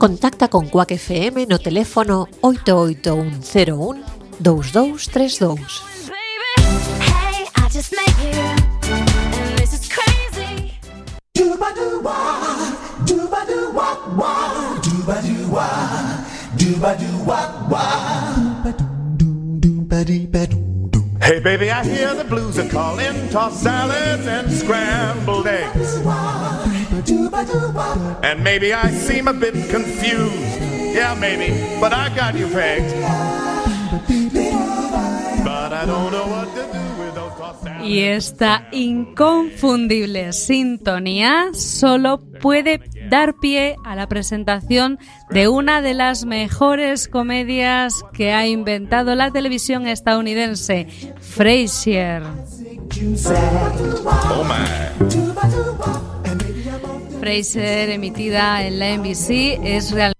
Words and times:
Contacta 0.00 0.48
con 0.48 0.70
Cuac 0.70 0.92
FM 0.92 1.44
no 1.46 1.58
teléfono 1.58 2.26
88101 2.40 4.02
2232. 4.38 5.82
Doobadoo-wah, 11.34 12.72
doobadoo-wah, 13.04 14.80
doobadoo-wah, 14.80 16.24
doobadoo-wah. 16.56 17.60
Hey, 21.30 21.38
baby, 21.38 21.70
I 21.70 21.84
hear 21.84 22.12
the 22.12 22.24
blues 22.24 22.58
are 22.58 22.68
calling. 22.68 23.28
Toss 23.28 23.62
salads 23.62 24.26
and 24.26 24.50
scrambled 24.50 25.46
eggs. 25.46 25.94
And 28.24 28.42
maybe 28.42 28.74
I 28.74 28.90
seem 28.90 29.28
a 29.28 29.32
bit 29.32 29.54
confused. 29.70 30.60
Yeah, 30.92 31.14
maybe, 31.14 31.78
but 31.78 31.92
I 31.92 32.12
got 32.16 32.34
you 32.34 32.48
pegged. 32.48 32.92
But 35.44 35.72
I 35.72 35.86
don't 35.86 36.10
know 36.10 36.26
what 36.26 36.52
to 36.56 36.72
do. 36.72 36.90
Y 37.82 38.00
esta 38.00 38.68
inconfundible 38.72 40.32
sintonía 40.32 41.48
solo 41.54 42.20
puede 42.40 42.80
dar 43.10 43.34
pie 43.34 43.76
a 43.84 43.96
la 43.96 44.08
presentación 44.08 44.98
de 45.28 45.48
una 45.48 45.82
de 45.82 45.94
las 45.94 46.24
mejores 46.24 47.08
comedias 47.08 48.02
que 48.12 48.32
ha 48.32 48.46
inventado 48.46 49.14
la 49.14 49.30
televisión 49.30 49.86
estadounidense, 49.86 50.86
Frasier. 51.20 52.22
Frasier, 57.20 57.90
emitida 57.90 58.64
en 58.64 58.78
la 58.78 58.96
NBC, 58.96 59.60
es 59.64 59.90
realmente 59.90 60.19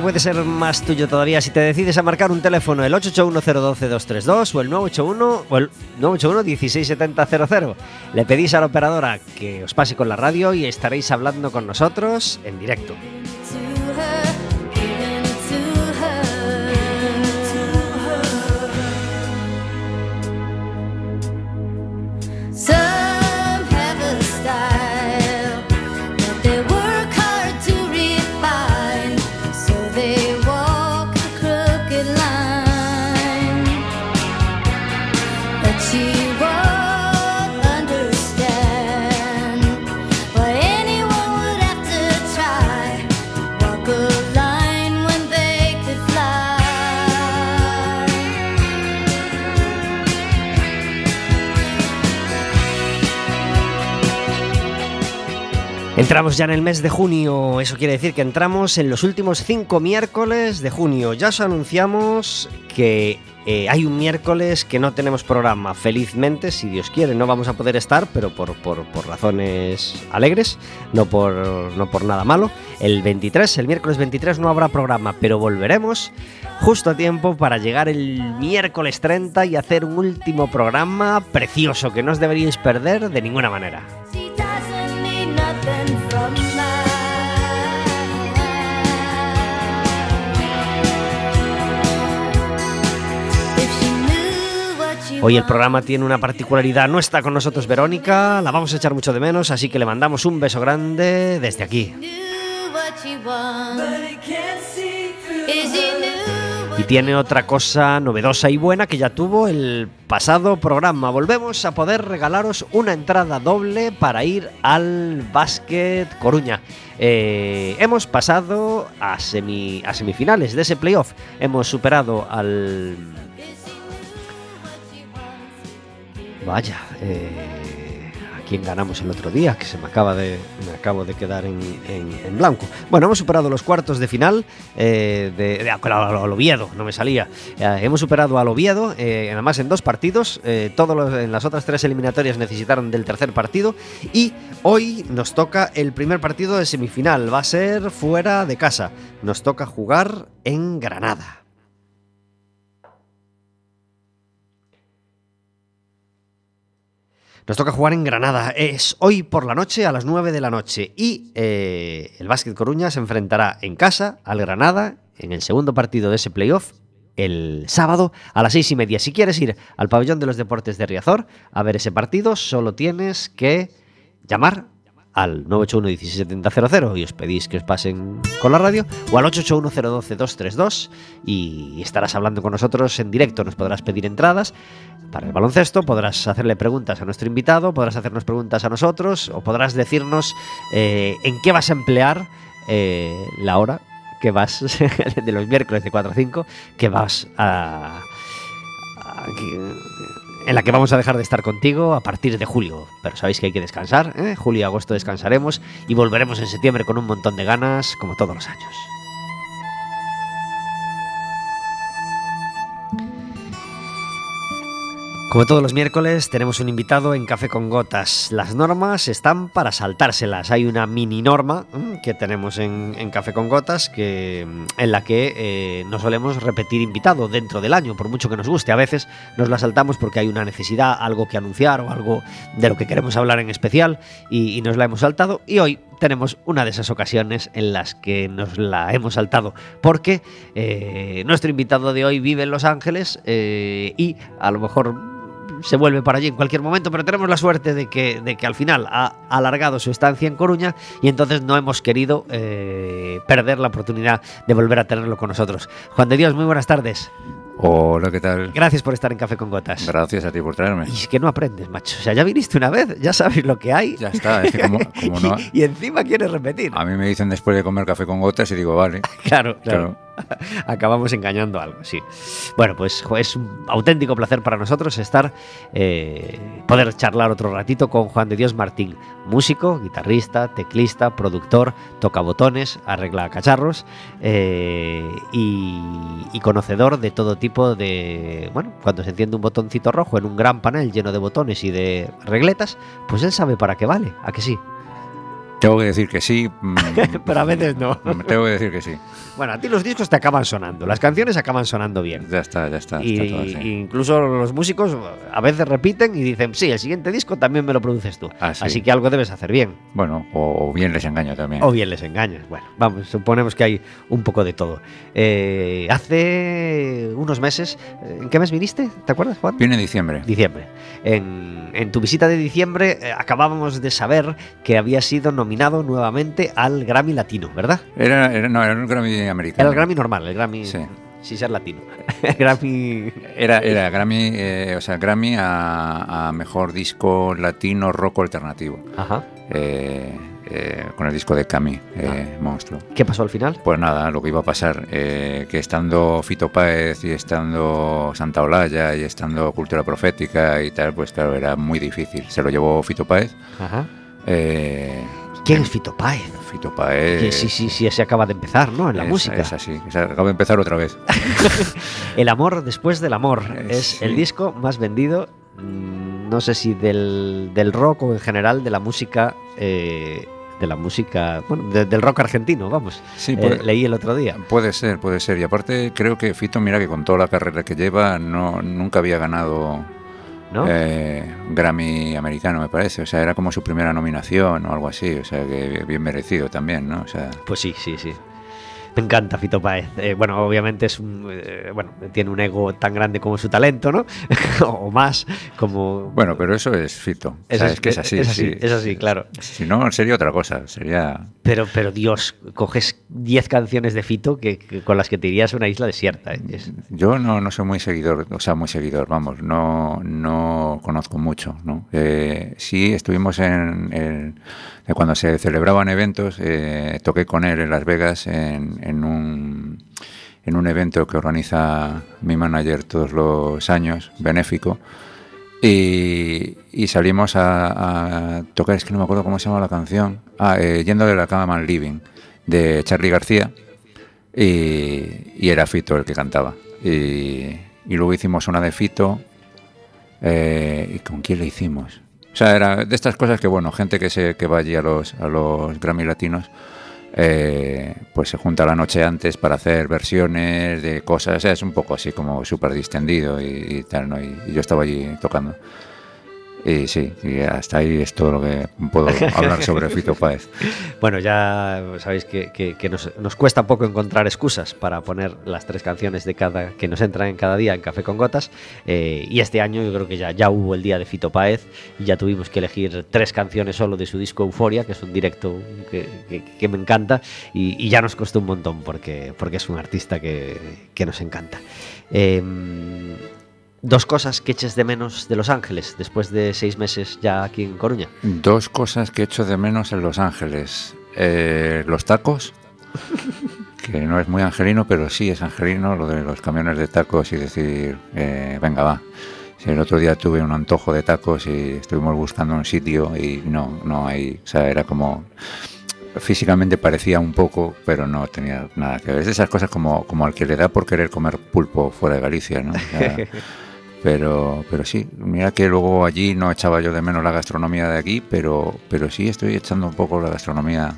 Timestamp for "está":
96.98-97.20, 264.08-264.42, 302.40-302.68, 302.78-303.02, 303.18-303.36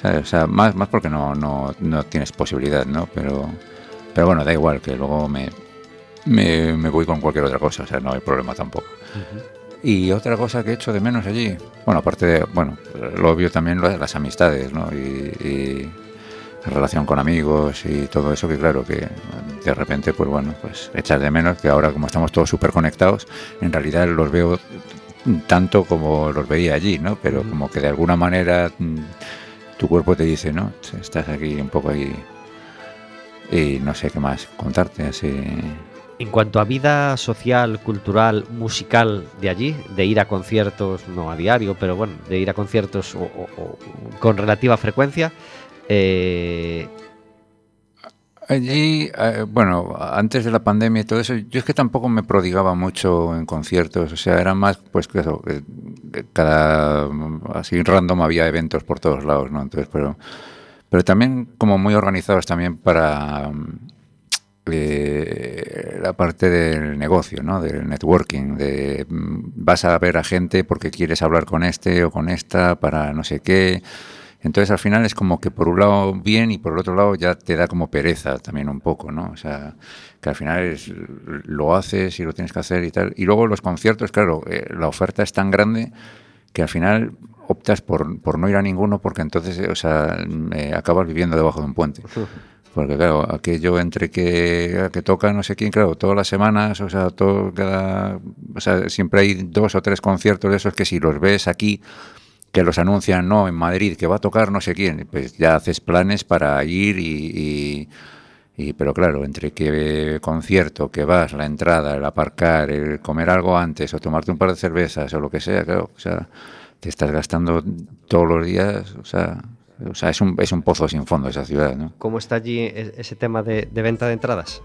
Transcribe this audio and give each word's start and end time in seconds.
¿sabes? 0.00 0.22
O 0.22 0.26
sea, 0.26 0.46
más, 0.46 0.74
más 0.74 0.88
porque 0.88 1.08
no, 1.08 1.34
no, 1.34 1.74
no 1.80 2.02
tienes 2.04 2.32
posibilidad, 2.32 2.84
¿no? 2.84 3.08
Pero, 3.14 3.48
pero 4.14 4.26
bueno, 4.26 4.44
da 4.44 4.52
igual, 4.52 4.80
que 4.80 4.96
luego 4.96 5.28
me, 5.28 5.48
me, 6.26 6.76
me 6.76 6.88
voy 6.90 7.06
con 7.06 7.20
cualquier 7.20 7.44
otra 7.46 7.58
cosa, 7.58 7.84
o 7.84 7.86
sea, 7.86 8.00
no 8.00 8.12
hay 8.12 8.20
problema 8.20 8.54
tampoco. 8.54 8.86
Y 9.82 10.12
otra 10.12 10.36
cosa 10.36 10.62
que 10.62 10.74
echo 10.74 10.92
de 10.92 11.00
menos 11.00 11.26
allí, 11.26 11.56
bueno, 11.86 12.00
aparte 12.00 12.26
de, 12.26 12.44
bueno, 12.52 12.76
lo 13.16 13.30
obvio 13.30 13.50
también 13.50 13.80
las 13.80 14.14
amistades, 14.14 14.72
¿no? 14.72 14.90
Y, 14.92 14.96
y 15.42 15.90
la 15.90 15.99
relación 16.66 17.06
con 17.06 17.18
amigos 17.18 17.84
y 17.86 18.06
todo 18.06 18.32
eso 18.32 18.46
que 18.48 18.58
claro 18.58 18.84
que 18.84 19.08
de 19.64 19.74
repente 19.74 20.12
pues 20.12 20.28
bueno 20.28 20.54
pues 20.60 20.90
echas 20.94 21.20
de 21.20 21.30
menos 21.30 21.58
que 21.58 21.68
ahora 21.68 21.90
como 21.92 22.06
estamos 22.06 22.32
todos 22.32 22.48
súper 22.50 22.70
conectados 22.72 23.26
en 23.60 23.72
realidad 23.72 24.06
los 24.08 24.30
veo 24.30 24.58
tanto 25.46 25.84
como 25.84 26.30
los 26.32 26.46
veía 26.48 26.74
allí 26.74 26.98
no 26.98 27.16
pero 27.16 27.42
como 27.42 27.70
que 27.70 27.80
de 27.80 27.88
alguna 27.88 28.16
manera 28.16 28.70
mm, 28.78 28.96
tu 29.78 29.88
cuerpo 29.88 30.14
te 30.16 30.24
dice 30.24 30.52
no 30.52 30.72
estás 31.00 31.28
aquí 31.28 31.54
un 31.60 31.68
poco 31.70 31.90
ahí 31.90 32.14
y 33.50 33.78
no 33.82 33.94
sé 33.94 34.10
qué 34.10 34.20
más 34.20 34.46
contarte 34.56 35.02
así. 35.04 35.34
En 36.20 36.28
cuanto 36.28 36.60
a 36.60 36.64
vida 36.64 37.16
social, 37.16 37.80
cultural, 37.80 38.44
musical 38.50 39.24
de 39.40 39.48
allí, 39.48 39.76
de 39.96 40.04
ir 40.04 40.20
a 40.20 40.28
conciertos, 40.28 41.08
no 41.08 41.30
a 41.32 41.36
diario, 41.36 41.74
pero 41.80 41.96
bueno, 41.96 42.12
de 42.28 42.38
ir 42.38 42.48
a 42.50 42.54
conciertos 42.54 43.14
o- 43.16 43.22
o- 43.22 43.48
o 43.60 43.78
con 44.20 44.36
relativa 44.36 44.76
frecuencia, 44.76 45.32
eh, 45.90 46.88
Allí, 48.50 49.08
eh, 49.16 49.44
bueno, 49.46 49.96
antes 49.96 50.44
de 50.44 50.50
la 50.50 50.64
pandemia 50.64 51.02
y 51.02 51.04
todo 51.04 51.20
eso, 51.20 51.36
yo 51.36 51.60
es 51.60 51.64
que 51.64 51.72
tampoco 51.72 52.08
me 52.08 52.24
prodigaba 52.24 52.74
mucho 52.74 53.36
en 53.36 53.46
conciertos, 53.46 54.12
o 54.12 54.16
sea, 54.16 54.40
era 54.40 54.56
más, 54.56 54.78
pues, 54.78 55.06
que 55.06 55.20
eso, 55.20 55.40
cada, 56.32 57.08
así 57.54 57.80
random 57.80 58.22
había 58.22 58.48
eventos 58.48 58.82
por 58.82 58.98
todos 58.98 59.24
lados, 59.24 59.52
¿no? 59.52 59.62
Entonces, 59.62 59.88
pero, 59.92 60.18
pero 60.88 61.04
también 61.04 61.50
como 61.58 61.78
muy 61.78 61.94
organizados 61.94 62.44
también 62.44 62.76
para 62.76 63.52
eh, 64.66 66.00
la 66.02 66.12
parte 66.14 66.50
del 66.50 66.98
negocio, 66.98 67.44
¿no? 67.44 67.60
Del 67.60 67.88
networking, 67.88 68.56
de 68.56 69.06
mm, 69.08 69.52
vas 69.54 69.84
a 69.84 69.96
ver 70.00 70.16
a 70.16 70.24
gente 70.24 70.64
porque 70.64 70.90
quieres 70.90 71.22
hablar 71.22 71.44
con 71.44 71.62
este 71.62 72.02
o 72.02 72.10
con 72.10 72.28
esta 72.28 72.80
para 72.80 73.12
no 73.12 73.22
sé 73.22 73.38
qué. 73.38 73.82
Entonces 74.42 74.70
al 74.70 74.78
final 74.78 75.04
es 75.04 75.14
como 75.14 75.38
que 75.38 75.50
por 75.50 75.68
un 75.68 75.80
lado 75.80 76.14
bien 76.14 76.50
y 76.50 76.58
por 76.58 76.72
el 76.72 76.78
otro 76.78 76.94
lado 76.94 77.14
ya 77.14 77.34
te 77.34 77.56
da 77.56 77.68
como 77.68 77.90
pereza 77.90 78.38
también 78.38 78.68
un 78.68 78.80
poco, 78.80 79.12
¿no? 79.12 79.30
O 79.32 79.36
sea, 79.36 79.74
que 80.20 80.30
al 80.30 80.34
final 80.34 80.62
es, 80.64 80.90
lo 81.44 81.74
haces 81.74 82.18
y 82.20 82.24
lo 82.24 82.32
tienes 82.32 82.52
que 82.52 82.58
hacer 82.58 82.84
y 82.84 82.90
tal. 82.90 83.12
Y 83.16 83.24
luego 83.26 83.46
los 83.46 83.60
conciertos, 83.60 84.12
claro, 84.12 84.42
eh, 84.46 84.66
la 84.70 84.88
oferta 84.88 85.22
es 85.22 85.32
tan 85.32 85.50
grande 85.50 85.92
que 86.52 86.62
al 86.62 86.68
final 86.68 87.12
optas 87.48 87.82
por, 87.82 88.20
por 88.20 88.38
no 88.38 88.48
ir 88.48 88.56
a 88.56 88.62
ninguno 88.62 89.00
porque 89.00 89.22
entonces, 89.22 89.58
eh, 89.58 89.68
o 89.68 89.74
sea, 89.74 90.16
eh, 90.54 90.72
acabas 90.74 91.06
viviendo 91.06 91.36
debajo 91.36 91.60
de 91.60 91.66
un 91.66 91.74
puente. 91.74 92.02
Porque 92.72 92.96
claro, 92.96 93.26
aquello 93.30 93.78
entre 93.80 94.10
que, 94.10 94.88
que 94.92 95.02
toca 95.02 95.32
no 95.32 95.42
sé 95.42 95.56
quién, 95.56 95.72
claro, 95.72 95.96
todas 95.96 96.16
las 96.16 96.28
semanas, 96.28 96.80
o 96.80 96.88
sea, 96.88 97.10
todo 97.10 97.52
cada, 97.52 98.20
o 98.54 98.60
sea, 98.60 98.88
siempre 98.88 99.20
hay 99.20 99.34
dos 99.34 99.74
o 99.74 99.82
tres 99.82 100.00
conciertos 100.00 100.50
de 100.50 100.56
esos 100.56 100.72
que 100.72 100.84
si 100.84 101.00
los 101.00 101.18
ves 101.18 101.48
aquí, 101.48 101.82
que 102.52 102.62
los 102.64 102.78
anuncian, 102.78 103.28
no, 103.28 103.46
en 103.48 103.54
Madrid, 103.54 103.96
que 103.96 104.06
va 104.06 104.16
a 104.16 104.20
tocar 104.20 104.50
no 104.50 104.60
sé 104.60 104.74
quién, 104.74 105.06
pues 105.10 105.36
ya 105.38 105.54
haces 105.56 105.80
planes 105.80 106.24
para 106.24 106.62
ir 106.64 106.98
y, 106.98 107.88
y- 108.56 108.72
pero 108.74 108.92
claro, 108.92 109.24
entre 109.24 109.52
que 109.52 110.18
concierto, 110.20 110.90
que 110.90 111.04
vas, 111.04 111.32
la 111.32 111.46
entrada, 111.46 111.96
el 111.96 112.04
aparcar, 112.04 112.70
el 112.70 113.00
comer 113.00 113.30
algo 113.30 113.56
antes 113.56 113.94
o 113.94 113.98
tomarte 113.98 114.30
un 114.30 114.36
par 114.38 114.50
de 114.50 114.56
cervezas 114.56 115.14
o 115.14 115.20
lo 115.20 115.30
que 115.30 115.40
sea, 115.40 115.64
claro, 115.64 115.90
o 115.96 115.98
sea, 115.98 116.28
te 116.78 116.88
estás 116.90 117.10
gastando 117.10 117.62
todos 118.08 118.28
los 118.28 118.44
días, 118.46 118.94
o 119.00 119.04
sea, 119.04 119.40
o 119.88 119.94
sea, 119.94 120.10
es 120.10 120.20
un, 120.20 120.36
es 120.38 120.52
un 120.52 120.60
pozo 120.62 120.86
sin 120.88 121.06
fondo 121.06 121.28
esa 121.30 121.44
ciudad, 121.46 121.74
¿no? 121.74 121.92
¿cómo 121.98 122.18
está 122.18 122.34
allí 122.34 122.58
e- 122.60 122.92
ese 122.98 123.16
tema 123.16 123.42
de 123.42 123.66
venta 123.82 124.06
de 124.08 124.12
entradas? 124.14 124.60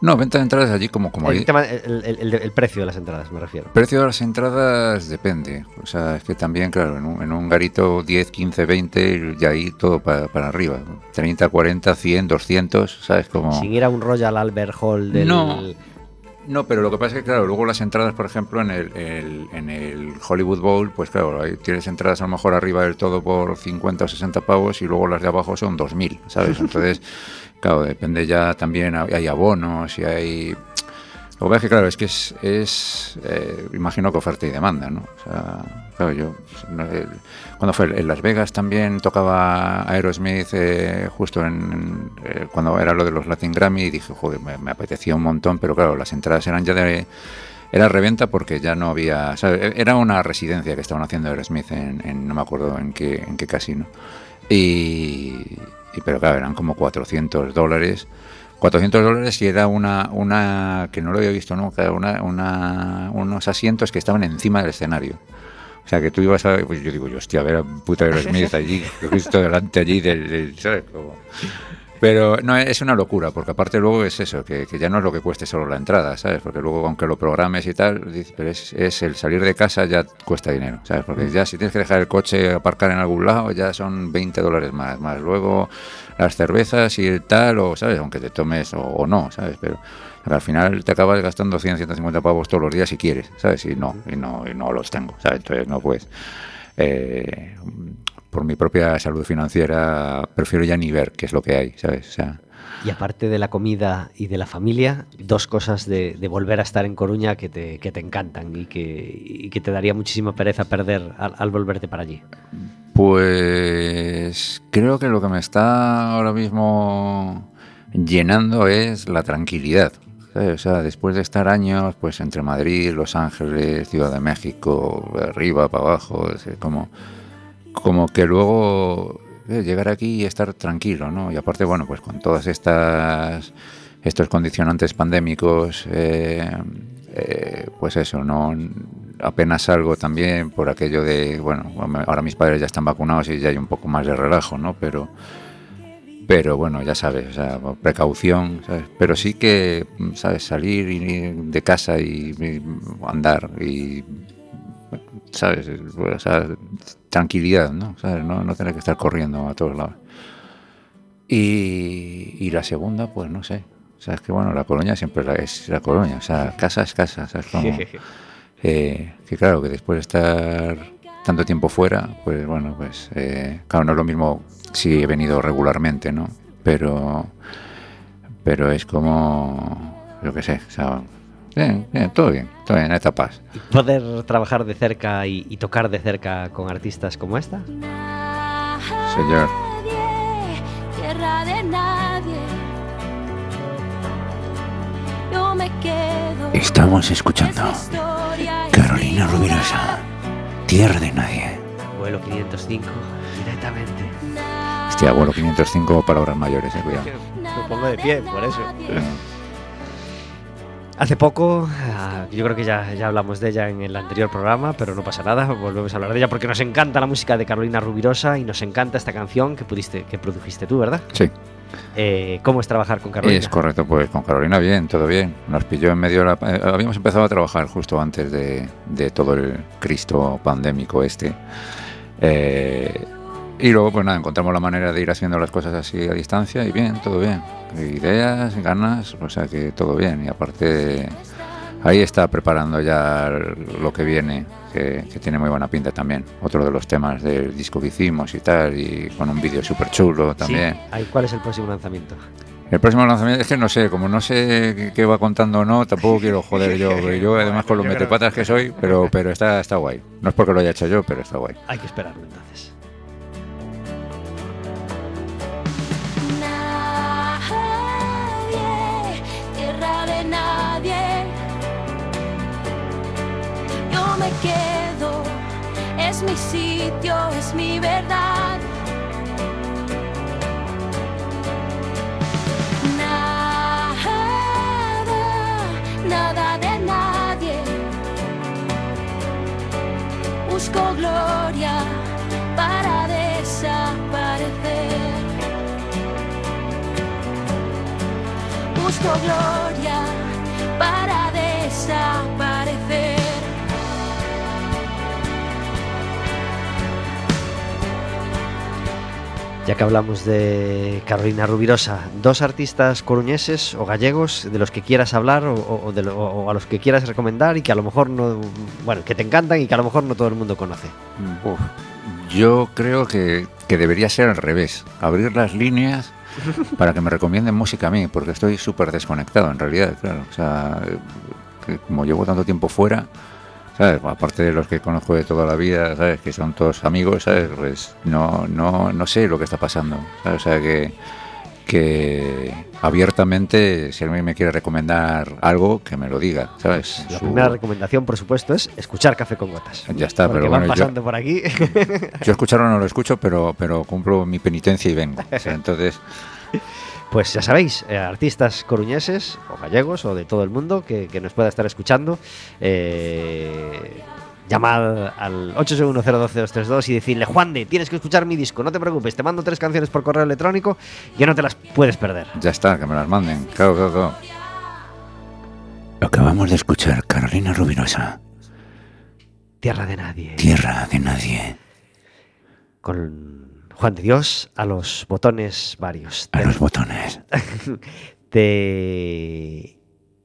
No, 0.00 0.16
venta 0.18 0.36
de 0.38 0.42
entradas 0.44 0.70
allí 0.70 0.88
como, 0.88 1.10
como 1.10 1.30
el, 1.30 1.38
ahí. 1.38 1.44
tema- 1.44 1.64
el- 1.64 2.04
el- 2.04 2.18
el- 2.20 2.34
el 2.34 2.52
precio 2.52 2.82
de 2.82 2.86
las 2.86 2.96
entradas, 2.96 3.32
me 3.32 3.40
refiero. 3.40 3.70
precio 3.72 4.00
de 4.00 4.06
las 4.06 4.20
entradas 4.20 5.08
depende. 5.08 5.64
O 5.82 5.86
sea, 5.86 6.16
es 6.16 6.24
que 6.24 6.34
también, 6.34 6.70
claro, 6.70 6.98
en 6.98 7.06
un, 7.06 7.22
en 7.22 7.32
un 7.32 7.48
garito 7.48 8.02
10, 8.02 8.30
15, 8.30 8.66
20, 8.66 9.36
y 9.40 9.44
ahí 9.46 9.70
todo 9.70 10.00
para, 10.00 10.28
para 10.28 10.48
arriba. 10.48 10.80
30, 11.12 11.48
40, 11.48 11.94
100, 11.94 12.28
200, 12.28 12.98
¿sabes? 13.04 13.28
Como... 13.28 13.58
Sin 13.58 13.72
ir 13.72 13.82
a 13.84 13.88
un 13.88 14.00
Royal 14.02 14.36
Albert 14.36 14.74
Hall 14.80 15.12
del... 15.12 15.26
No. 15.28 15.60
No, 16.46 16.66
pero 16.66 16.82
lo 16.82 16.90
que 16.90 16.98
pasa 16.98 17.16
es 17.16 17.22
que, 17.22 17.24
claro, 17.24 17.46
luego 17.46 17.64
las 17.64 17.80
entradas, 17.80 18.12
por 18.12 18.26
ejemplo, 18.26 18.60
en 18.60 18.70
el, 18.70 18.94
el- 18.94 19.46
en 19.54 19.70
el 19.70 20.12
Hollywood 20.28 20.60
Bowl, 20.60 20.90
pues 20.90 21.08
claro, 21.08 21.40
ahí 21.40 21.56
tienes 21.56 21.86
entradas 21.86 22.20
a 22.20 22.24
lo 22.24 22.28
mejor 22.28 22.52
arriba 22.52 22.82
del 22.82 22.96
todo 22.96 23.22
por 23.22 23.56
50 23.56 24.04
o 24.04 24.08
60 24.08 24.42
pavos 24.42 24.82
y 24.82 24.84
luego 24.84 25.06
las 25.08 25.22
de 25.22 25.28
abajo 25.28 25.56
son 25.56 25.78
2.000, 25.78 26.20
¿sabes? 26.26 26.60
Entonces, 26.60 27.00
claro, 27.64 27.82
depende 27.82 28.26
ya 28.26 28.52
también, 28.52 28.94
hay 28.94 29.26
abonos 29.26 29.98
y 29.98 30.04
hay... 30.04 30.56
Lo 31.40 31.48
que 31.48 31.54
pasa 31.54 31.56
es 31.56 31.62
que, 31.62 31.68
claro, 31.68 31.86
es 31.88 31.96
que 31.96 32.04
es, 32.04 32.34
es 32.42 33.18
eh, 33.24 33.68
imagino 33.72 34.12
que 34.12 34.18
oferta 34.18 34.46
y 34.46 34.50
demanda, 34.50 34.88
¿no? 34.90 35.00
O 35.00 35.24
sea, 35.24 35.64
claro, 35.96 36.12
yo, 36.12 36.34
el- 36.78 37.08
cuando 37.58 37.72
fue 37.72 37.86
en 37.98 38.06
Las 38.06 38.20
Vegas 38.20 38.52
también 38.52 39.00
tocaba 39.00 39.82
Aerosmith 39.90 40.48
eh, 40.52 41.08
justo 41.10 41.44
en, 41.44 42.10
eh, 42.24 42.46
cuando 42.52 42.78
era 42.78 42.92
lo 42.92 43.02
de 43.04 43.10
los 43.10 43.26
Latin 43.26 43.50
Grammy 43.52 43.84
y 43.84 43.90
dije, 43.90 44.12
joder, 44.14 44.40
me, 44.40 44.58
me 44.58 44.70
apetecía 44.72 45.16
un 45.16 45.22
montón, 45.22 45.58
pero 45.58 45.74
claro, 45.74 45.96
las 45.96 46.12
entradas 46.12 46.46
eran 46.46 46.64
ya 46.64 46.74
de... 46.74 47.06
Era 47.72 47.88
reventa 47.88 48.26
porque 48.28 48.60
ya 48.60 48.74
no 48.74 48.90
había... 48.90 49.36
¿sabes? 49.38 49.72
Era 49.74 49.96
una 49.96 50.22
residencia 50.22 50.74
que 50.74 50.82
estaban 50.82 51.02
haciendo 51.02 51.30
Aerosmith 51.30 51.72
en, 51.72 52.00
en- 52.04 52.28
no 52.28 52.34
me 52.34 52.42
acuerdo 52.42 52.78
en 52.78 52.92
qué, 52.92 53.16
en 53.26 53.36
qué 53.38 53.46
casino. 53.46 53.86
Y, 54.48 55.56
y- 55.96 56.00
pero 56.00 56.18
claro, 56.20 56.38
eran 56.38 56.54
como 56.54 56.74
400 56.74 57.54
dólares. 57.54 58.06
400 58.58 59.02
dólares 59.02 59.42
y 59.42 59.46
era 59.46 59.66
una, 59.66 60.08
una 60.12 60.88
que 60.90 61.02
no 61.02 61.12
lo 61.12 61.18
había 61.18 61.30
visto 61.30 61.54
nunca, 61.54 61.90
una, 61.90 62.22
una, 62.22 63.10
unos 63.12 63.46
asientos 63.48 63.92
que 63.92 63.98
estaban 63.98 64.24
encima 64.24 64.60
del 64.60 64.70
escenario. 64.70 65.18
O 65.84 65.88
sea, 65.88 66.00
que 66.00 66.10
tú 66.10 66.22
ibas 66.22 66.46
a... 66.46 66.56
Pues 66.66 66.82
yo 66.82 66.90
digo, 66.90 67.06
hostia, 67.14 67.40
a 67.40 67.42
ver 67.42 67.56
a 67.56 67.62
puta 67.62 68.06
Aerosmith 68.06 68.54
allí, 68.54 68.82
justo 69.10 69.42
delante 69.42 69.80
allí 69.80 70.00
del... 70.00 70.54
¿sabes? 70.58 70.84
Pero 72.04 72.36
no, 72.42 72.54
es 72.54 72.82
una 72.82 72.94
locura, 72.94 73.30
porque 73.30 73.52
aparte 73.52 73.80
luego 73.80 74.04
es 74.04 74.20
eso, 74.20 74.44
que, 74.44 74.66
que 74.66 74.78
ya 74.78 74.90
no 74.90 74.98
es 74.98 75.04
lo 75.04 75.10
que 75.10 75.20
cueste 75.20 75.46
solo 75.46 75.64
la 75.66 75.76
entrada, 75.76 76.18
¿sabes? 76.18 76.42
Porque 76.42 76.60
luego, 76.60 76.86
aunque 76.86 77.06
lo 77.06 77.16
programes 77.16 77.66
y 77.66 77.72
tal, 77.72 78.12
pero 78.36 78.50
es, 78.50 78.74
es 78.74 79.00
el 79.00 79.14
salir 79.14 79.42
de 79.42 79.54
casa 79.54 79.86
ya 79.86 80.04
cuesta 80.22 80.52
dinero, 80.52 80.80
¿sabes? 80.82 81.02
Porque 81.06 81.30
ya 81.30 81.46
si 81.46 81.56
tienes 81.56 81.72
que 81.72 81.78
dejar 81.78 82.00
el 82.00 82.06
coche 82.06 82.52
aparcar 82.52 82.90
en 82.90 82.98
algún 82.98 83.24
lado, 83.24 83.52
ya 83.52 83.72
son 83.72 84.12
20 84.12 84.42
dólares 84.42 84.70
más, 84.70 85.00
más 85.00 85.18
luego 85.18 85.70
las 86.18 86.36
cervezas 86.36 86.98
y 86.98 87.06
el 87.06 87.22
tal, 87.22 87.58
o, 87.58 87.74
¿sabes? 87.74 87.98
Aunque 87.98 88.20
te 88.20 88.28
tomes 88.28 88.74
o, 88.74 88.82
o 88.82 89.06
no, 89.06 89.30
¿sabes? 89.30 89.56
Pero 89.58 89.80
al 90.26 90.42
final 90.42 90.84
te 90.84 90.92
acabas 90.92 91.22
gastando 91.22 91.58
100, 91.58 91.78
150 91.78 92.20
pavos 92.20 92.48
todos 92.48 92.64
los 92.64 92.74
días 92.74 92.86
si 92.86 92.98
quieres, 92.98 93.30
¿sabes? 93.38 93.64
Y 93.64 93.76
no, 93.76 93.96
y 94.06 94.16
no, 94.16 94.44
y 94.46 94.52
no 94.52 94.72
los 94.72 94.90
tengo, 94.90 95.14
¿sabes? 95.22 95.38
Entonces 95.38 95.66
no 95.68 95.80
puedes. 95.80 96.06
Eh, 96.76 97.56
por 98.34 98.44
mi 98.44 98.56
propia 98.56 98.98
salud 98.98 99.24
financiera 99.24 100.28
prefiero 100.34 100.64
ya 100.64 100.76
ni 100.76 100.90
ver 100.90 101.12
qué 101.12 101.26
es 101.26 101.32
lo 101.32 101.40
que 101.40 101.54
hay, 101.56 101.72
¿sabes? 101.76 102.08
O 102.08 102.12
sea, 102.12 102.40
Y 102.84 102.90
aparte 102.90 103.28
de 103.28 103.38
la 103.38 103.48
comida 103.48 104.10
y 104.16 104.26
de 104.26 104.38
la 104.38 104.46
familia, 104.46 105.06
dos 105.16 105.46
cosas 105.46 105.86
de, 105.86 106.16
de 106.18 106.26
volver 106.28 106.58
a 106.58 106.64
estar 106.64 106.84
en 106.84 106.96
Coruña 106.96 107.36
que 107.36 107.48
te, 107.48 107.78
que 107.78 107.92
te 107.92 108.00
encantan 108.00 108.56
y 108.56 108.66
que, 108.66 109.22
y 109.24 109.50
que 109.50 109.60
te 109.60 109.70
daría 109.70 109.94
muchísima 109.94 110.34
pereza 110.34 110.64
perder 110.64 111.12
al, 111.16 111.34
al 111.38 111.50
volverte 111.52 111.86
para 111.86 112.02
allí. 112.02 112.22
Pues 112.92 114.62
creo 114.70 114.98
que 114.98 115.06
lo 115.08 115.20
que 115.20 115.28
me 115.28 115.38
está 115.38 116.10
ahora 116.10 116.32
mismo 116.32 117.52
llenando 117.92 118.66
es 118.66 119.08
la 119.08 119.22
tranquilidad. 119.22 119.92
¿sabes? 120.32 120.54
O 120.54 120.58
sea, 120.58 120.82
después 120.82 121.14
de 121.14 121.22
estar 121.22 121.46
años, 121.46 121.94
pues 122.00 122.18
entre 122.20 122.42
Madrid, 122.42 122.92
Los 122.92 123.14
Ángeles, 123.14 123.88
Ciudad 123.88 124.12
de 124.12 124.18
México, 124.18 125.12
de 125.14 125.22
arriba, 125.22 125.68
para 125.68 125.84
abajo, 125.84 126.28
es 126.32 126.48
como, 126.58 126.88
como 127.74 128.08
que 128.08 128.24
luego 128.24 129.20
eh, 129.48 129.62
llegar 129.62 129.88
aquí 129.88 130.22
y 130.22 130.24
estar 130.24 130.54
tranquilo, 130.54 131.10
¿no? 131.10 131.30
Y 131.30 131.36
aparte, 131.36 131.64
bueno, 131.64 131.86
pues 131.86 132.00
con 132.00 132.18
todas 132.20 132.46
estas 132.46 133.52
estos 134.02 134.28
condicionantes 134.28 134.94
pandémicos, 134.94 135.86
eh, 135.90 136.50
eh, 137.08 137.66
pues 137.78 137.96
eso, 137.96 138.22
no 138.22 138.54
apenas 139.20 139.62
salgo 139.62 139.96
también 139.96 140.50
por 140.50 140.68
aquello 140.68 141.02
de, 141.02 141.40
bueno, 141.40 141.72
ahora 142.06 142.20
mis 142.20 142.36
padres 142.36 142.60
ya 142.60 142.66
están 142.66 142.84
vacunados 142.84 143.28
y 143.28 143.38
ya 143.38 143.48
hay 143.48 143.56
un 143.56 143.66
poco 143.66 143.88
más 143.88 144.06
de 144.06 144.14
relajo, 144.14 144.58
¿no? 144.58 144.74
Pero 144.78 145.08
pero 146.26 146.56
bueno, 146.56 146.82
ya 146.82 146.94
sabes, 146.94 147.28
o 147.28 147.32
sea, 147.32 147.60
precaución, 147.82 148.62
¿sabes? 148.66 148.84
Pero 148.98 149.14
sí 149.14 149.34
que, 149.34 149.86
¿sabes? 150.14 150.44
Salir 150.44 150.88
de 151.50 151.62
casa 151.62 151.98
y 151.98 152.34
andar 153.06 153.50
y, 153.60 154.02
¿sabes? 155.34 155.68
O 155.68 156.18
sea, 156.18 156.46
tranquilidad, 157.10 157.72
¿no? 157.72 157.96
¿Sabes? 157.98 158.24
No, 158.24 158.42
no 158.42 158.54
tener 158.54 158.72
que 158.72 158.78
estar 158.78 158.96
corriendo 158.96 159.48
a 159.48 159.54
todos 159.54 159.76
lados. 159.76 159.94
Y, 161.28 162.36
y 162.38 162.50
la 162.50 162.62
segunda, 162.62 163.12
pues 163.12 163.30
no 163.30 163.42
sé. 163.42 163.64
O 163.98 164.00
sea, 164.00 164.14
es 164.14 164.20
que 164.20 164.32
bueno, 164.32 164.52
la 164.52 164.64
colonia 164.64 164.94
siempre 164.96 165.24
la- 165.24 165.34
es 165.34 165.68
la 165.68 165.80
colonia. 165.80 166.16
O 166.18 166.20
sea, 166.20 166.54
casa 166.56 166.82
es 166.82 166.92
casa, 166.94 167.26
¿sabes? 167.26 167.46
Como, 167.46 167.68
eh, 168.62 169.14
que 169.26 169.36
claro, 169.36 169.62
que 169.62 169.68
después 169.70 169.96
de 169.96 170.00
estar 170.00 170.76
tanto 171.24 171.44
tiempo 171.44 171.68
fuera, 171.68 172.08
pues 172.24 172.46
bueno, 172.46 172.74
pues 172.76 173.10
eh, 173.14 173.60
claro, 173.66 173.84
no 173.86 173.92
es 173.92 173.96
lo 173.96 174.04
mismo 174.04 174.42
si 174.72 175.02
he 175.02 175.06
venido 175.06 175.40
regularmente, 175.40 176.12
¿no? 176.12 176.28
Pero, 176.62 177.26
pero 178.42 178.70
es 178.70 178.84
como, 178.84 180.18
yo 180.22 180.32
qué 180.34 180.42
sé, 180.42 180.60
o 180.66 180.70
sea, 180.70 181.02
bien, 181.54 181.86
bien, 181.92 182.10
todo 182.10 182.30
bien, 182.30 182.48
todo 182.66 182.76
bien, 182.78 182.92
etapas. 182.92 183.40
Y 183.54 183.58
poder 183.58 184.22
trabajar 184.24 184.64
de 184.64 184.74
cerca 184.74 185.26
y, 185.26 185.46
y 185.48 185.56
tocar 185.56 185.88
de 185.88 185.98
cerca 185.98 186.48
con 186.50 186.70
artistas 186.70 187.16
como 187.16 187.38
esta. 187.38 187.60
Señor. 189.14 189.48
Nadie, 189.48 190.62
tierra 191.00 191.44
de 191.44 191.62
nadie. 191.62 192.36
Yo 195.32 195.54
me 195.54 195.70
quedo. 195.80 196.50
Estamos 196.52 197.10
escuchando 197.10 197.62
Carolina 198.70 199.26
Rubirosa, 199.26 199.98
Tierra 200.66 200.98
de 201.00 201.12
Nadie. 201.12 201.60
Vuelo 201.98 202.20
505, 202.20 202.84
directamente. 203.38 204.04
Hostia, 204.88 205.12
vuelo 205.12 205.32
505 205.32 206.04
palabras 206.04 206.36
mayores, 206.36 206.74
eh, 206.74 206.80
cuidado. 206.84 207.04
Me 207.40 207.68
pongo 207.68 207.86
de 207.86 207.96
pie, 207.96 208.22
por 208.22 208.44
eso. 208.44 208.60
Hace 210.96 211.16
poco, 211.16 211.68
ah, 211.92 212.26
yo 212.30 212.44
creo 212.44 212.54
que 212.56 212.62
ya, 212.62 212.94
ya 212.94 213.08
hablamos 213.08 213.40
de 213.40 213.48
ella 213.48 213.68
en 213.68 213.82
el 213.82 213.96
anterior 213.96 214.30
programa, 214.30 214.74
pero 214.74 214.94
no 214.94 215.02
pasa 215.02 215.24
nada, 215.24 215.46
volvemos 215.46 215.92
a 215.92 215.96
hablar 215.96 216.12
de 216.12 216.18
ella 216.18 216.28
porque 216.28 216.46
nos 216.46 216.60
encanta 216.60 217.00
la 217.00 217.06
música 217.06 217.36
de 217.36 217.44
Carolina 217.44 217.80
Rubirosa 217.80 218.38
y 218.38 218.44
nos 218.44 218.62
encanta 218.62 218.96
esta 218.96 219.12
canción 219.12 219.56
que 219.56 219.64
pudiste, 219.64 220.04
que 220.04 220.18
produjiste 220.18 220.66
tú, 220.68 220.78
¿verdad? 220.78 221.00
Sí, 221.12 221.30
Eh, 221.96 222.38
¿Cómo 222.44 222.60
es 222.60 222.68
trabajar 222.68 223.00
con 223.00 223.10
Carolina? 223.10 223.36
es 223.40 223.48
correcto, 223.48 223.84
pues 223.84 224.08
con 224.08 224.22
Carolina 224.22 224.60
bien, 224.60 224.86
todo 224.86 225.08
bien. 225.08 225.34
Nos 225.48 225.64
pilló 225.64 225.90
en 225.90 225.98
medio 225.98 226.20
de 226.20 226.26
la... 226.26 226.38
eh, 226.42 226.60
habíamos 226.62 226.94
empezado 226.96 227.24
a 227.24 227.28
trabajar 227.28 227.66
justo 227.66 228.00
antes 228.00 228.30
de, 228.30 228.68
de 228.86 229.10
todo 229.10 229.34
el 229.34 229.58
Cristo 229.80 230.38
pandémico 230.44 231.02
este. 231.02 231.34
Eh, 232.20 233.04
y 233.58 233.70
luego, 233.70 233.92
pues 233.92 234.04
nada, 234.04 234.18
encontramos 234.18 234.52
la 234.52 234.60
manera 234.60 234.92
de 234.92 235.00
ir 235.00 235.10
haciendo 235.10 235.38
las 235.38 235.50
cosas 235.50 235.74
así 235.74 236.02
a 236.08 236.12
distancia 236.12 236.64
y 236.64 236.72
bien, 236.72 237.00
todo 237.02 237.18
bien. 237.20 237.42
Ideas, 237.78 238.54
ganas, 238.62 239.16
o 239.20 239.28
sea 239.28 239.46
que 239.46 239.72
todo 239.72 239.94
bien. 239.96 240.24
Y 240.24 240.28
aparte, 240.28 241.08
ahí 241.82 242.00
está 242.00 242.28
preparando 242.28 242.80
ya 242.80 243.30
lo 243.80 243.92
que 243.92 244.04
viene, 244.04 244.46
que, 244.72 245.04
que 245.12 245.18
tiene 245.18 245.38
muy 245.38 245.50
buena 245.50 245.68
pinta 245.68 245.90
también. 245.92 246.24
Otro 246.42 246.64
de 246.64 246.70
los 246.70 246.86
temas 246.86 247.22
del 247.22 247.56
disco 247.56 247.80
que 247.80 247.88
hicimos 247.88 248.34
y 248.34 248.40
tal, 248.40 248.78
y 248.78 249.08
con 249.16 249.28
un 249.28 249.40
vídeo 249.40 249.62
súper 249.62 249.90
chulo 249.90 250.32
Sí. 250.32 250.38
también. 250.38 250.80
Ahí, 250.90 251.08
¿Cuál 251.10 251.24
es 251.26 251.32
el 251.32 251.40
próximo 251.40 251.66
lanzamiento? 251.68 252.14
El 252.70 252.80
próximo 252.80 253.06
lanzamiento 253.06 253.42
es 253.42 253.46
que 253.46 253.56
no 253.56 253.68
sé, 253.68 253.88
como 253.90 254.08
no 254.08 254.20
sé 254.20 254.92
qué- 254.94 255.04
va 255.04 255.18
contando 255.18 255.60
o 255.60 255.64
no, 255.64 255.86
tampoco 255.86 256.18
quiero 256.18 256.42
joder 256.42 256.76
yo. 256.76 256.90
Yo 257.12 257.36
además 257.36 257.64
con 257.66 257.76
los 257.76 257.86
metepatas 257.86 258.32
que 258.34 258.44
soy, 258.44 258.72
pero 258.80 259.08
pero 259.12 259.30
está 259.30 259.60
está 259.60 259.76
guay. 259.76 260.02
No 260.22 260.30
es 260.30 260.34
porque 260.34 260.52
lo 260.52 260.60
haya 260.60 260.70
hecho 260.70 260.86
yo, 260.88 261.02
pero 261.04 261.20
está 261.20 261.38
guay. 261.38 261.54
Hay 261.68 261.78
que 261.78 261.86
esperarlo 261.86 262.22
entonces. 262.24 262.72
Me 274.18 274.30
quedo, 274.40 275.22
es 275.98 276.22
mi 276.22 276.36
sitio, 276.36 277.16
es 277.36 277.52
mi 277.52 277.80
verdad. 277.80 278.58
Nada, 282.96 284.06
nada 286.08 286.58
de 286.58 286.78
nadie. 286.78 287.58
Busco 290.48 290.94
gloria 290.94 291.82
para 292.54 293.08
desaparecer. 293.08 294.94
busco 298.76 299.12
gloria 299.24 299.53
Ya 309.66 309.76
que 309.76 309.82
hablamos 309.84 310.26
de 310.26 311.02
Carolina 311.06 311.46
Rubirosa, 311.46 312.00
dos 312.22 312.42
artistas 312.42 313.02
coruñeses 313.02 313.74
o 313.74 313.86
gallegos 313.86 314.46
de 314.52 314.58
los 314.58 314.70
que 314.70 314.82
quieras 314.82 315.14
hablar 315.14 315.46
o, 315.46 315.54
o- 315.86 315.90
de 315.92 316.02
lo- 316.02 316.18
o 316.18 316.50
a 316.50 316.54
los 316.54 316.66
que 316.66 316.78
quieras 316.78 317.08
recomendar 317.08 317.56
y 317.56 317.62
que 317.62 317.72
a 317.72 317.74
lo 317.74 317.82
mejor 317.82 318.10
no, 318.10 318.42
bueno, 318.84 319.02
que 319.06 319.14
te 319.14 319.22
encantan 319.22 319.62
y 319.62 319.66
que 319.66 319.72
a 319.72 319.78
lo 319.78 319.84
mejor 319.84 320.04
no 320.04 320.14
todo 320.16 320.28
el 320.28 320.34
mundo 320.34 320.54
conoce. 320.58 320.88
Uf, 321.44 321.58
yo 322.28 322.68
creo 322.74 323.06
que, 323.06 323.46
que 323.66 323.78
debería 323.78 324.10
ser 324.10 324.28
al 324.28 324.36
revés, 324.36 324.84
abrir 325.00 325.34
las 325.34 325.54
líneas 325.54 326.12
para 326.76 326.92
que 326.92 327.00
me 327.00 327.08
recomienden 327.08 327.54
música 327.54 327.86
a 327.86 327.90
mí, 327.90 328.06
porque 328.06 328.32
estoy 328.32 328.58
súper 328.58 328.92
desconectado 328.92 329.50
en 329.50 329.58
realidad, 329.58 329.94
claro. 329.98 330.24
O 330.30 330.34
sea, 330.34 330.82
eh, 331.68 331.78
como 331.88 332.04
llevo 332.04 332.26
tanto 332.26 332.44
tiempo 332.44 332.68
fuera, 332.68 333.06
¿sabes? 333.76 334.00
Aparte 334.04 334.42
de 334.42 334.52
los 334.52 334.66
que 334.66 334.80
conozco 334.80 335.14
de 335.14 335.24
toda 335.24 335.46
la 335.46 335.56
vida, 335.56 335.94
¿sabes? 335.96 336.20
Que 336.20 336.32
son 336.32 336.52
todos 336.54 336.84
amigos, 336.84 337.24
¿sabes? 337.24 337.48
Pues 337.56 337.94
no, 338.04 338.46
no, 338.48 338.92
no 338.92 339.06
sé 339.06 339.26
lo 339.28 339.38
que 339.38 339.44
está 339.44 339.56
pasando, 339.56 339.96
¿sabes? 340.22 340.40
O 340.40 340.44
sea, 340.44 340.60
que, 340.60 340.92
que 341.66 342.52
abiertamente, 342.82 343.92
si 343.92 344.04
alguien 344.04 344.24
me 344.24 344.34
quiere 344.34 344.52
recomendar 344.52 345.36
algo, 345.40 345.82
que 345.82 345.96
me 345.96 346.08
lo 346.08 346.18
diga, 346.18 346.50
¿sabes? 346.58 347.04
La 347.10 347.18
Su- 347.18 347.24
primera 347.26 347.48
recomendación, 347.48 348.04
por 348.04 348.16
supuesto, 348.16 348.54
es 348.54 348.70
escuchar 348.76 349.16
Café 349.16 349.36
con 349.36 349.50
Gotas. 349.50 349.84
Ya 349.96 350.06
está, 350.06 350.26
Porque 350.26 350.40
pero 350.42 350.50
van 350.50 350.60
bueno, 350.62 350.74
yo- 350.74 350.80
pasando 350.80 351.02
por 351.02 351.14
aquí. 351.14 351.42
Yo 352.24 352.32
escucharlo 352.32 352.68
no 352.68 352.78
lo 352.78 352.84
escucho, 352.86 353.16
pero, 353.16 353.54
pero 353.58 353.84
cumplo 353.84 354.24
mi 354.26 354.38
penitencia 354.38 354.90
y 354.90 354.94
vengo. 354.94 355.22
O 355.32 355.38
sea, 355.38 355.54
entonces, 355.54 355.98
Pues 357.14 357.32
ya 357.32 357.42
sabéis, 357.42 357.84
eh, 357.88 357.96
artistas 357.96 358.64
coruñeses 358.64 359.38
o 359.48 359.56
gallegos 359.56 360.04
o 360.04 360.16
de 360.16 360.24
todo 360.24 360.42
el 360.42 360.50
mundo 360.50 360.84
que, 360.84 361.06
que 361.06 361.20
nos 361.20 361.32
pueda 361.32 361.48
estar 361.48 361.64
escuchando, 361.64 362.18
eh, 362.60 364.02
llamad 364.48 365.12
al 365.16 365.54
861-012-232 365.54 366.88
y 366.88 366.94
decirle, 366.94 367.24
Juan 367.24 367.52
de, 367.52 367.66
tienes 367.66 367.88
que 367.88 367.94
escuchar 367.94 368.26
mi 368.26 368.34
disco, 368.34 368.64
no 368.64 368.72
te 368.72 368.80
preocupes, 368.80 369.14
te 369.14 369.22
mando 369.22 369.44
tres 369.44 369.60
canciones 369.60 369.90
por 369.90 370.02
correo 370.02 370.24
electrónico 370.24 370.76
y 371.16 371.24
no 371.24 371.36
te 371.36 371.42
las 371.42 371.54
puedes 371.54 371.96
perder. 371.96 372.26
ya 372.40 372.50
está, 372.50 372.80
que 372.80 372.86
me 372.86 372.96
las 372.96 373.06
manden. 373.06 373.44
Claro, 373.54 373.76
claro, 373.76 373.92
claro. 373.92 374.14
Acabamos 376.00 376.50
de 376.50 376.56
escuchar 376.56 377.06
Carolina 377.06 377.52
Rubirosa, 377.52 378.20
Tierra 379.60 379.86
de 379.86 379.96
nadie. 379.96 380.34
Tierra 380.34 380.88
de 380.90 380.98
Nadie, 380.98 381.56
Con 382.80 383.53
Juan 383.76 383.94
de 383.94 384.02
Dios 384.02 384.50
a 384.54 384.64
los 384.64 385.06
botones 385.08 385.76
varios. 385.78 386.28
a 386.32 386.42
los 386.42 386.58
botones. 386.58 387.20
te 388.30 389.78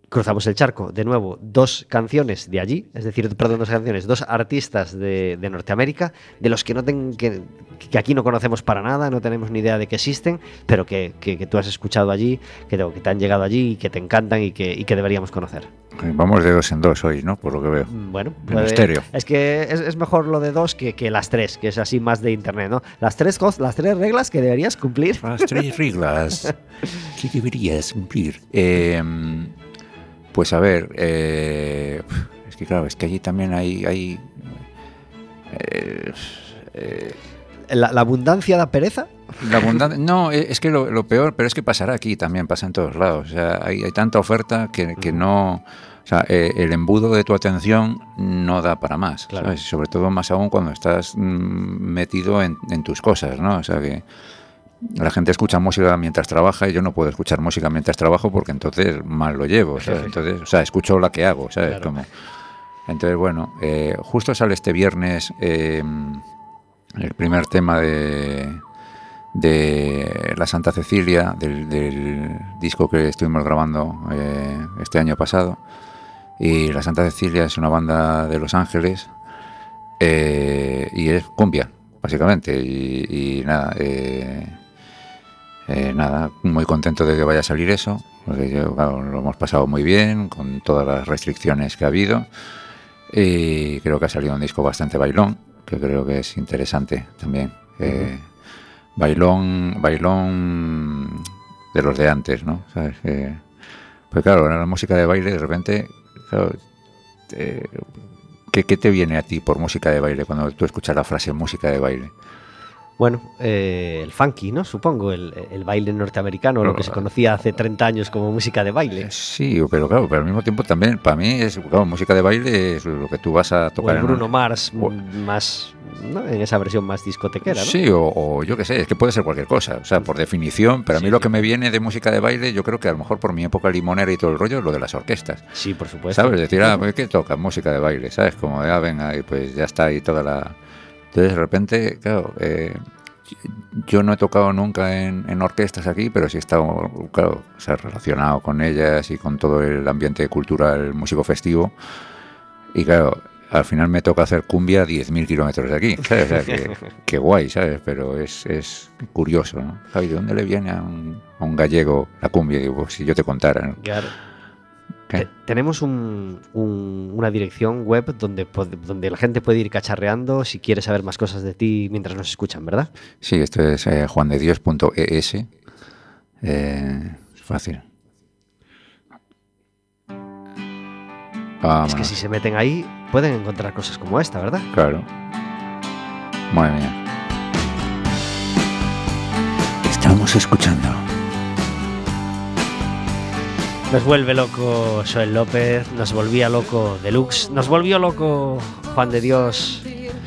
cruzamos 0.10 0.45
el 0.48 0.56
charco, 0.56 0.91
de 0.91 1.06
nuevo, 1.06 1.38
dos 1.41 1.86
canciones 1.88 2.50
de 2.50 2.60
allí, 2.60 2.89
es 2.93 3.04
decir, 3.04 3.30
perdón, 3.36 3.60
dos 3.60 3.69
canciones, 3.69 4.08
dos 4.08 4.24
artistas 4.28 4.98
de, 4.98 5.38
de 5.39 5.50
Norteamérica, 5.50 6.13
de 6.39 6.50
los 6.50 6.63
que, 6.63 6.74
no 6.74 6.84
ten- 6.84 7.15
que, 7.15 7.41
que 7.89 7.98
aquí 7.98 8.13
no 8.15 8.24
conocemos 8.24 8.62
para 8.63 8.82
nada, 8.82 9.10
no 9.10 9.22
tenemos 9.22 9.52
ni 9.52 9.60
idea 9.60 9.78
de 9.78 9.88
que 9.88 9.95
existen, 9.95 10.39
pero 10.65 10.86
que, 10.86 11.13
que- 11.19 11.38
que 11.38 11.45
tú 11.48 11.58
has 11.58 11.67
escuchado 11.67 12.12
allí, 12.12 12.39
que 12.67 12.78
te, 12.78 12.91
que 12.93 13.00
te 13.00 13.10
han 13.10 13.19
llegado 13.19 13.43
allí 13.43 13.72
y 13.72 13.76
que 13.76 13.89
te 13.89 14.00
encantan 14.00 14.41
y 14.41 14.52
que, 14.52 14.74
y 14.74 14.84
que 14.86 14.95
deberíamos 14.95 15.32
conocer. 15.32 15.63
Eh, 16.04 16.12
Vamos 16.13 16.43
de 16.43 16.52
dos 16.54 16.72
en 16.72 16.82
dos 16.82 17.04
hoy, 17.04 17.22
¿no? 17.24 17.36
Por 17.36 17.54
lo 17.54 17.62
que 17.62 17.67
veo. 17.67 17.86
Mm, 17.86 18.12
Bueno, 18.12 18.34
En 18.50 18.58
estéreo. 18.60 19.02
es 19.13 19.26
que 19.26 19.63
es, 19.63 19.80
es 19.82 19.95
mejor 19.98 20.26
lo 20.28 20.39
de 20.39 20.52
dos 20.52 20.74
que, 20.76 20.93
que 20.93 21.12
las 21.12 21.30
tres, 21.30 21.58
que 21.58 21.67
es 21.67 21.78
así 21.78 22.00
más 22.00 22.22
de 22.22 22.32
internet, 22.32 22.69
¿no? 22.72 22.82
Las 23.02 23.15
tres, 23.17 23.38
las 23.60 23.76
tres 23.76 23.98
reglas 23.98 24.30
que 24.32 24.41
deberías 24.41 24.78
cumplir. 24.78 25.19
Las 25.24 25.41
tres 25.45 25.78
reglas 25.78 26.56
que 27.22 27.30
deberías 27.34 27.91
cumplir. 27.93 28.39
Eh, 28.54 29.04
pues 30.32 30.54
a 30.54 30.60
ver, 30.60 30.89
eh, 30.96 32.02
es 32.48 32.56
que 32.56 32.65
claro, 32.65 32.86
es 32.86 32.96
que 32.96 33.06
allí 33.06 33.20
también 33.20 33.54
hay... 33.54 33.86
hay 33.86 34.20
eh, 35.54 36.12
eh, 36.74 37.13
La, 37.70 37.92
la 37.92 38.02
abundancia 38.02 38.58
da 38.58 38.72
pereza. 38.72 39.08
la 39.50 39.58
abundancia... 39.58 39.98
No, 40.00 40.32
eh, 40.32 40.48
es 40.50 40.60
que 40.60 40.70
lo, 40.70 40.89
lo 40.89 41.08
peor, 41.08 41.36
pero 41.36 41.48
es 41.48 41.54
que 41.54 41.63
pasará 41.63 41.94
aquí 41.94 42.15
también, 42.15 42.48
pasa 42.48 42.65
en 42.65 42.74
todos 42.74 42.96
lados. 42.96 43.28
O 43.30 43.32
sea, 43.32 43.60
hay, 43.63 43.84
hay 43.84 43.92
tanta 43.92 44.20
oferta 44.20 44.70
que, 44.72 44.96
que 44.96 45.12
no... 45.12 45.63
O 46.04 46.08
sea, 46.10 46.26
eh, 46.28 46.54
el 46.56 46.74
embudo 46.74 47.13
de 47.13 47.24
tu 47.24 47.36
atención 47.36 48.00
no 48.18 48.63
da 48.63 48.80
para 48.80 48.98
más, 48.98 49.28
Claro. 49.28 49.56
sobre 49.58 49.88
todo 49.88 50.10
más 50.10 50.32
aún 50.32 50.50
cuando 50.50 50.72
estás 50.72 51.13
mm, 51.15 51.20
metido 51.22 52.42
en, 52.42 52.58
en 52.72 52.82
tus 52.84 53.00
cosas, 53.00 53.39
¿no? 53.39 53.58
O 53.58 53.63
sea 53.63 53.80
que 53.80 54.02
la 54.96 55.12
gente 55.12 55.32
escucha 55.32 55.60
música 55.60 55.96
mientras 55.98 56.28
trabaja 56.28 56.68
y 56.68 56.74
yo 56.74 56.82
no 56.82 56.94
puedo 56.94 57.10
escuchar 57.10 57.42
música 57.42 57.70
mientras 57.70 57.98
trabajo 57.98 58.32
porque 58.32 58.52
entonces 58.52 59.04
mal 59.04 59.38
lo 59.38 59.46
llevo, 59.46 59.80
¿sabes? 59.80 60.04
Entonces, 60.06 60.42
o 60.42 60.46
sea, 60.46 60.62
escucho 60.62 61.00
la 61.00 61.12
que 61.12 61.26
hago, 61.26 61.52
¿sabes? 61.52 61.72
Claro. 61.72 61.84
Como, 61.84 62.06
entonces, 62.88 63.18
bueno, 63.18 63.54
eh, 63.62 63.96
justo 64.00 64.34
sale 64.34 64.54
este 64.56 64.74
viernes 64.74 65.32
eh, 65.39 65.84
el 66.98 67.13
primer 67.13 67.46
tema 67.46 67.80
de, 67.80 68.52
de 69.34 70.34
La 70.36 70.48
Santa 70.48 70.72
Cecilia, 70.72 71.36
del, 71.38 71.70
del 71.70 72.39
disco 72.60 72.89
que 72.89 73.10
estuvimos 73.10 73.44
grabando 73.44 73.96
eh, 74.12 74.58
este 74.82 74.98
año 74.98 75.15
pasado. 75.15 75.60
Y 76.39 76.72
La 76.72 76.82
Santa 76.82 77.04
Cecilia 77.04 77.44
es 77.44 77.58
una 77.58 77.70
banda 77.70 78.26
de 78.28 78.39
Los 78.39 78.54
Ángeles 78.56 79.10
eh, 80.00 80.89
y 80.94 81.10
es 81.10 81.26
cumbia, 81.26 81.70
básicamente. 82.02 82.60
Y, 82.60 83.39
y 83.39 83.44
nada, 83.46 83.76
eh, 85.69 85.89
eh, 85.89 85.93
nada, 85.93 86.32
muy 86.43 86.65
contento 86.65 87.05
de 87.05 87.15
que 87.15 87.23
vaya 87.23 87.39
a 87.41 87.43
salir 87.43 87.69
eso, 87.69 88.03
porque 88.25 88.49
yo, 88.49 88.75
claro, 88.75 89.01
lo 89.01 89.19
hemos 89.19 89.38
pasado 89.38 89.67
muy 89.67 89.84
bien 89.84 90.29
con 90.29 90.62
todas 90.62 90.86
las 90.86 91.08
restricciones 91.08 91.77
que 91.77 91.86
ha 91.86 91.88
habido. 91.88 92.25
Y 93.12 93.79
creo 93.82 93.99
que 93.99 94.05
ha 94.05 94.10
salido 94.10 94.36
un 94.36 94.41
disco 94.41 94.62
bastante 94.62 94.97
bailón, 94.97 95.38
que 95.65 95.79
creo 95.79 96.05
que 96.05 96.19
es 96.19 96.38
interesante 96.38 97.05
también. 97.19 97.51
Eh, 97.79 98.19
bailón, 98.95 99.75
bailón 99.82 101.23
de 101.73 101.82
los 101.82 101.97
de 101.97 102.10
antes, 102.10 102.43
¿no? 102.43 102.63
¿Sabes? 102.73 102.97
Que- 103.01 103.34
pues 104.12 104.23
claro, 104.23 104.49
la 104.49 104.65
música 104.65 104.95
de 104.95 105.05
baile, 105.05 105.32
de 105.32 105.38
repente, 105.38 105.88
claro, 106.29 106.51
te- 107.27 107.69
¿qué, 108.51 108.63
qué 108.63 108.75
te 108.77 108.89
viene 108.89 109.17
a 109.17 109.21
ti 109.23 109.39
por 109.39 109.60
música 109.60 109.91
de 109.91 109.99
baile 109.99 110.25
cuando 110.25 110.49
tú 110.51 110.65
escuchas 110.65 110.95
la 110.95 111.03
frase 111.03 111.32
música 111.32 111.69
de 111.71 111.79
baile? 111.79 112.12
Bueno, 112.99 113.21
eh, 113.39 114.01
el 114.03 114.12
funky, 114.12 114.51
¿no? 114.51 114.65
Supongo, 114.65 115.13
el, 115.13 115.33
el 115.51 115.63
baile 115.63 115.93
norteamericano, 115.93 116.65
lo 116.65 116.75
que 116.75 116.83
se 116.83 116.91
conocía 116.91 117.33
hace 117.33 117.53
30 117.53 117.85
años 117.85 118.09
como 118.09 118.29
música 118.31 118.62
de 118.62 118.71
baile. 118.71 119.09
Sí, 119.09 119.62
pero 119.71 119.88
claro, 119.88 120.07
pero 120.09 120.19
al 120.19 120.25
mismo 120.25 120.41
tiempo 120.43 120.63
también, 120.63 120.97
para 120.97 121.15
mí, 121.15 121.39
es 121.41 121.57
claro, 121.57 121.85
música 121.85 122.13
de 122.13 122.21
baile 122.21 122.75
es 122.75 122.85
lo 122.85 123.07
que 123.07 123.17
tú 123.17 123.31
vas 123.31 123.53
a 123.53 123.67
O 123.67 123.71
tocar 123.71 123.95
el 123.95 124.03
Bruno 124.03 124.25
un- 124.25 124.31
Mars 124.31 124.73
o- 124.77 124.89
más, 124.91 125.73
¿no? 126.13 126.27
En 126.27 126.41
esa 126.41 126.57
versión 126.57 126.83
más 126.83 127.05
discotequera, 127.05 127.62
¿no? 127.62 127.65
Sí, 127.71 127.88
o, 127.88 128.12
o 128.13 128.43
yo 128.43 128.57
qué 128.57 128.65
sé, 128.65 128.81
es 128.81 128.88
que 128.88 128.97
puede 128.97 129.13
ser 129.13 129.23
cualquier 129.23 129.47
cosa, 129.47 129.79
o 129.81 129.85
sea, 129.85 130.01
por 130.01 130.17
definición, 130.17 130.83
pero 130.83 130.97
a 130.97 130.99
mí 130.99 131.07
Sí, 131.07 131.12
lo 131.12 131.19
sí. 131.19 131.23
que 131.23 131.29
me 131.29 131.39
viene 131.39 131.71
de 131.71 131.79
música 131.79 132.12
de 132.12 132.19
baile, 132.19 132.51
yo 132.51 132.65
creo 132.65 132.81
que 132.81 132.89
a 132.89 132.91
lo 132.91 132.97
mejor 132.97 133.17
por 133.17 133.31
mi 133.31 133.45
época 133.45 133.69
limonera 133.69 134.12
y 134.12 134.17
todo 134.17 134.31
el 134.31 134.38
rollo, 134.38 134.57
es 134.59 134.63
lo 134.65 134.73
de 134.73 134.79
las 134.79 134.93
orquestas. 134.93 135.41
Sí, 135.53 135.73
por 135.73 135.88
supuesto. 135.88 136.21
¿Sabes? 136.21 136.38
Decir, 136.41 136.62
ah, 136.63 136.77
pues, 136.77 136.93
¿qué 136.93 137.07
toca? 137.07 137.38
Música 137.38 137.71
de 137.71 137.79
baile, 137.79 138.12
¿sabes? 138.12 138.35
Como, 138.35 138.59
ah, 138.62 138.79
venga, 138.79 139.15
y 139.15 139.21
pues 139.21 139.55
ya 139.55 139.63
está 139.63 139.85
ahí 139.85 140.01
toda 140.01 140.21
la... 140.21 140.51
Entonces, 141.10 141.34
de 141.34 141.39
repente, 141.39 142.00
claro, 142.00 142.34
eh, 142.39 142.76
yo 143.88 144.04
no 144.04 144.13
he 144.13 144.17
tocado 144.17 144.54
nunca 144.54 145.04
en, 145.04 145.26
en 145.30 145.41
orquestas 145.41 145.88
aquí, 145.88 146.10
pero 146.10 146.30
sí 146.30 146.38
he 146.38 146.39
estado, 146.39 147.10
claro, 147.12 147.43
o 147.58 147.60
sea, 147.60 147.76
relacionado 147.76 148.39
con 148.39 148.62
ellas 148.62 149.10
y 149.12 149.17
con 149.17 149.38
todo 149.38 149.62
el 149.62 149.88
ambiente 149.88 150.28
cultural 150.28 150.93
músico 150.93 151.24
festivo. 151.24 151.72
Y 152.74 152.86
claro, 152.86 153.22
al 153.52 153.65
final 153.65 153.88
me 153.88 154.02
toca 154.02 154.24
hacer 154.24 154.43
cumbia 154.43 154.84
a 154.84 154.86
10.000 154.86 155.26
kilómetros 155.26 155.69
de 155.69 155.76
aquí, 155.76 155.95
¿sabes? 156.04 156.26
O 156.26 156.28
sea, 156.28 156.43
que, 156.43 156.72
que 157.06 157.17
guay, 157.17 157.50
¿sabes? 157.50 157.82
Pero 157.84 158.17
es, 158.19 158.45
es 158.45 158.91
curioso, 159.12 159.60
¿no? 159.60 159.80
Javi, 159.91 160.08
¿de 160.08 160.15
dónde 160.15 160.34
le 160.36 160.43
viene 160.43 160.72
a 160.72 160.82
un, 160.82 161.22
a 161.39 161.43
un 161.43 161.56
gallego 161.56 162.08
la 162.22 162.30
cumbia? 162.30 162.60
Digo, 162.60 162.76
pues, 162.76 162.93
si 162.93 163.06
yo 163.06 163.15
te 163.15 163.24
contara, 163.24 163.65
¿no? 163.65 163.76
Claro. 163.82 164.08
Tenemos 165.45 165.82
un- 165.82 166.39
un- 166.54 167.12
una 167.15 167.32
dirección 167.32 167.84
web 167.86 168.15
donde, 168.17 168.45
donde 168.86 169.10
la 169.10 169.17
gente 169.17 169.41
puede 169.41 169.58
ir 169.60 169.69
cacharreando 169.72 170.45
si 170.45 170.60
quiere 170.60 170.82
saber 170.84 171.02
más 171.02 171.17
cosas 171.17 171.41
de 171.41 171.56
ti 171.56 171.88
mientras 171.89 172.15
nos 172.15 172.30
escuchan, 172.30 172.63
¿verdad? 172.65 172.91
Sí, 173.19 173.38
esto 173.38 173.62
es 173.67 173.88
eh, 173.88 174.06
juandedios.es. 174.08 175.34
Eh, 176.43 177.15
es 177.36 177.41
fácil. 177.41 177.82
Vámonos, 181.62 181.89
Es 181.89 181.95
que 181.95 182.04
si 182.06 182.15
se 182.15 182.30
meten 182.30 182.56
ahí 182.56 182.86
pueden 183.12 183.34
encontrar 183.34 183.74
cosas 183.74 183.98
como 183.98 184.19
esta, 184.22 184.39
¿verdad? 184.39 184.62
Claro. 184.74 185.04
Madre 186.54 186.76
mía. 186.78 187.06
Estamos 189.89 190.36
escuchando. 190.36 190.88
Nos 193.91 194.04
vuelve 194.06 194.34
loco 194.36 195.04
Joel 195.12 195.34
López, 195.34 195.91
nos 195.93 196.13
volvía 196.13 196.47
loco 196.47 196.99
Deluxe, 197.02 197.49
nos 197.49 197.67
volvió 197.67 197.97
loco 197.97 198.60
Juan 198.93 199.10
de 199.10 199.19
Dios, 199.19 199.82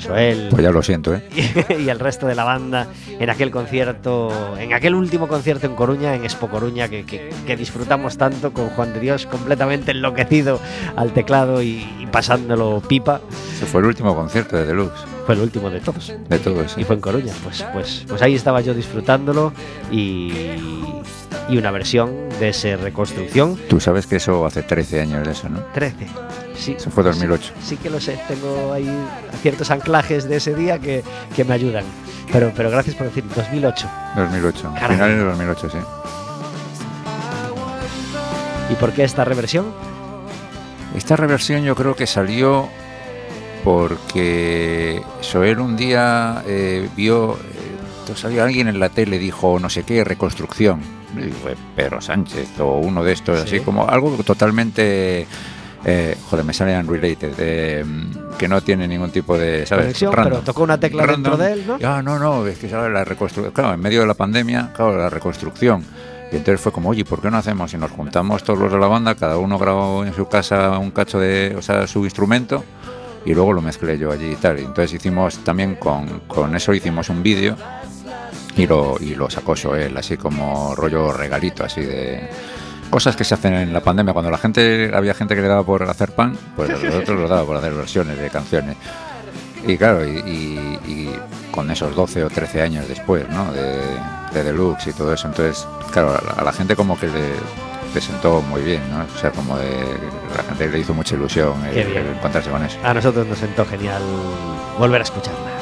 Joel 0.05 0.49
Pues 0.51 0.63
ya 0.65 0.73
lo 0.73 0.83
siento, 0.83 1.15
¿eh? 1.15 1.23
y 1.79 1.89
el 1.89 2.01
resto 2.01 2.27
de 2.27 2.35
la 2.35 2.43
banda 2.43 2.89
en 3.21 3.31
aquel 3.31 3.53
concierto, 3.53 4.31
en 4.59 4.73
aquel 4.73 4.97
último 4.97 5.29
concierto 5.29 5.67
en 5.69 5.77
Coruña, 5.77 6.17
en 6.17 6.25
Expo 6.25 6.49
Coruña, 6.49 6.89
que, 6.89 7.05
que- 7.05 7.31
que 7.47 7.57
disfrutamos 7.57 8.19
tanto 8.19 8.53
con 8.53 8.69
Juan 8.71 8.93
de 8.95 8.99
Dios 9.01 9.27
completamente 9.27 9.93
enloquecido 9.93 10.59
al 10.97 11.13
teclado 11.13 11.63
y, 11.63 11.87
y 12.01 12.07
pasándolo 12.11 12.83
pipa. 12.89 13.21
Ese 13.55 13.67
fue 13.67 13.81
el 13.81 13.87
último 13.87 14.15
concierto 14.17 14.57
de 14.57 14.67
Deluxe. 14.67 15.05
Fue 15.27 15.35
el 15.35 15.41
último 15.41 15.71
de 15.71 15.81
todos. 15.81 16.13
De 16.29 16.39
todos. 16.39 16.77
Y 16.77 16.85
fue 16.85 16.97
en 16.97 17.01
Coruña. 17.01 17.33
Pues, 17.45 17.65
pues, 17.73 18.05
pues 18.09 18.23
ahí 18.23 18.35
estaba 18.35 18.61
yo 18.61 18.75
disfrutándolo 18.75 19.53
y, 19.91 20.33
y 21.49 21.57
una 21.57 21.71
versión 21.71 22.29
de 22.41 22.49
ese 22.49 22.77
reconstrucción. 22.77 23.57
Tú 23.69 23.79
sabes 23.81 24.07
que 24.07 24.17
eso 24.17 24.45
hace 24.47 24.63
13 24.63 25.01
años 25.01 25.27
de 25.27 25.33
eso, 25.33 25.49
¿no? 25.49 25.61
13. 25.75 26.07
Sí, 26.57 26.75
Eso 26.77 26.91
fue 26.91 27.03
2008. 27.05 27.53
Sí, 27.61 27.67
sí 27.71 27.77
que 27.77 27.91
lo 27.91 28.01
sé. 28.01 28.19
Tengo 28.29 28.73
ahí 28.73 28.89
ciertos 29.43 29.71
anclajes 29.71 30.29
de 30.29 30.37
ese 30.37 30.55
día 30.55 30.79
que, 30.79 31.03
que 31.35 31.45
me 31.45 31.55
ayudan. 31.55 31.85
Pero, 32.33 32.53
pero 32.55 32.71
gracias 32.71 32.97
por 32.97 33.07
decir 33.07 33.25
2008. 33.35 33.89
2008. 34.17 34.73
Caray. 34.75 34.97
Finales 34.97 35.19
de 35.19 35.25
2008, 35.25 35.71
sí. 35.71 35.79
¿Y 38.71 38.75
por 38.77 38.93
qué 38.93 39.05
esta 39.05 39.25
reversión? 39.25 39.67
Esta 40.97 41.17
reversión 41.17 41.63
yo 41.63 41.75
creo 41.75 41.95
que 41.95 42.07
salió 42.07 42.69
porque 43.65 45.03
Soel 45.21 45.61
un 45.61 45.77
día 45.77 46.43
eh, 46.47 46.89
vio, 46.97 47.35
eh, 47.35 48.13
salió 48.17 48.45
alguien 48.45 48.69
en 48.69 48.79
la 48.81 48.89
tele, 48.89 49.19
dijo 49.19 49.59
no 49.61 49.71
sé 49.71 49.85
qué, 49.85 50.05
reconstrucción. 50.05 50.81
Y 51.17 51.31
fue 51.31 51.57
Pedro 51.77 52.01
Sánchez 52.01 52.59
o 52.61 52.79
uno 52.79 53.05
de 53.05 53.13
estos, 53.13 53.41
Sí. 53.41 53.57
así 53.57 53.61
como 53.61 53.89
algo 53.89 54.11
totalmente... 54.25 55.27
eh, 55.85 56.17
joder, 56.31 56.45
me 56.45 56.55
sale 56.55 56.79
unrelated, 56.79 57.35
eh, 57.39 57.85
que 58.39 58.49
no 58.49 58.61
tiene 58.63 58.87
ningún 58.89 59.11
tipo 59.11 59.37
de, 59.37 59.67
¿sabes? 59.67 59.85
Conexión, 59.87 60.13
pero 60.15 60.39
tocó 60.39 60.63
una 60.63 60.79
tecla 60.79 61.07
dentro 61.07 61.37
de 61.37 61.53
él, 61.53 61.65
¿no? 61.67 61.79
Ah, 61.85 62.01
no, 62.03 62.19
no, 62.19 62.47
es 62.47 62.59
que 62.59 62.69
¿sabes? 62.69 62.93
la 62.93 63.05
reconstrucción. 63.05 63.53
Claro, 63.53 63.75
en 63.75 63.81
medio 63.81 64.01
de 64.01 64.07
la 64.07 64.15
pandemia, 64.15 64.71
claro, 64.75 64.97
la 64.97 65.11
reconstrucción. 65.11 65.85
Y 66.33 66.37
entonces 66.37 66.61
fue 66.63 66.73
como, 66.73 66.89
oye, 66.91 67.05
¿por 67.05 67.21
qué 67.21 67.31
no 67.31 67.37
hacemos? 67.37 67.71
Si 67.73 67.77
nos 67.77 67.91
juntamos 67.91 68.43
todos 68.43 68.59
los 68.59 68.73
de 68.73 68.79
la 68.79 68.87
banda, 68.87 69.15
cada 69.17 69.37
uno 69.37 69.59
grabó 69.59 70.05
en 70.07 70.15
su 70.15 70.27
casa 70.29 70.79
un 70.79 70.91
cacho 70.93 71.19
de, 71.19 71.55
o 71.59 71.61
sea, 71.63 71.87
su 71.87 72.05
instrumento, 72.05 72.65
y 73.25 73.35
luego 73.35 73.53
lo 73.53 73.61
mezclé 73.63 73.99
yo 73.99 74.11
allí 74.13 74.33
y 74.33 74.37
tal. 74.37 74.59
Entonces 74.59 74.95
hicimos 74.95 75.39
también 75.39 75.77
con, 75.77 76.21
con 76.27 76.55
eso 76.57 76.73
hicimos 76.75 77.09
un 77.09 77.23
vídeo 77.23 77.57
y 78.57 78.67
lo, 78.67 78.97
y 79.01 79.15
lo 79.15 79.31
sacó 79.31 79.55
Joel, 79.61 79.97
así 79.97 80.17
como 80.17 80.75
rollo 80.75 81.13
regalito, 81.13 81.65
así 81.65 81.81
de 81.83 82.29
cosas 82.91 83.17
que 83.17 83.25
se 83.25 83.35
hacen 83.35 83.55
en 83.55 83.73
la 83.73 83.81
pandemia. 83.81 84.13
Cuando 84.13 84.31
la 84.31 84.39
gente, 84.39 84.91
había 84.95 85.15
gente 85.15 85.35
que 85.35 85.41
le 85.43 85.49
daba 85.49 85.63
por 85.65 85.83
hacer 85.85 86.13
pan, 86.13 86.37
pues 86.57 86.69
a 86.71 86.75
nosotros 86.91 87.21
nos 87.21 87.31
daba 87.31 87.45
por 87.45 87.57
hacer 87.57 87.73
versiones 87.75 88.19
de 88.19 88.29
canciones. 88.29 88.77
Y 89.67 89.77
claro, 89.79 90.05
y, 90.07 90.11
y- 90.19 90.79
y 90.91 91.17
con 91.53 91.71
esos 91.71 91.95
12 91.95 92.25
o 92.25 92.31
13 92.31 92.63
años 92.63 92.89
después, 92.89 93.29
¿no? 93.29 93.53
De, 93.53 93.79
de 94.35 94.43
Deluxe 94.45 94.89
y 94.89 94.93
todo 94.93 95.13
eso. 95.15 95.29
Entonces, 95.29 95.67
claro, 95.93 96.11
a 96.11 96.21
la, 96.23 96.33
a 96.33 96.45
la 96.45 96.53
gente 96.53 96.75
como 96.75 96.99
que 96.99 97.07
le, 97.07 97.31
te 97.93 98.01
sentó 98.01 98.41
muy 98.43 98.63
bien, 98.63 98.83
¿no? 98.91 99.05
O 99.05 99.19
sea, 99.19 99.31
como 99.31 99.57
de 99.59 99.71
la 100.37 100.43
gente 100.43 100.69
le 100.69 100.79
hizo 100.79 100.95
mucha 100.95 101.15
ilusión 101.15 101.55
el 101.67 101.97
encontrarse 101.97 102.51
con 102.51 102.65
eso. 102.65 102.79
A 102.83 102.95
nosotros 102.95 103.27
nos 103.27 103.39
sentó 103.39 103.65
genial 103.67 104.03
volver 104.79 105.01
a 105.01 105.05
escucharla. 105.05 105.62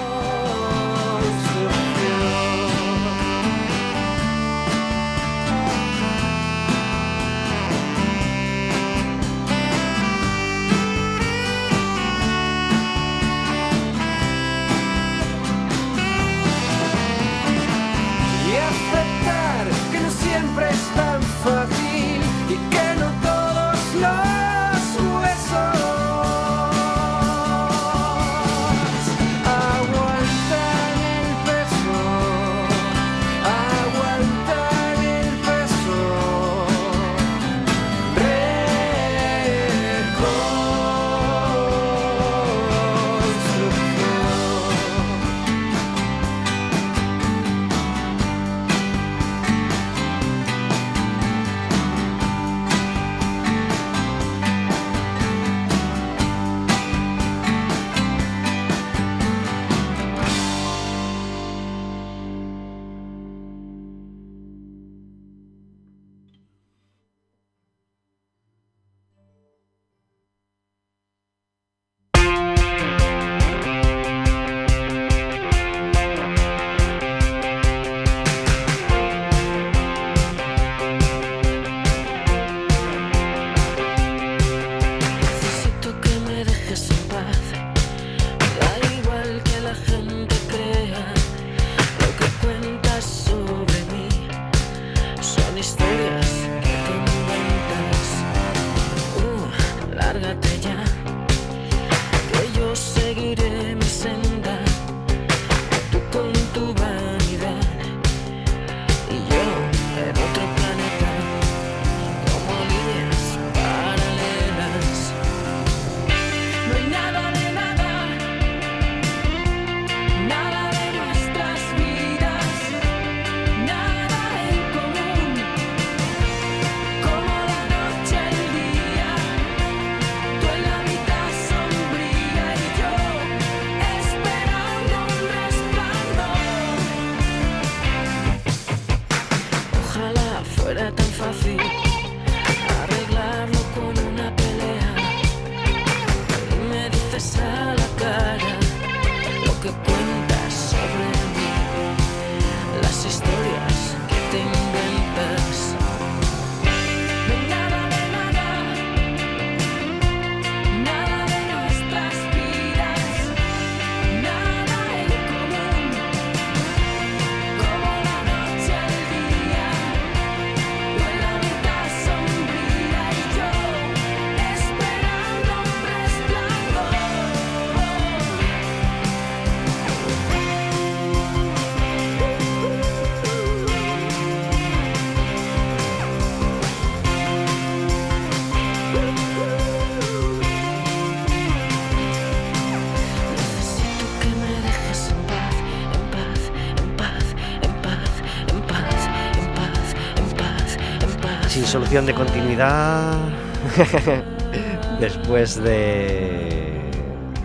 Después 205.00 205.62
de, 205.62 206.90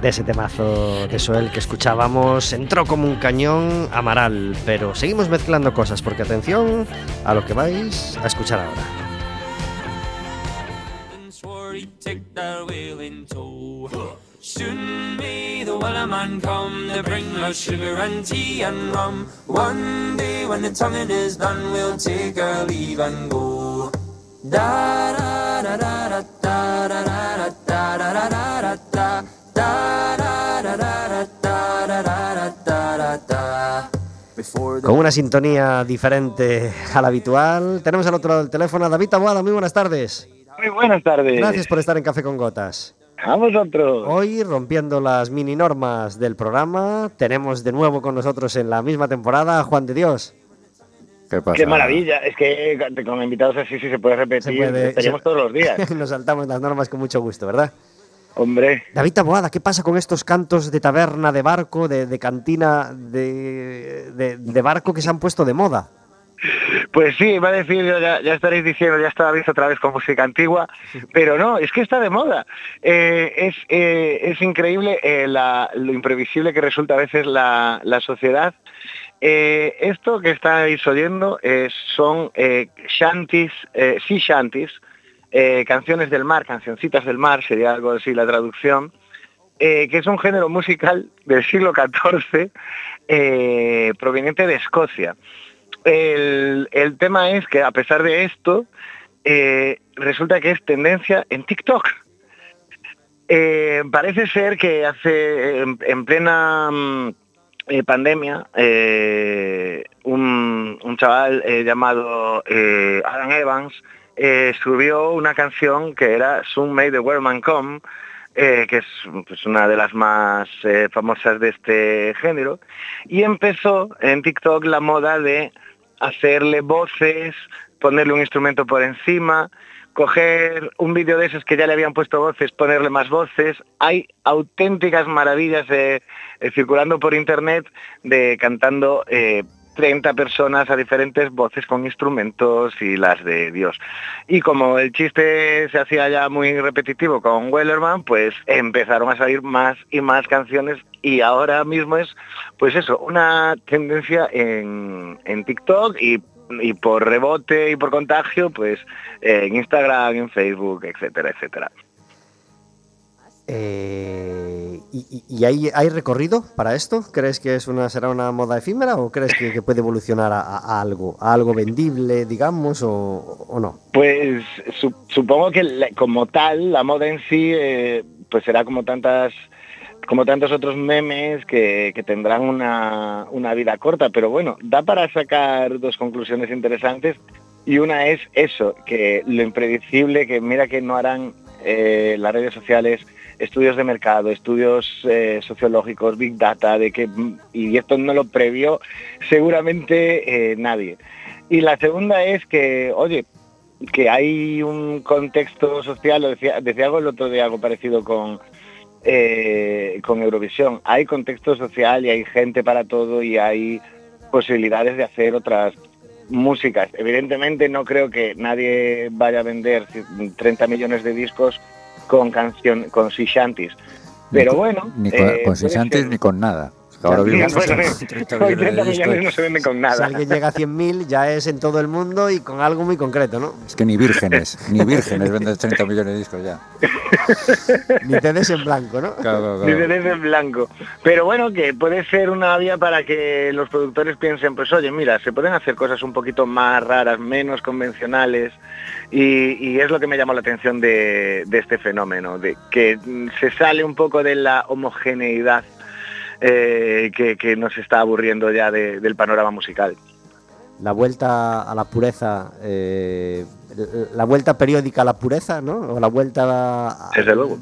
ese 0.04 0.24
temazo 0.24 1.08
de 1.08 1.20
Soel 1.20 1.52
que 1.52 1.60
escuchábamos, 1.60 2.52
entró 2.54 2.86
como 2.86 3.08
un 3.08 3.16
cañón 3.16 3.88
Amaral. 3.94 4.56
Pero 4.66 4.94
seguimos 4.94 5.30
mezclando 5.30 5.74
cosas 5.74 6.02
porque 6.02 6.24
atención 6.24 6.86
a 7.24 7.34
lo 7.34 7.46
que 7.46 7.54
vais 7.54 8.18
a 8.22 8.28
escuchar 8.28 8.60
ahora. 8.60 8.84
Con 34.82 35.00
una 35.00 35.12
sintonía 35.12 35.84
diferente 35.84 36.72
a 36.94 37.02
la 37.02 37.08
habitual. 37.08 37.82
Tenemos 37.84 38.06
al 38.06 38.14
otro 38.14 38.30
lado 38.30 38.42
del 38.42 38.52
teléfono 38.52 38.86
a 38.86 38.90
David 38.90 39.10
Taboada. 39.10 39.42
Muy 39.42 39.52
buenas 39.52 39.74
tardes. 39.74 40.30
Muy 40.58 40.70
buenas 40.70 41.02
tardes. 41.04 41.38
Gracias 41.38 41.68
por 41.68 41.80
estar 41.80 41.98
en 41.98 42.04
Café 42.04 42.22
con 42.22 42.38
Gotas. 42.38 42.96
A 43.18 43.36
vosotros. 43.36 44.06
Hoy, 44.08 44.44
rompiendo 44.44 45.02
las 45.02 45.30
mini 45.30 45.56
normas 45.56 46.20
del 46.20 46.36
programa, 46.36 47.10
tenemos 47.18 47.64
de 47.64 47.72
nuevo 47.72 48.02
con 48.02 48.14
nosotros 48.14 48.56
en 48.56 48.70
la 48.70 48.82
misma 48.82 49.08
temporada 49.08 49.60
a 49.60 49.64
Juan 49.64 49.86
de 49.86 49.94
Dios. 49.96 50.36
¿Qué 51.30 51.42
pasa? 51.42 51.56
Qué 51.58 51.66
maravilla. 51.66 52.18
Es 52.18 52.36
que 52.36 52.78
con 53.06 53.22
invitados 53.24 53.58
así 53.58 53.80
sí 53.80 53.90
se 53.90 54.00
puede 54.00 54.16
repetir. 54.16 54.44
Se 54.44 54.54
puede- 54.54 54.90
Estaríamos 54.90 55.22
se- 55.22 55.24
todos 55.24 55.38
los 55.38 55.54
días. 55.54 55.90
Nos 55.96 56.10
saltamos 56.10 56.48
las 56.48 56.62
normas 56.62 56.90
con 56.90 57.00
mucho 57.00 57.20
gusto, 57.22 57.46
¿verdad? 57.48 57.72
Hombre, 58.38 58.84
David 58.94 59.14
Taboada, 59.14 59.50
¿qué 59.50 59.62
pasa 59.62 59.82
con 59.82 59.96
estos 59.98 60.26
cantos 60.26 60.70
de 60.70 60.82
taberna, 60.82 61.32
de 61.32 61.42
barco, 61.42 61.88
de, 61.88 62.06
de 62.06 62.20
cantina, 62.20 62.92
de, 62.94 64.12
de- 64.12 64.38
de 64.38 64.62
barco 64.62 64.94
que 64.94 65.02
se 65.02 65.10
han 65.10 65.20
puesto 65.20 65.46
de 65.46 65.54
moda? 65.54 65.88
pues 66.92 67.16
sí, 67.18 67.40
va 67.40 67.50
a 67.50 67.52
decir, 67.54 67.84
ya, 67.86 68.22
ya 68.22 68.34
estaréis 68.34 68.64
diciendo, 68.64 69.00
ya 69.00 69.08
está 69.08 69.32
visto 69.32 69.52
otra 69.52 69.68
vez 69.68 69.80
con 69.80 69.94
música 69.94 70.24
antigua, 70.24 70.68
pero 71.14 71.38
no, 71.38 71.58
es 71.58 71.72
que 71.72 71.82
está 71.82 72.00
de 72.00 72.10
moda. 72.10 72.46
Eh, 72.82 73.32
es, 73.38 73.56
eh, 73.70 74.20
es 74.22 74.42
increíble 74.42 75.00
eh, 75.02 75.28
la- 75.28 75.70
lo 75.74 75.94
imprevisible 75.94 76.54
que 76.54 76.62
resulta 76.62 76.94
a 76.94 76.98
veces 76.98 77.26
la, 77.26 77.80
la 77.84 78.00
sociedad. 78.02 78.54
Eh, 79.28 79.76
esto 79.80 80.20
que 80.20 80.30
estáis 80.30 80.86
oyendo 80.86 81.40
eh, 81.42 81.68
son 81.96 82.30
eh, 82.36 82.68
shanties, 82.88 83.52
sea 83.74 84.20
shanties, 84.20 84.70
canciones 85.66 86.12
del 86.12 86.24
mar, 86.24 86.46
cancioncitas 86.46 87.04
del 87.06 87.18
mar, 87.18 87.44
sería 87.44 87.74
algo 87.74 87.94
así 87.94 88.14
la 88.14 88.28
traducción, 88.28 88.94
que 89.58 89.90
es 89.92 90.06
un 90.06 90.20
género 90.20 90.48
musical 90.48 91.10
del 91.26 91.44
siglo 91.44 91.74
XIV 91.74 92.52
proveniente 93.98 94.46
de 94.46 94.54
Escocia. 94.54 95.16
El, 95.84 96.96
tema 97.00 97.32
es 97.32 97.48
que 97.48 97.64
a 97.64 97.72
pesar 97.72 98.04
de 98.04 98.26
esto, 98.26 98.66
resulta 99.96 100.40
que 100.40 100.52
es 100.52 100.64
tendencia 100.64 101.26
en 101.30 101.44
TikTok. 101.44 101.90
Parece 103.92 104.28
ser 104.28 104.58
que 104.58 104.86
hace 104.86 105.62
en, 105.62 105.80
en 105.82 106.06
plena 106.06 106.70
mm, 106.72 107.25
eh, 107.68 107.84
pandemia 107.84 108.48
eh, 108.56 109.86
un, 110.04 110.78
un 110.84 110.98
chaval 110.98 111.42
eh, 111.46 111.64
llamado 111.64 112.44
Adam 113.06 113.32
Evans 113.32 113.74
subió 114.62 115.12
una 115.12 115.34
canción 115.34 115.96
que 115.96 116.14
era 116.14 116.44
Soon 116.44 116.74
May 116.74 116.92
the 116.92 117.00
Weatherman 117.00 117.42
Come, 117.42 117.82
que 118.34 118.78
es 118.78 118.86
pues, 119.28 119.46
una 119.46 119.68
de 119.68 119.76
las 119.76 119.94
más 119.94 120.48
famosas 120.92 121.40
de 121.40 121.50
este 121.50 122.14
género, 122.22 122.60
y 123.06 123.24
empezó 123.24 123.90
en 124.00 124.22
TikTok 124.22 124.64
la 124.66 124.80
moda 124.80 125.20
de 125.20 125.52
hacerle 126.00 126.62
voces, 126.62 127.36
ponerle 127.80 128.14
un 128.14 128.22
instrumento 128.22 128.66
por 128.66 128.84
encima, 128.84 129.50
coger 129.96 130.72
un 130.78 130.94
vídeo 130.94 131.18
de 131.18 131.28
esos 131.28 131.46
que 131.46 131.56
ya 131.56 131.66
le 131.66 131.74
habían 131.74 131.94
puesto 131.94 132.20
voces, 132.20 132.52
ponerle 132.52 132.90
más 132.90 133.10
voces. 133.10 133.58
Hay 133.80 134.08
auténticas 134.26 135.08
maravillas 135.08 135.66
eh, 135.70 136.02
circulando 136.54 137.00
por 137.00 137.14
internet 137.14 137.66
de 138.04 138.38
cantando 138.38 139.06
eh, 139.08 139.44
30 139.76 140.14
personas 140.14 140.70
a 140.70 140.76
diferentes 140.76 141.30
voces 141.32 141.66
con 141.66 141.86
instrumentos 141.86 142.74
y 142.82 142.98
las 142.98 143.24
de 143.24 143.52
Dios. 143.52 143.80
Y 144.28 144.42
como 144.42 144.80
el 144.80 144.92
chiste 144.92 145.70
se 145.70 145.80
hacía 145.80 146.10
ya 146.10 146.28
muy 146.28 146.60
repetitivo 146.60 147.22
con 147.22 147.54
Wellerman, 147.54 148.04
pues 148.04 148.36
empezaron 148.48 149.10
a 149.10 149.18
salir 149.18 149.42
más 149.44 149.78
y 149.92 150.02
más 150.02 150.28
canciones 150.28 150.78
y 151.02 151.22
ahora 151.22 151.64
mismo 151.64 151.98
es, 151.98 152.14
pues 152.60 152.76
eso, 152.76 152.98
una 152.98 153.56
tendencia 153.66 154.28
en, 154.30 155.20
en 155.24 155.46
TikTok 155.46 155.96
y 156.02 156.22
y 156.62 156.74
por 156.74 157.04
rebote 157.06 157.72
y 157.72 157.76
por 157.76 157.90
contagio, 157.92 158.50
pues 158.50 158.80
en 159.22 159.56
Instagram, 159.56 160.16
en 160.16 160.30
Facebook, 160.30 160.86
etcétera, 160.86 161.32
etcétera. 161.32 161.72
Eh, 163.48 164.80
¿Y, 164.92 165.46
hay, 165.46 165.70
hay 165.74 165.90
recorrido 165.90 166.44
para 166.56 166.74
esto? 166.74 167.04
¿Crees 167.12 167.40
que 167.40 167.54
es 167.56 167.68
una, 167.68 167.90
será 167.90 168.10
una 168.10 168.32
moda 168.32 168.58
efímera 168.58 168.96
o 168.96 169.12
crees 169.12 169.34
que, 169.38 169.54
que 169.54 169.62
puede 169.62 169.82
evolucionar 169.82 170.32
a, 170.34 170.82
algo, 170.82 171.16
a 171.20 171.34
algo 171.34 171.54
vendible, 171.54 172.26
digamos, 172.26 172.82
o, 172.82 172.90
o 173.48 173.60
no? 173.60 173.78
Pues 173.94 174.44
su- 174.80 174.96
supongo 175.10 175.52
que 175.52 175.92
como 175.96 176.26
tal, 176.26 176.72
la 176.72 176.84
moda 176.84 177.08
en 177.08 177.20
sí, 177.30 177.52
eh, 177.54 178.04
pues 178.32 178.44
será 178.46 178.66
como 178.66 178.84
tantas 178.84 179.32
como 180.06 180.26
tantos 180.26 180.52
otros 180.52 180.76
memes 180.76 181.46
que, 181.46 181.94
tendrán 182.06 182.42
una, 182.44 183.54
vida 183.56 183.78
corta, 183.78 184.10
pero 184.10 184.30
bueno, 184.30 184.58
da 184.62 184.84
para 184.84 185.12
sacar 185.12 185.80
dos 185.80 185.98
conclusiones 185.98 186.50
interesantes 186.50 187.18
y 187.66 187.80
una 187.80 188.08
es 188.08 188.22
eso, 188.34 188.76
que 188.86 189.24
lo 189.26 189.42
impredecible, 189.42 190.28
que 190.28 190.40
mira 190.42 190.68
que 190.68 190.82
no 190.82 190.96
harán 190.96 191.34
eh, 191.64 192.16
las 192.20 192.34
redes 192.34 192.54
sociales 192.54 193.06
estudios 193.40 193.76
de 193.76 193.84
mercado, 193.84 194.30
estudios 194.30 195.02
eh, 195.10 195.40
sociológicos, 195.42 196.18
big 196.18 196.38
data, 196.38 196.78
de 196.78 196.92
que 196.92 197.10
y 197.54 197.76
esto 197.78 197.98
no 197.98 198.14
lo 198.14 198.26
previó 198.26 198.80
seguramente 199.30 200.52
eh, 200.52 200.56
nadie. 200.56 200.98
Y 201.50 201.62
la 201.62 201.78
segunda 201.78 202.24
es 202.24 202.46
que, 202.46 202.94
oye, 202.96 203.26
que 203.92 204.10
hay 204.10 204.64
un 204.64 205.02
contexto 205.02 205.84
social, 205.84 206.22
lo 206.22 206.30
decía, 206.30 206.62
decía 206.62 206.86
algo 206.86 207.00
el 207.00 207.08
otro 207.08 207.30
día, 207.30 207.46
algo 207.46 207.60
parecido 207.60 208.04
con, 208.04 208.40
eh, 209.06 210.02
con 210.04 210.22
Eurovisión. 210.22 210.82
Hay 210.84 211.06
contexto 211.06 211.56
social 211.56 212.06
y 212.06 212.10
hay 212.10 212.26
gente 212.26 212.64
para 212.64 212.84
todo 212.84 213.22
y 213.22 213.38
hay 213.38 213.80
posibilidades 214.32 214.98
de 214.98 215.04
hacer 215.04 215.36
otras 215.36 215.74
músicas. 216.30 216.90
Evidentemente 216.94 217.70
no 217.70 217.86
creo 217.86 218.10
que 218.10 218.34
nadie 218.36 219.10
vaya 219.12 219.42
a 219.42 219.44
vender 219.44 219.86
30 220.36 220.68
millones 220.68 221.04
de 221.04 221.14
discos 221.14 221.62
con 222.08 222.32
canción, 222.32 222.90
con 222.90 223.12
sea 223.12 223.26
shanties. 223.26 223.74
Pero 224.32 224.54
Ni 224.54 224.58
bueno, 224.58 224.92
Ni 224.98 225.12
con, 225.12 225.30
eh, 225.30 225.44
con 225.44 226.10
ni 226.10 226.18
con 226.18 226.40
nada. 226.40 226.74
Ahora 227.06 227.22
bueno, 227.22 227.48
con 227.54 227.80
eh, 227.80 227.88
30 228.08 228.38
hoy 228.38 228.56
millones 228.56 228.76
de 228.76 228.84
30 228.84 228.84
millones 228.86 229.24
no 229.24 229.32
se 229.32 229.42
venden 229.44 229.64
con 229.64 229.74
Si 229.76 229.80
nada. 229.80 230.06
alguien 230.06 230.30
llega 230.30 230.48
a 230.48 230.54
100.000 230.54 231.08
ya 231.08 231.32
es 231.32 231.48
en 231.48 231.60
todo 231.60 231.80
el 231.80 231.88
mundo 231.88 232.30
y 232.30 232.40
con 232.40 232.62
algo 232.62 232.84
muy 232.84 232.98
concreto, 232.98 233.40
¿no? 233.40 233.54
Es 233.66 233.76
que 233.76 233.86
ni 233.86 233.98
vírgenes, 233.98 234.58
ni 234.72 234.84
vírgenes 234.84 235.32
venden 235.32 235.56
30 235.56 235.86
millones 235.86 236.14
de 236.14 236.18
discos 236.20 236.44
ya. 236.44 236.60
Ni 238.04 238.20
te 238.20 238.34
des 238.34 238.50
en 238.50 238.64
blanco, 238.64 239.02
¿no? 239.02 239.16
Claro, 239.16 239.40
claro, 239.40 239.62
claro. 239.64 239.88
desde 239.88 240.12
en 240.12 240.22
blanco. 240.22 240.70
Pero 241.04 241.26
bueno, 241.26 241.52
que 241.52 241.74
puede 241.74 242.04
ser 242.06 242.30
una 242.30 242.58
vía 242.58 242.78
para 242.78 243.04
que 243.04 243.52
los 243.54 243.70
productores 243.70 244.18
piensen, 244.18 244.56
pues 244.56 244.72
oye, 244.74 244.92
mira, 244.92 245.20
se 245.20 245.32
pueden 245.32 245.54
hacer 245.54 245.76
cosas 245.76 246.02
un 246.04 246.14
poquito 246.14 246.46
más 246.46 246.84
raras, 246.84 247.20
menos 247.20 247.62
convencionales. 247.62 248.54
Y, 249.12 249.54
y 249.70 249.80
es 249.80 249.92
lo 249.92 250.00
que 250.00 250.08
me 250.08 250.18
llamó 250.18 250.34
la 250.34 250.40
atención 250.40 250.82
de, 250.82 251.44
de 251.46 251.60
este 251.60 251.78
fenómeno, 251.78 252.40
de 252.40 252.58
que 252.72 252.98
se 253.40 253.52
sale 253.52 253.84
un 253.84 253.96
poco 253.96 254.24
de 254.24 254.36
la 254.36 254.66
homogeneidad 254.68 255.64
eh, 256.42 257.12
que, 257.16 257.38
que 257.38 257.56
nos 257.56 257.78
está 257.78 258.00
aburriendo 258.02 258.52
ya 258.52 258.72
de- 258.72 259.00
del 259.00 259.16
panorama 259.16 259.52
musical. 259.52 259.96
La 260.82 260.92
vuelta 260.92 261.62
a 261.62 261.74
la 261.74 261.86
pureza, 261.86 262.52
eh, 262.62 263.46
la 264.14 264.26
vuelta 264.26 264.58
periódica 264.58 265.04
a 265.04 265.06
la 265.06 265.14
pureza, 265.18 265.62
¿no? 265.62 265.94
O 265.94 266.00
la 266.02 266.08
vuelta 266.08 266.90
a- 266.90 267.12
Desde 267.16 267.34
luego. 267.34 267.58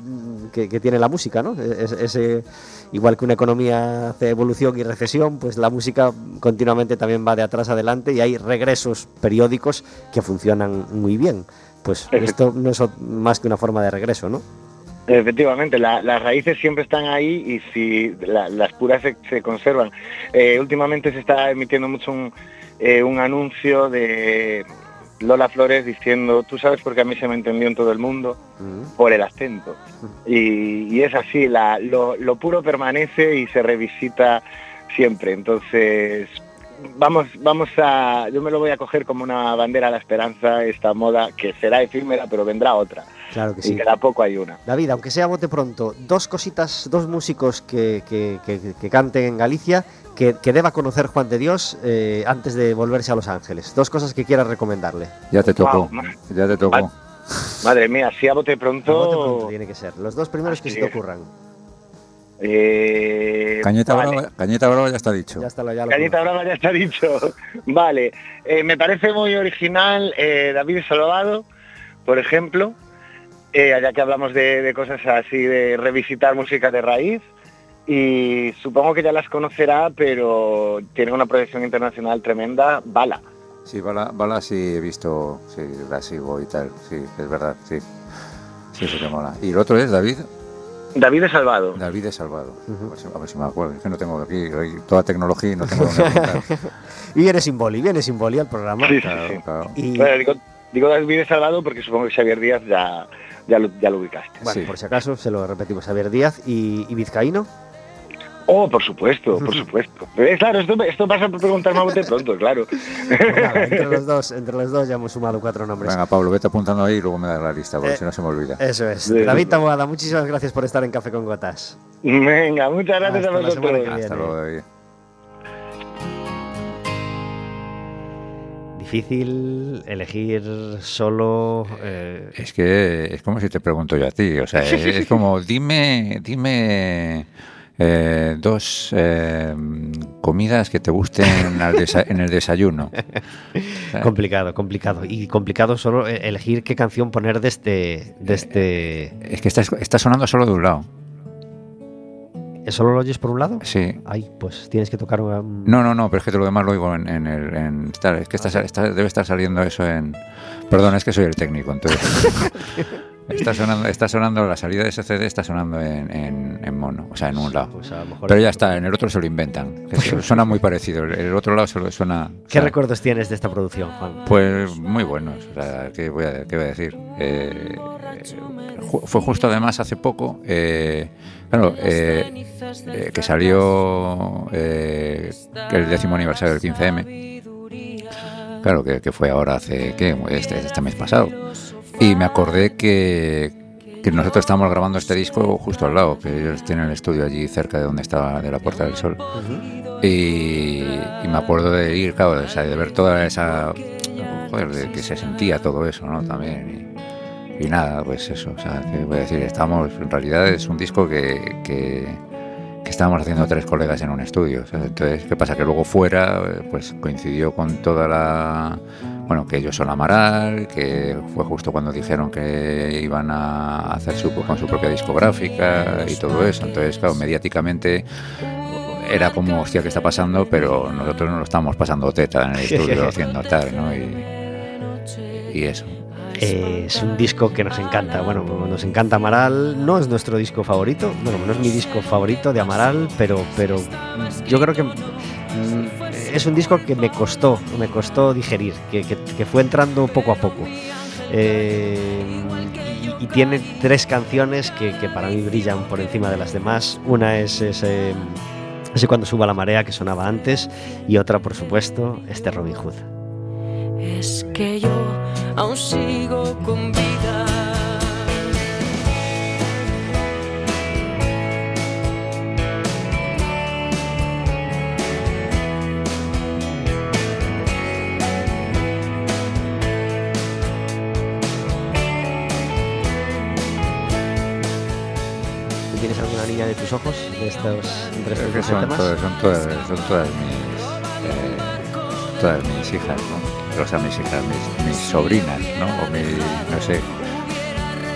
que, 0.51 0.67
que 0.67 0.79
tiene 0.79 0.97
la 0.97 1.09
música, 1.09 1.43
¿no? 1.43 1.53
Es- 1.61 1.91
ese, 1.91 2.43
igual 2.91 3.15
que 3.15 3.25
una 3.25 3.35
economía 3.35 4.09
hace 4.09 4.29
evolución 4.29 4.77
y 4.79 4.83
recesión, 4.83 5.37
pues 5.37 5.57
la 5.57 5.69
música 5.69 6.11
continuamente 6.39 6.97
también 6.97 7.23
va 7.27 7.35
de 7.35 7.43
atrás 7.43 7.69
adelante 7.69 8.13
y 8.13 8.19
hay 8.21 8.37
regresos 8.37 9.07
periódicos 9.21 9.83
que 10.11 10.23
funcionan 10.23 10.87
muy 10.91 11.15
bien. 11.17 11.45
Pues 11.83 12.07
esto 12.13 12.51
no 12.55 12.71
es 12.71 12.81
más 12.99 13.39
que 13.39 13.45
una 13.47 13.57
forma 13.57 13.83
de 13.83 13.91
regreso, 13.91 14.27
¿no? 14.27 14.41
Efectivamente, 15.07 15.77
la- 15.79 16.01
las 16.01 16.21
raíces 16.23 16.57
siempre 16.59 16.83
están 16.83 17.05
ahí 17.05 17.43
y 17.45 17.59
si 17.73 18.15
la- 18.25 18.49
las 18.49 18.71
puras 18.73 19.01
se, 19.01 19.15
se 19.29 19.41
conservan. 19.41 19.91
Eh, 20.31 20.57
últimamente 20.59 21.11
se 21.11 21.19
está 21.19 21.51
emitiendo 21.51 21.89
mucho 21.89 22.11
un, 22.11 22.31
eh, 22.79 23.03
un 23.03 23.19
anuncio 23.19 23.89
de 23.89 24.65
Lola 25.19 25.49
Flores 25.49 25.85
diciendo, 25.85 26.43
tú 26.43 26.57
sabes 26.57 26.81
por 26.81 26.95
qué 26.95 27.01
a 27.01 27.05
mí 27.05 27.15
se 27.15 27.27
me 27.27 27.35
entendió 27.35 27.67
en 27.67 27.75
todo 27.75 27.91
el 27.91 27.99
mundo, 27.99 28.37
por 28.95 29.11
el 29.11 29.21
acento. 29.21 29.75
Y, 30.25 30.95
y 30.95 31.03
es 31.03 31.13
así, 31.13 31.47
la- 31.49 31.79
lo, 31.79 32.15
lo 32.15 32.35
puro 32.37 32.63
permanece 32.63 33.35
y 33.35 33.47
se 33.47 33.61
revisita 33.61 34.41
siempre. 34.95 35.33
Entonces, 35.33 36.29
vamos, 36.97 37.27
vamos 37.39 37.69
a, 37.77 38.29
yo 38.31 38.41
me 38.41 38.51
lo 38.51 38.59
voy 38.59 38.69
a 38.71 38.77
coger 38.77 39.05
como 39.05 39.23
una 39.23 39.55
bandera 39.55 39.87
a 39.87 39.91
la 39.91 39.97
esperanza, 39.97 40.63
esta 40.63 40.93
moda 40.93 41.29
que 41.35 41.53
será 41.59 41.81
efímera, 41.81 42.25
pero 42.29 42.45
vendrá 42.45 42.73
otra. 42.75 43.03
Claro 43.33 43.53
que 43.55 43.61
Y 43.61 43.63
sí. 43.63 43.75
que 43.75 43.83
da 43.83 43.97
poco 43.97 44.21
hay 44.23 44.37
una. 44.37 44.57
David, 44.65 44.91
aunque 44.91 45.09
sea 45.11 45.25
bote 45.27 45.47
pronto, 45.47 45.93
dos 45.99 46.27
cositas, 46.27 46.87
dos 46.91 47.07
músicos 47.07 47.61
que, 47.61 48.03
que- 48.07 48.39
que- 48.45 48.73
que 48.79 48.89
canten 48.89 49.23
en 49.25 49.37
Galicia 49.37 49.83
que, 50.15 50.35
que 50.41 50.53
deba 50.53 50.71
conocer 50.71 51.07
Juan 51.07 51.27
de 51.29 51.39
Dios 51.39 51.77
eh, 51.83 52.23
antes 52.27 52.53
de 52.53 52.73
volverse 52.75 53.11
a 53.11 53.15
Los 53.15 53.27
Ángeles. 53.27 53.73
Dos 53.75 53.89
cosas 53.89 54.13
que 54.13 54.23
quieras 54.25 54.45
recomendarle. 54.47 55.07
Ya 55.31 55.41
te 55.43 55.53
tocó, 55.55 55.89
Wow. 55.91 56.03
ya 56.35 56.47
te 56.47 56.55
tocó. 56.57 56.91
Madre 57.63 57.87
mía, 57.89 58.11
si 58.19 58.27
a 58.27 58.33
bote 58.33 58.51
A 58.51 58.55
bote 58.55 58.57
pronto 58.57 59.09
pronto. 59.09 59.47
tiene 59.47 59.65
que 59.65 59.73
ser. 59.73 59.97
Los 59.97 60.13
dos 60.13 60.29
primeros 60.29 60.61
que 60.61 60.69
se 60.69 60.79
te 60.79 60.85
ocurran. 60.85 61.19
eh, 62.39 63.61
Cañeta, 63.63 63.93
vale. 63.93 64.11
brava, 64.11 64.29
Cañeta 64.35 64.67
Brava 64.67 64.89
ya 64.89 64.97
está 64.97 65.11
dicho. 65.11 65.39
Ya 65.41 65.47
está, 65.47 65.63
lo- 65.63 65.73
ya 65.73 65.85
conozco. 65.85 66.09
Brava 66.11 66.43
ya 66.45 66.53
está 66.53 66.71
dicho. 66.71 67.07
Vale, 67.65 68.11
eh, 68.43 68.63
me 68.63 68.77
parece 68.77 69.13
muy 69.13 69.33
original 69.35 70.13
eh, 70.17 70.51
David 70.53 70.81
Salvado, 70.87 71.45
por 72.05 72.19
ejemplo, 72.19 72.73
eh, 73.53 73.77
ya 73.81 73.93
que 73.93 74.01
hablamos 74.01 74.33
de, 74.33 74.61
de 74.61 74.73
cosas 74.73 74.99
así, 75.05 75.37
de 75.37 75.77
revisitar 75.77 76.35
música 76.35 76.71
de 76.71 76.81
raíz. 76.81 77.21
Y 77.85 78.53
supongo 78.61 78.93
que 78.93 79.03
ya 79.03 79.11
las 79.11 79.27
conocerá, 79.29 79.89
pero 79.95 80.79
tiene 80.93 81.11
una 81.11 81.25
proyección 81.25 81.63
internacional 81.63 82.21
tremenda, 82.21 82.81
Bala. 82.85 83.21
Sí, 83.65 83.81
Bala, 83.81 84.11
Bala 84.13 84.39
sí 84.41 84.75
he 84.75 84.79
visto, 84.79 85.41
sí, 85.47 85.61
la 85.89 86.01
sigo 86.01 86.41
y 86.41 86.45
tal, 86.45 86.69
sí, 86.89 86.95
es 87.17 87.29
verdad, 87.29 87.55
sí. 87.65 87.79
Sí, 88.71 88.87
sí 88.87 88.97
que 88.97 89.07
mola. 89.09 89.33
Y 89.41 89.51
el 89.51 89.57
otro 89.57 89.77
es 89.77 89.91
David, 89.91 90.17
David 90.95 91.21
de 91.23 91.29
Salvado. 91.29 91.73
David 91.73 92.05
es 92.05 92.15
Salvado. 92.15 92.53
Ujú. 92.67 92.85
a, 92.85 92.89
ver 92.89 92.99
si, 92.99 93.07
a 93.13 93.17
ver 93.19 93.29
si 93.29 93.37
me 93.37 93.45
acuerdo, 93.45 93.73
es 93.73 93.81
que 93.81 93.89
no 93.89 93.97
tengo 93.97 94.19
aquí 94.21 94.49
toda 94.87 95.03
tecnología 95.03 95.51
y 95.51 95.55
no 95.55 95.65
tengo. 95.67 95.85
Y 97.15 97.19
viene 97.21 97.41
sin 97.41 97.57
boli, 97.59 97.81
viene 97.81 98.01
sin 98.01 98.17
boli 98.17 98.39
al 98.39 98.49
programa. 98.49 98.87
Sí, 98.87 98.95
sí, 98.95 99.01
Claro, 99.01 99.27
sí. 99.27 99.39
claro. 99.43 99.71
Y, 99.75 99.97
Bueno, 99.97 100.17
digo, 100.17 100.33
digo 100.71 100.89
David 100.89 101.17
de 101.19 101.25
Salvado 101.25 101.61
porque 101.61 101.81
supongo 101.83 102.05
que 102.07 102.11
Xavier 102.15 102.39
Díaz 102.39 102.61
ya, 102.67 103.07
ya, 103.47 103.59
lo, 103.59 103.69
ya 103.81 103.89
lo 103.89 103.97
ubicaste. 103.99 104.39
bueno, 104.43 104.61
sí. 104.61 104.65
por 104.67 104.77
si 104.77 104.85
acaso, 104.85 105.15
se 105.15 105.31
lo 105.31 105.45
repetimos. 105.47 105.85
Javier 105.85 106.09
Díaz 106.09 106.41
y, 106.45 106.85
y 106.89 106.95
Vizcaíno. 106.95 107.45
Oh, 108.45 108.69
por 108.69 108.83
supuesto, 108.83 109.39
por 109.45 109.53
supuesto. 109.55 110.05
Eh, 110.17 110.35
claro, 110.37 110.59
esto, 110.59 110.73
esto 110.83 111.07
pasa 111.07 111.29
por 111.29 111.39
preguntarme 111.39 111.79
a 111.79 111.83
bote 111.83 112.03
pronto, 112.03 112.37
claro. 112.37 112.65
Pues 112.67 112.81
nada, 113.35 113.63
entre 113.63 113.85
los 113.85 114.05
dos, 114.05 114.31
entre 114.31 114.53
los 114.57 114.69
dos 114.71 114.87
ya 114.87 114.95
hemos 114.95 115.13
sumado 115.13 115.39
cuatro 115.39 115.65
nombres. 115.65 115.93
Venga, 115.93 116.05
Pablo, 116.05 116.29
vete 116.29 116.47
apuntando 116.47 116.83
ahí 116.83 116.95
y 116.95 117.01
luego 117.01 117.17
me 117.17 117.27
das 117.29 117.41
la 117.41 117.53
lista, 117.53 117.77
porque 117.79 117.93
Eh, 117.93 117.97
si 117.97 118.03
no 118.03 118.11
se 118.11 118.21
me 118.21 118.27
olvida. 118.27 118.55
Eso 118.59 118.89
es. 118.89 119.03
Sí. 119.03 119.23
David 119.23 119.47
Taboada, 119.47 119.85
muchísimas 119.85 120.25
gracias 120.25 120.51
por 120.51 120.65
estar 120.65 120.83
en 120.83 120.91
Café 120.91 121.09
con 121.11 121.23
Gotas. 121.23 121.77
Venga, 122.03 122.69
muchas 122.69 122.99
gracias 122.99 123.25
Hasta 123.25 123.37
a 123.37 123.41
vosotros. 123.41 123.87
Hasta 123.87 124.15
luego, 124.15 124.35
David. 124.35 124.61
Difícil 128.93 129.83
elegir 129.87 130.43
solo. 130.79 131.65
eh, 131.81 132.29
Es 132.35 132.53
que 132.53 133.13
es 133.13 133.23
como 133.23 133.39
si 133.39 133.49
te 133.49 133.59
pregunto 133.59 133.97
yo 133.97 134.07
a 134.07 134.11
ti, 134.11 134.37
o 134.39 134.45
sea, 134.47 134.61
es, 134.63 134.71
es 134.85 135.07
como 135.07 135.41
dime, 135.41 136.19
dime 136.21 137.25
eh, 137.79 138.37
dos 138.39 138.93
eh, 138.95 139.55
comidas 140.21 140.69
que 140.69 140.79
te 140.79 140.91
gusten 140.91 141.25
en 142.07 142.19
el 142.19 142.29
desayuno. 142.29 142.91
Complicado, 144.03 144.53
complicado. 144.53 145.01
Y 145.05 145.27
complicado 145.27 145.75
solo 145.77 146.07
eh, 146.07 146.27
elegir 146.27 146.63
qué 146.63 146.75
canción 146.75 147.09
poner 147.09 147.41
de 147.41 147.47
este. 147.47 148.15
De 148.19 148.33
este 148.35 149.33
es 149.33 149.41
que 149.41 149.47
está, 149.47 149.61
está 149.79 149.97
sonando 149.97 150.27
solo 150.27 150.45
de 150.45 150.51
un 150.51 150.63
lado. 150.63 150.85
¿Solo 152.69 152.93
lo 152.93 152.99
oyes 152.99 153.17
por 153.17 153.31
un 153.31 153.39
lado? 153.39 153.59
Sí. 153.63 153.99
Ay, 154.05 154.29
pues 154.39 154.69
tienes 154.69 154.89
que 154.89 154.97
tocar 154.97 155.19
un. 155.21 155.63
No, 155.65 155.83
no, 155.83 155.93
no, 155.93 156.09
pero 156.09 156.19
es 156.19 156.23
que 156.23 156.31
lo 156.37 156.45
demás 156.45 156.65
lo 156.65 156.71
oigo 156.71 156.95
en, 156.95 157.07
en 157.09 157.27
el... 157.27 157.55
en- 157.55 157.87
está- 157.93 158.17
es 158.17 158.27
que 158.29 158.37
está, 158.37 158.47
está- 158.61 158.83
debe 158.89 159.05
estar 159.07 159.25
saliendo 159.25 159.61
eso 159.61 159.85
en... 159.85 160.15
Perdón, 160.69 160.95
es 160.95 161.03
que 161.03 161.11
soy 161.13 161.25
el 161.25 161.35
técnico, 161.35 161.71
entonces... 161.71 161.99
está, 163.29 163.53
sonando, 163.53 163.87
está 163.87 164.07
sonando, 164.07 164.47
la 164.47 164.55
salida 164.57 164.83
de 164.83 164.89
ese 164.89 165.03
CD 165.03 165.25
está 165.25 165.43
sonando 165.43 165.79
en, 165.79 166.09
en- 166.15 166.59
en 166.63 166.77
mono, 166.79 167.07
o 167.11 167.15
sea, 167.15 167.29
en 167.29 167.37
un 167.37 167.51
lado. 167.53 167.73
Pues 167.73 167.91
a 167.91 167.99
lo 167.99 168.05
mejor. 168.05 168.27
Pero 168.29 168.39
ya 168.41 168.49
está, 168.49 168.77
en 168.77 168.85
el 168.85 168.93
otro 168.93 169.09
se 169.09 169.19
lo 169.19 169.25
inventan. 169.25 169.87
suena 170.21 170.45
muy 170.45 170.59
parecido. 170.59 171.03
El, 171.03 171.13
el 171.13 171.35
otro 171.35 171.55
lado 171.55 171.67
se 171.67 171.79
lo 171.79 171.91
suena. 171.91 172.31
o 172.33 172.43
¿Qué 172.45 172.53
sea, 172.53 172.61
recuerdos 172.61 173.01
tienes 173.01 173.27
de 173.29 173.35
esta 173.35 173.49
producción, 173.51 173.91
Juan? 173.99 174.23
Pues 174.25 174.75
muy 174.77 175.03
buenos. 175.03 175.45
O 175.51 175.53
sea, 175.53 175.91
¿qué 175.93 176.09
voy 176.09 176.23
a, 176.25 176.45
qué 176.45 176.55
voy 176.55 176.65
a 176.65 176.67
decir? 176.69 176.97
Eh, 177.19 177.75
ju- 178.79 179.05
fue 179.05 179.21
justo 179.21 179.47
además 179.47 179.79
hace 179.79 179.95
poco, 179.97 180.39
eh, 180.45 181.09
claro, 181.53 181.75
eh, 181.77 182.45
eh, 182.87 183.11
que 183.13 183.21
salió 183.21 184.47
eh, 184.51 185.31
el 185.71 185.87
décimo 185.87 186.15
aniversario 186.15 186.55
del 186.55 186.73
15M. 186.73 187.43
Claro, 188.63 188.83
que, 188.83 189.01
que 189.01 189.11
fue 189.11 189.29
ahora 189.29 189.55
hace, 189.55 189.93
¿qué? 189.95 190.17
Este, 190.29 190.57
este 190.57 190.81
mes 190.81 190.95
pasado. 190.95 191.29
Y 191.99 192.15
me 192.15 192.25
acordé 192.25 192.75
que, 192.75 193.51
que 194.01 194.11
nosotros 194.11 194.41
estábamos 194.43 194.71
grabando 194.71 194.97
este 194.97 195.13
disco 195.13 195.59
justo 195.59 195.85
al 195.85 195.93
lado, 195.93 196.17
que 196.17 196.29
ellos 196.29 196.63
tienen 196.63 196.85
el 196.85 196.91
estudio 196.93 197.23
allí 197.23 197.47
cerca 197.47 197.77
de 197.77 197.83
donde 197.83 198.01
estaba, 198.01 198.41
de 198.41 198.49
la 198.49 198.57
Puerta 198.57 198.85
del 198.85 198.95
Sol. 198.95 199.15
Y, 200.01 200.79
y 201.23 201.27
me 201.27 201.37
acuerdo 201.37 201.71
de 201.71 201.95
ir, 201.95 202.15
claro, 202.15 202.43
o 202.43 202.47
sea, 202.47 202.63
de 202.63 202.75
ver 202.75 202.93
toda 202.93 203.25
esa. 203.27 203.73
Joder, 204.49 204.69
de 204.69 204.91
que 204.91 205.03
se 205.03 205.15
sentía 205.15 205.59
todo 205.59 205.85
eso, 205.85 206.07
¿no? 206.07 206.23
También. 206.23 206.93
Y, 206.97 207.12
y 207.63 207.69
nada, 207.69 208.03
pues 208.03 208.29
eso, 208.29 208.53
o 208.55 208.59
sea, 208.59 208.81
que 208.81 209.05
voy 209.05 209.17
a 209.17 209.21
decir, 209.21 209.39
estamos. 209.39 209.91
En 209.93 210.09
realidad 210.09 210.47
es 210.47 210.67
un 210.67 210.77
disco 210.77 211.07
que. 211.07 211.61
que 211.63 212.07
que 212.83 212.89
estábamos 212.89 213.21
haciendo 213.21 213.47
tres 213.47 213.65
colegas 213.65 214.01
en 214.01 214.09
un 214.09 214.19
estudio. 214.19 214.65
Entonces, 214.71 215.23
¿qué 215.23 215.35
pasa? 215.35 215.55
Que 215.55 215.63
luego 215.63 215.83
fuera, 215.83 216.41
pues 216.69 216.93
coincidió 216.99 217.53
con 217.53 217.77
toda 217.77 218.07
la. 218.07 218.77
Bueno, 219.27 219.47
que 219.47 219.57
ellos 219.57 219.75
son 219.75 219.89
Amaral, 219.89 220.67
que 220.67 221.17
fue 221.33 221.45
justo 221.45 221.71
cuando 221.71 221.91
dijeron 221.91 222.29
que 222.29 222.99
iban 223.01 223.31
a 223.31 223.93
hacer 223.93 224.15
su, 224.15 224.33
con 224.33 224.57
su 224.57 224.67
propia 224.67 224.89
discográfica 224.89 226.05
y 226.07 226.15
todo 226.15 226.45
eso. 226.45 226.65
Entonces, 226.65 226.99
claro, 226.99 227.15
mediáticamente 227.15 228.03
era 229.09 229.31
como, 229.31 229.61
hostia, 229.61 229.81
¿qué 229.81 229.87
está 229.87 230.01
pasando? 230.01 230.45
Pero 230.49 230.91
nosotros 230.91 231.29
no 231.29 231.37
lo 231.37 231.43
estábamos 231.43 231.77
pasando 231.77 232.11
teta 232.11 232.43
en 232.43 232.55
el 232.55 232.59
estudio 232.59 233.07
haciendo 233.07 233.41
tal, 233.43 233.73
¿no? 233.75 233.95
Y, 233.95 235.53
y 235.53 235.63
eso. 235.63 235.85
Eh, 236.43 236.83
es 236.87 237.01
un 237.01 237.15
disco 237.15 237.53
que 237.53 237.63
nos 237.63 237.79
encanta. 237.79 238.21
Bueno, 238.21 238.43
nos 238.43 238.83
encanta 238.83 239.15
Amaral. 239.15 239.85
No 239.85 239.97
es 239.97 240.07
nuestro 240.07 240.37
disco 240.37 240.63
favorito. 240.63 241.11
Bueno, 241.23 241.39
no 241.45 241.53
es 241.53 241.59
mi 241.59 241.69
disco 241.69 242.01
favorito 242.01 242.51
de 242.51 242.59
Amaral, 242.59 243.07
pero, 243.17 243.43
pero 243.55 243.77
yo 244.47 244.59
creo 244.59 244.73
que 244.73 244.83
mm, 244.83 246.03
es 246.33 246.45
un 246.45 246.55
disco 246.55 246.79
que 246.85 246.95
me 246.95 247.09
costó, 247.09 247.59
me 247.79 247.87
costó 247.87 248.33
digerir, 248.33 248.73
que, 248.91 249.03
fue 249.45 249.61
entrando 249.61 250.07
poco 250.07 250.31
a 250.33 250.35
poco. 250.35 250.63
Eh, 251.31 251.97
y, 253.19 253.27
tiene 253.27 253.59
tres 253.81 254.05
canciones 254.05 254.69
que, 254.71 254.91
que 254.99 255.09
para 255.09 255.29
mí 255.29 255.41
brillan 255.41 255.83
por 255.85 256.01
encima 256.01 256.29
de 256.29 256.37
las 256.37 256.53
demás. 256.53 256.99
Una 257.05 257.39
es 257.39 257.61
ese, 257.61 258.13
ese 258.93 259.07
cuando 259.07 259.25
suba 259.25 259.47
la 259.47 259.53
marea 259.53 259.83
que 259.83 259.91
sonaba 259.91 260.27
antes 260.27 260.69
y 261.07 261.17
otra, 261.17 261.39
por 261.39 261.55
supuesto, 261.55 262.19
este 262.27 262.51
Robin 262.51 262.75
Hood. 262.75 262.93
Es 263.99 264.45
que 264.53 264.81
yo 264.81 264.89
aún 265.55 265.77
sigo 265.77 266.55
con 266.63 266.91
vida. 266.91 267.45
¿Tú 285.91 285.97
tienes 285.99 286.19
alguna 286.19 286.45
niña 286.45 286.65
de 286.65 286.75
tus 286.75 286.91
ojos 286.93 287.15
de 287.31 287.47
estos, 287.47 288.09
entre 288.15 288.33
estos 288.33 288.51
Creo 288.51 288.51
que 288.51 288.57
12 288.57 288.69
son, 288.69 288.81
temas? 288.81 288.97
todas, 288.97 289.19
son, 289.19 289.39
todas, 289.39 289.87
son 289.87 290.07
todas 290.07 290.27
mis 290.27 290.83
eh, 291.29 291.57
todas 292.41 292.63
mis 292.63 292.93
hijas, 292.93 293.21
¿no? 293.29 293.52
O 293.81 293.87
sea, 293.87 293.99
mis 293.99 294.17
hijas, 294.19 294.43
mis, 294.87 294.97
sobrinas, 294.97 295.59
¿no? 295.79 295.85
O 295.85 296.09
mi, 296.11 296.19
no 296.71 296.81
sé. 296.81 296.99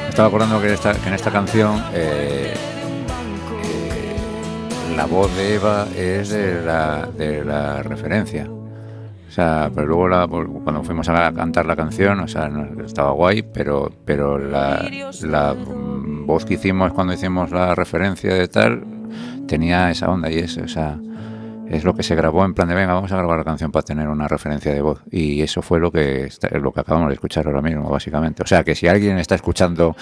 Me 0.04 0.10
estaba 0.10 0.28
acordando 0.30 0.62
que, 0.62 0.74
esta, 0.74 0.94
que 0.94 1.08
en 1.10 1.14
esta 1.16 1.32
canción 1.32 1.84
eh, 1.94 2.54
eh, 3.64 4.96
la 4.96 5.06
voz 5.06 5.36
de 5.36 5.56
Eva 5.56 5.88
es 5.96 6.30
de 6.30 6.62
la, 6.64 7.08
de 7.18 7.44
la 7.44 7.84
referencia. 7.84 8.48
O 8.50 9.32
sea, 9.32 9.70
pero 9.74 9.88
luego 9.88 10.08
la- 10.08 10.28
cuando 10.28 10.84
fuimos 10.84 11.08
a 11.10 11.32
cantar 11.34 11.66
la 11.66 11.76
canción, 11.76 12.20
o 12.22 12.28
sea, 12.28 12.50
estaba 12.86 13.12
guay, 13.12 13.44
pero, 13.44 13.92
pero 14.06 14.40
la, 14.40 14.90
la 15.24 15.56
voz 16.26 16.46
que 16.46 16.56
hicimos 16.56 16.94
cuando 16.94 17.14
hicimos 17.14 17.52
la 17.52 17.76
referencia 17.76 18.34
de 18.34 18.48
tal 18.48 18.84
tenía 19.48 19.92
esa 19.92 20.10
onda 20.10 20.32
y 20.32 20.40
eso, 20.40 20.62
o 20.64 20.68
sea, 20.68 20.98
es 21.70 21.84
lo 21.84 21.94
que 21.94 22.04
se 22.04 22.16
grabó 22.16 22.44
en 22.46 22.54
plan 22.54 22.68
de 22.68 22.76
venga, 22.76 22.94
vamos 22.94 23.12
a 23.12 23.18
grabar 23.18 23.38
la 23.40 23.44
canción 23.44 23.72
para 23.72 23.84
tener 23.84 24.08
una 24.08 24.28
referencia 24.28 24.74
de 24.74 24.82
voz. 24.82 25.02
Y 25.12 25.42
eso 25.42 25.62
fue 25.62 25.80
lo 25.80 25.92
que 25.92 26.26
está- 26.26 26.50
lo 26.58 26.72
que 26.72 26.80
acabamos 26.82 27.10
de 27.10 27.16
escuchar 27.16 27.46
ahora 27.48 27.62
mismo, 27.62 27.90
básicamente. 27.90 28.44
O 28.44 28.48
sea, 28.48 28.64
que 28.64 28.76
si 28.76 28.88
alguien 28.88 29.18
está 29.20 29.36
escuchando, 29.36 29.96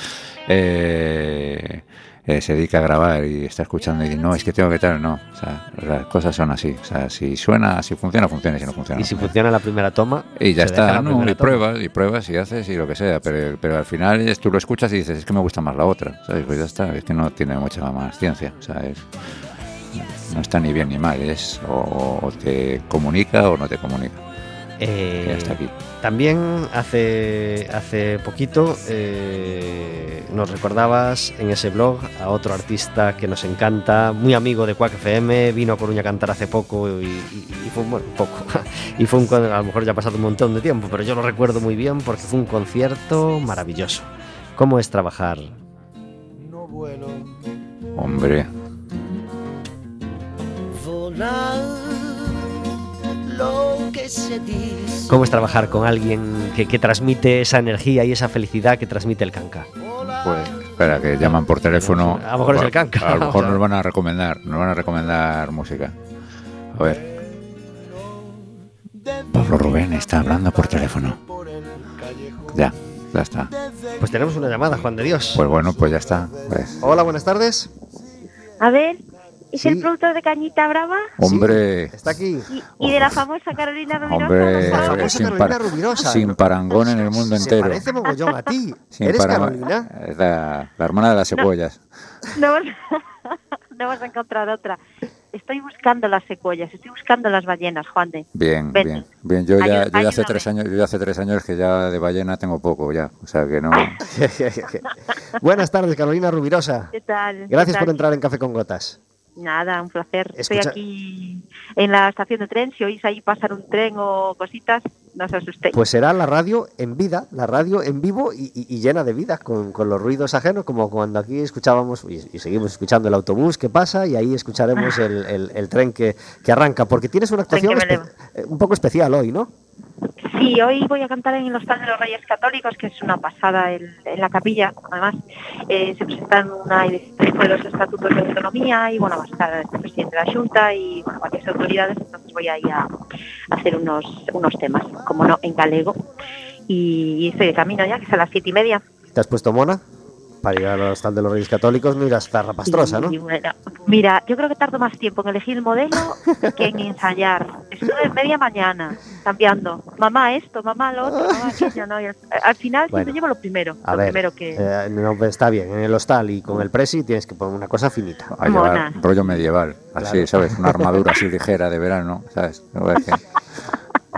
eh, 0.47 1.81
eh, 2.27 2.41
se 2.41 2.55
dedica 2.55 2.79
a 2.79 2.81
grabar 2.81 3.23
y 3.23 3.45
está 3.45 3.61
escuchando 3.63 4.03
y 4.03 4.09
dice, 4.09 4.19
no, 4.19 4.33
es 4.33 4.43
que 4.43 4.51
tengo 4.51 4.67
que 4.69 4.79
tal, 4.79 4.99
no. 4.99 5.19
O 5.31 5.35
sea, 5.35 5.71
las 5.87 6.05
cosas 6.07 6.35
son 6.35 6.49
así. 6.49 6.75
O 6.81 6.83
sea, 6.83 7.07
si 7.09 7.37
suena, 7.37 7.83
si 7.83 7.93
funciona, 7.95 8.27
funciona, 8.27 8.57
y 8.57 8.59
si 8.61 8.65
no 8.65 8.71
funciona. 8.73 8.99
Y 9.01 9.03
si 9.03 9.15
funciona. 9.15 9.51
la 9.51 9.59
primera 9.59 9.91
toma, 9.91 10.23
Y 10.39 10.53
ya 10.53 10.63
está, 10.63 11.01
¿no? 11.03 11.11
Y 11.11 11.13
toma. 11.13 11.35
pruebas, 11.35 11.79
y 11.81 11.89
pruebas, 11.89 12.27
y 12.29 12.37
haces, 12.37 12.67
y 12.69 12.75
lo 12.77 12.87
que 12.87 12.95
sea. 12.95 13.19
Pero, 13.19 13.57
pero 13.61 13.77
al 13.77 13.85
final 13.85 14.21
es- 14.21 14.39
tú 14.39 14.49
lo 14.51 14.57
escuchas 14.57 14.91
y 14.93 14.97
dices, 14.97 15.19
es 15.19 15.25
que 15.25 15.33
me 15.33 15.39
gusta 15.39 15.61
más 15.61 15.75
la 15.75 15.85
otra. 15.85 16.19
¿Sabes? 16.25 16.45
Pues 16.45 16.57
ya 16.57 16.65
está, 16.65 16.95
es 16.95 17.03
que 17.03 17.13
no 17.13 17.29
tiene 17.29 17.55
mucha 17.57 17.81
más 17.91 18.17
ciencia. 18.17 18.53
O 18.57 18.61
sea, 18.61 18.79
es, 18.81 18.97
no 20.33 20.41
está 20.41 20.59
ni 20.59 20.73
bien 20.73 20.89
ni 20.89 20.97
mal. 20.97 21.21
Es 21.21 21.59
o, 21.67 22.19
o 22.21 22.31
te 22.31 22.81
comunica 22.87 23.49
o 23.49 23.57
no 23.57 23.67
te 23.67 23.77
comunica. 23.77 24.15
Eh, 24.77 25.33
hasta 25.37 25.53
aquí. 25.53 25.69
También 26.01 26.67
hace, 26.73 27.69
hace 27.73 28.19
poquito 28.19 28.75
eh, 28.89 30.21
nos 30.33 30.49
recordabas 30.51 31.33
en 31.39 31.49
ese 31.49 31.69
blog 31.69 31.99
a 32.21 32.27
otro 32.27 32.53
artista 32.53 33.15
que 33.15 33.25
nos 33.25 33.45
encanta, 33.45 34.11
muy 34.11 34.33
amigo 34.33 34.65
de 34.65 34.75
Quack 34.75 34.95
FM, 34.95 35.53
vino 35.53 35.71
a 35.73 35.77
Coruña 35.77 36.01
a 36.01 36.03
cantar 36.03 36.29
hace 36.31 36.47
poco 36.47 36.89
y, 37.01 37.05
y- 37.05 37.47
y 37.65 37.69
fue 37.73 37.83
bueno, 37.85 38.05
poco. 38.17 38.37
y 38.99 39.05
fue 39.05 39.19
un 39.19 39.33
a 39.33 39.57
lo 39.59 39.63
mejor 39.63 39.85
ya 39.85 39.93
ha 39.93 39.95
pasado 39.95 40.17
un 40.17 40.23
montón 40.23 40.53
de 40.53 40.59
tiempo, 40.59 40.89
pero 40.91 41.03
yo 41.03 41.15
lo 41.15 41.21
recuerdo 41.21 41.61
muy 41.61 41.77
bien 41.77 41.99
porque 41.99 42.21
fue 42.23 42.39
un 42.39 42.45
concierto 42.45 43.39
maravilloso. 43.39 44.03
¿Cómo 44.57 44.77
es 44.77 44.89
trabajar? 44.89 45.39
Hombre, 47.97 48.45
que 48.45 48.45
se 48.45 48.49
dice. 48.49 48.64
¿Cómo 55.09 55.23
es 55.23 55.29
trabajar 55.29 55.69
con 55.69 55.85
alguien 55.85 56.51
que, 56.55 56.67
que 56.67 56.79
transmite 56.79 57.41
esa 57.41 57.59
energía 57.59 58.03
y 58.03 58.11
esa 58.11 58.29
felicidad 58.29 58.77
que 58.77 58.87
transmite 58.87 59.23
el 59.23 59.31
canca? 59.31 59.65
pues 60.25 60.49
espera, 60.63 60.99
que 60.99 61.17
llaman 61.17 61.45
por 61.45 61.59
teléfono. 61.59 62.19
A 62.25 62.33
lo 62.33 62.39
mejor 62.39 62.55
es 62.55 62.61
el 62.63 62.71
canca. 62.71 63.07
A 63.07 63.15
lo 63.15 63.27
mejor 63.27 63.45
nos 63.45 63.59
van 63.59 63.73
a 63.73 63.83
recomendar, 63.83 64.43
nos 64.43 64.59
van 64.59 64.69
a 64.69 64.73
recomendar 64.73 65.51
música. 65.51 65.91
A 66.77 66.83
ver. 66.83 67.15
Pablo 69.31 69.57
Rubén 69.57 69.93
está 69.93 70.19
hablando 70.19 70.51
por 70.51 70.67
teléfono. 70.67 71.17
Ya, 72.55 72.73
ya 73.13 73.21
está. 73.21 73.49
Pues 73.99 74.09
tenemos 74.11 74.35
una 74.35 74.49
llamada, 74.49 74.77
Juan 74.77 74.95
de 74.95 75.03
Dios. 75.03 75.33
Pues 75.35 75.47
bueno, 75.47 75.73
pues 75.73 75.91
ya 75.91 75.97
está. 75.97 76.27
Pues, 76.49 76.79
Hola, 76.81 77.03
buenas 77.03 77.23
tardes. 77.23 77.69
A 78.59 78.71
ver, 78.71 78.97
¿Es 79.51 79.61
Sí. 79.61 79.69
el 79.69 79.79
productor 79.79 80.13
de 80.13 80.21
Cañita 80.21 80.67
Brava? 80.67 80.97
Hombre, 81.17 81.83
Está 81.85 82.11
aquí. 82.11 82.39
¿Y, 82.49 82.63
y 82.79 82.91
de 82.91 82.99
la 82.99 83.09
famosa 83.09 83.53
Carolina 83.55 83.97
Rubirosa? 83.99 84.25
hombre, 84.25 84.69
La 84.69 84.77
famosa 84.79 85.09
sin, 85.09 85.23
Carolina 85.25 85.47
par- 85.47 85.61
Rubirosa. 85.61 86.11
sin 86.11 86.35
parangón 86.35 86.89
en 86.89 86.99
el 86.99 87.11
mundo 87.11 87.35
Se 87.37 87.43
entero. 87.43 87.61
parece 87.61 87.93
mogollón 87.93 88.35
a 88.35 88.43
ti. 88.43 88.73
Sin 88.89 89.07
¿Eres 89.07 89.17
parangón. 89.21 89.59
Carolina? 89.61 89.89
Es 90.07 90.17
la, 90.17 90.71
la 90.77 90.85
hermana 90.85 91.09
de 91.11 91.15
las 91.15 91.29
cebollas. 91.29 91.79
No, 92.39 92.59
no 93.77 93.85
hemos 93.85 94.01
encontrado 94.01 94.53
otra. 94.53 94.77
Estoy 95.31 95.59
buscando 95.59 96.07
las 96.07 96.23
secuoyas, 96.25 96.73
estoy 96.73 96.91
buscando 96.91 97.29
las 97.29 97.45
ballenas, 97.45 97.85
Juan 97.89 98.09
de. 98.09 98.25
Bien, 98.33 98.71
Ven. 98.71 98.85
bien, 98.87 99.05
bien. 99.21 99.45
Yo 99.45 99.59
ya, 99.59 99.83
Ayú- 99.85 99.91
yo 99.91 99.99
ya 100.01 100.09
hace 100.09 100.23
tres 100.23 100.47
años, 100.47 100.63
yo 100.65 100.75
ya 100.77 100.83
hace 100.85 100.97
tres 100.97 101.19
años 101.19 101.43
que 101.43 101.57
ya 101.57 101.89
de 101.89 101.99
ballena 101.99 102.37
tengo 102.37 102.59
poco 102.61 102.91
ya, 102.93 103.11
o 103.21 103.27
sea 103.27 103.45
que 103.45 103.59
no. 103.59 103.69
Buenas 105.41 105.71
tardes, 105.71 105.95
Carolina 105.95 106.31
Rubirosa. 106.31 106.89
¿Qué 106.91 107.01
tal? 107.01 107.47
Gracias 107.47 107.75
¿Qué 107.77 107.83
por 107.83 107.89
entrar 107.91 108.13
en 108.13 108.19
Café 108.21 108.39
con 108.39 108.53
Gotas. 108.53 109.01
Nada, 109.35 109.81
un 109.81 109.89
placer. 109.89 110.33
Escucha- 110.37 110.59
Estoy 110.61 110.71
aquí 110.71 111.41
en 111.75 111.91
la 111.91 112.09
estación 112.09 112.39
de 112.39 112.47
tren. 112.47 112.71
Si 112.77 112.83
oís 112.83 113.03
ahí 113.03 113.19
pasar 113.21 113.51
un 113.53 113.67
tren 113.69 113.95
o 113.97 114.33
cositas, 114.37 114.81
no 115.13 115.25
os 115.25 115.33
asustéis. 115.33 115.73
Pues 115.75 115.89
será 115.89 116.13
la 116.13 116.25
radio 116.25 116.67
en 116.77 116.95
vida, 116.95 117.27
la 117.31 117.45
radio 117.45 117.83
en 117.83 118.01
vivo 118.01 118.31
y, 118.33 118.51
y- 118.55 118.65
y 118.69 118.79
llena 118.79 119.03
de 119.03 119.13
vida, 119.13 119.37
con, 119.37 119.71
con 119.73 119.89
los 119.89 120.01
ruidos 120.01 120.33
ajenos, 120.33 120.63
como 120.63 120.89
cuando 120.89 121.19
aquí 121.19 121.39
escuchábamos 121.39 122.05
y, 122.09 122.15
y 122.33 122.39
seguimos 122.39 122.71
escuchando 122.71 123.07
el 123.09 123.13
autobús 123.13 123.57
que 123.57 123.69
pasa 123.69 124.07
y 124.07 124.15
ahí 124.15 124.33
escucharemos 124.33 124.97
el, 124.99 125.25
el- 125.25 125.51
el 125.53 125.69
tren 125.69 125.91
que, 125.91 126.15
que 126.43 126.51
arranca, 126.51 126.85
porque 126.85 127.09
tienes 127.09 127.31
una 127.31 127.41
actuación 127.43 127.73
eh, 128.35 128.43
un 128.47 128.57
poco 128.57 128.73
especial 128.73 129.13
hoy, 129.13 129.31
¿no? 129.31 129.49
Sí, 130.37 130.59
hoy 130.61 130.85
voy 130.87 131.01
a 131.01 131.07
cantar 131.07 131.35
en 131.35 131.47
el 131.47 131.55
Hostal 131.55 131.79
de 131.79 131.87
los 131.87 131.99
Reyes 131.99 132.25
Católicos, 132.25 132.75
que 132.77 132.87
es 132.87 133.01
una 133.01 133.17
pasada 133.17 133.71
en 133.71 133.95
la 134.17 134.29
capilla. 134.29 134.73
Además, 134.91 135.15
eh, 135.69 135.95
se 135.97 136.05
presentan 136.05 136.51
una 136.51 136.83
de 136.83 137.47
los 137.47 137.65
estatutos 137.65 138.13
de 138.13 138.19
autonomía 138.19 138.91
y 138.91 138.99
bueno, 138.99 139.17
va 139.17 139.23
a 139.23 139.27
estar 139.27 139.53
el 139.53 139.79
presidente 139.79 140.17
de 140.17 140.25
la 140.25 140.33
Junta 140.33 140.73
y 140.73 141.01
bueno, 141.03 141.19
varias 141.19 141.47
autoridades. 141.47 141.97
Entonces 141.97 142.33
voy 142.33 142.47
a, 142.47 142.55
a 142.55 142.87
hacer 143.51 143.77
unos, 143.77 144.05
unos 144.33 144.53
temas, 144.59 144.83
como 145.05 145.25
no, 145.25 145.39
en 145.41 145.55
galego. 145.55 145.95
Y 146.67 147.29
estoy 147.31 147.47
de 147.47 147.53
camino 147.53 147.85
ya, 147.85 147.99
que 147.99 148.05
es 148.05 148.13
a 148.13 148.17
las 148.17 148.29
siete 148.29 148.49
y 148.49 148.53
media. 148.53 148.81
¿Te 149.13 149.21
has 149.21 149.27
puesto 149.27 149.53
mona? 149.53 149.79
Para 150.45 150.59
ir 150.61 150.67
al 150.67 150.81
hostal 150.81 151.15
de 151.15 151.21
los 151.23 151.31
Reyes 151.31 151.49
Católicos 151.49 151.95
no 151.95 152.05
irás 152.05 152.29
zarrapastrosa, 152.29 152.99
¿no? 153.01 153.11
Y 153.11 153.17
bueno, 153.17 153.49
mira, 153.87 154.23
yo 154.27 154.35
creo 154.37 154.47
que 154.47 154.53
tardo 154.55 154.77
más 154.77 154.95
tiempo 154.99 155.23
en 155.23 155.29
elegir 155.29 155.57
el 155.57 155.63
modelo 155.63 155.97
que 156.55 156.65
en 156.67 156.79
ensayar. 156.79 157.47
Estuve 157.71 158.09
media 158.13 158.37
mañana 158.37 158.95
cambiando. 159.23 159.83
Mamá 159.97 160.35
esto, 160.35 160.61
mamá 160.61 160.93
lo 160.93 161.07
otro, 161.07 161.25
mamá 161.25 161.49
aquello, 161.49 161.87
¿no? 161.87 161.99
Y 161.99 162.05
al, 162.05 162.15
al 162.43 162.55
final 162.55 162.87
Bueno. 162.91 163.05
siempre 163.05 163.13
llevo 163.13 163.27
lo 163.27 163.39
primero. 163.41 163.75
A 163.83 163.93
lo 163.93 163.97
ver, 163.97 164.11
primero 164.11 164.35
que... 164.35 164.55
eh, 164.59 164.87
no, 164.91 165.17
pues 165.17 165.31
está 165.31 165.49
bien, 165.49 165.71
en 165.71 165.79
el 165.79 165.93
hostal 165.95 166.29
y 166.29 166.43
con 166.43 166.61
el 166.61 166.69
presi 166.69 167.03
tienes 167.03 167.25
que 167.25 167.33
poner 167.33 167.55
una 167.55 167.67
cosa 167.67 167.89
finita. 167.89 168.27
A 168.37 168.47
llevar 168.47 168.93
rollo 169.01 169.23
medieval, 169.23 169.75
así, 169.95 170.11
Claro. 170.11 170.27
¿sabes? 170.27 170.59
Una 170.59 170.69
armadura 170.69 171.11
así 171.11 171.27
ligera 171.29 171.71
de 171.71 171.79
verano, 171.79 172.23
¿sabes? 172.33 172.61
No, 172.71 172.85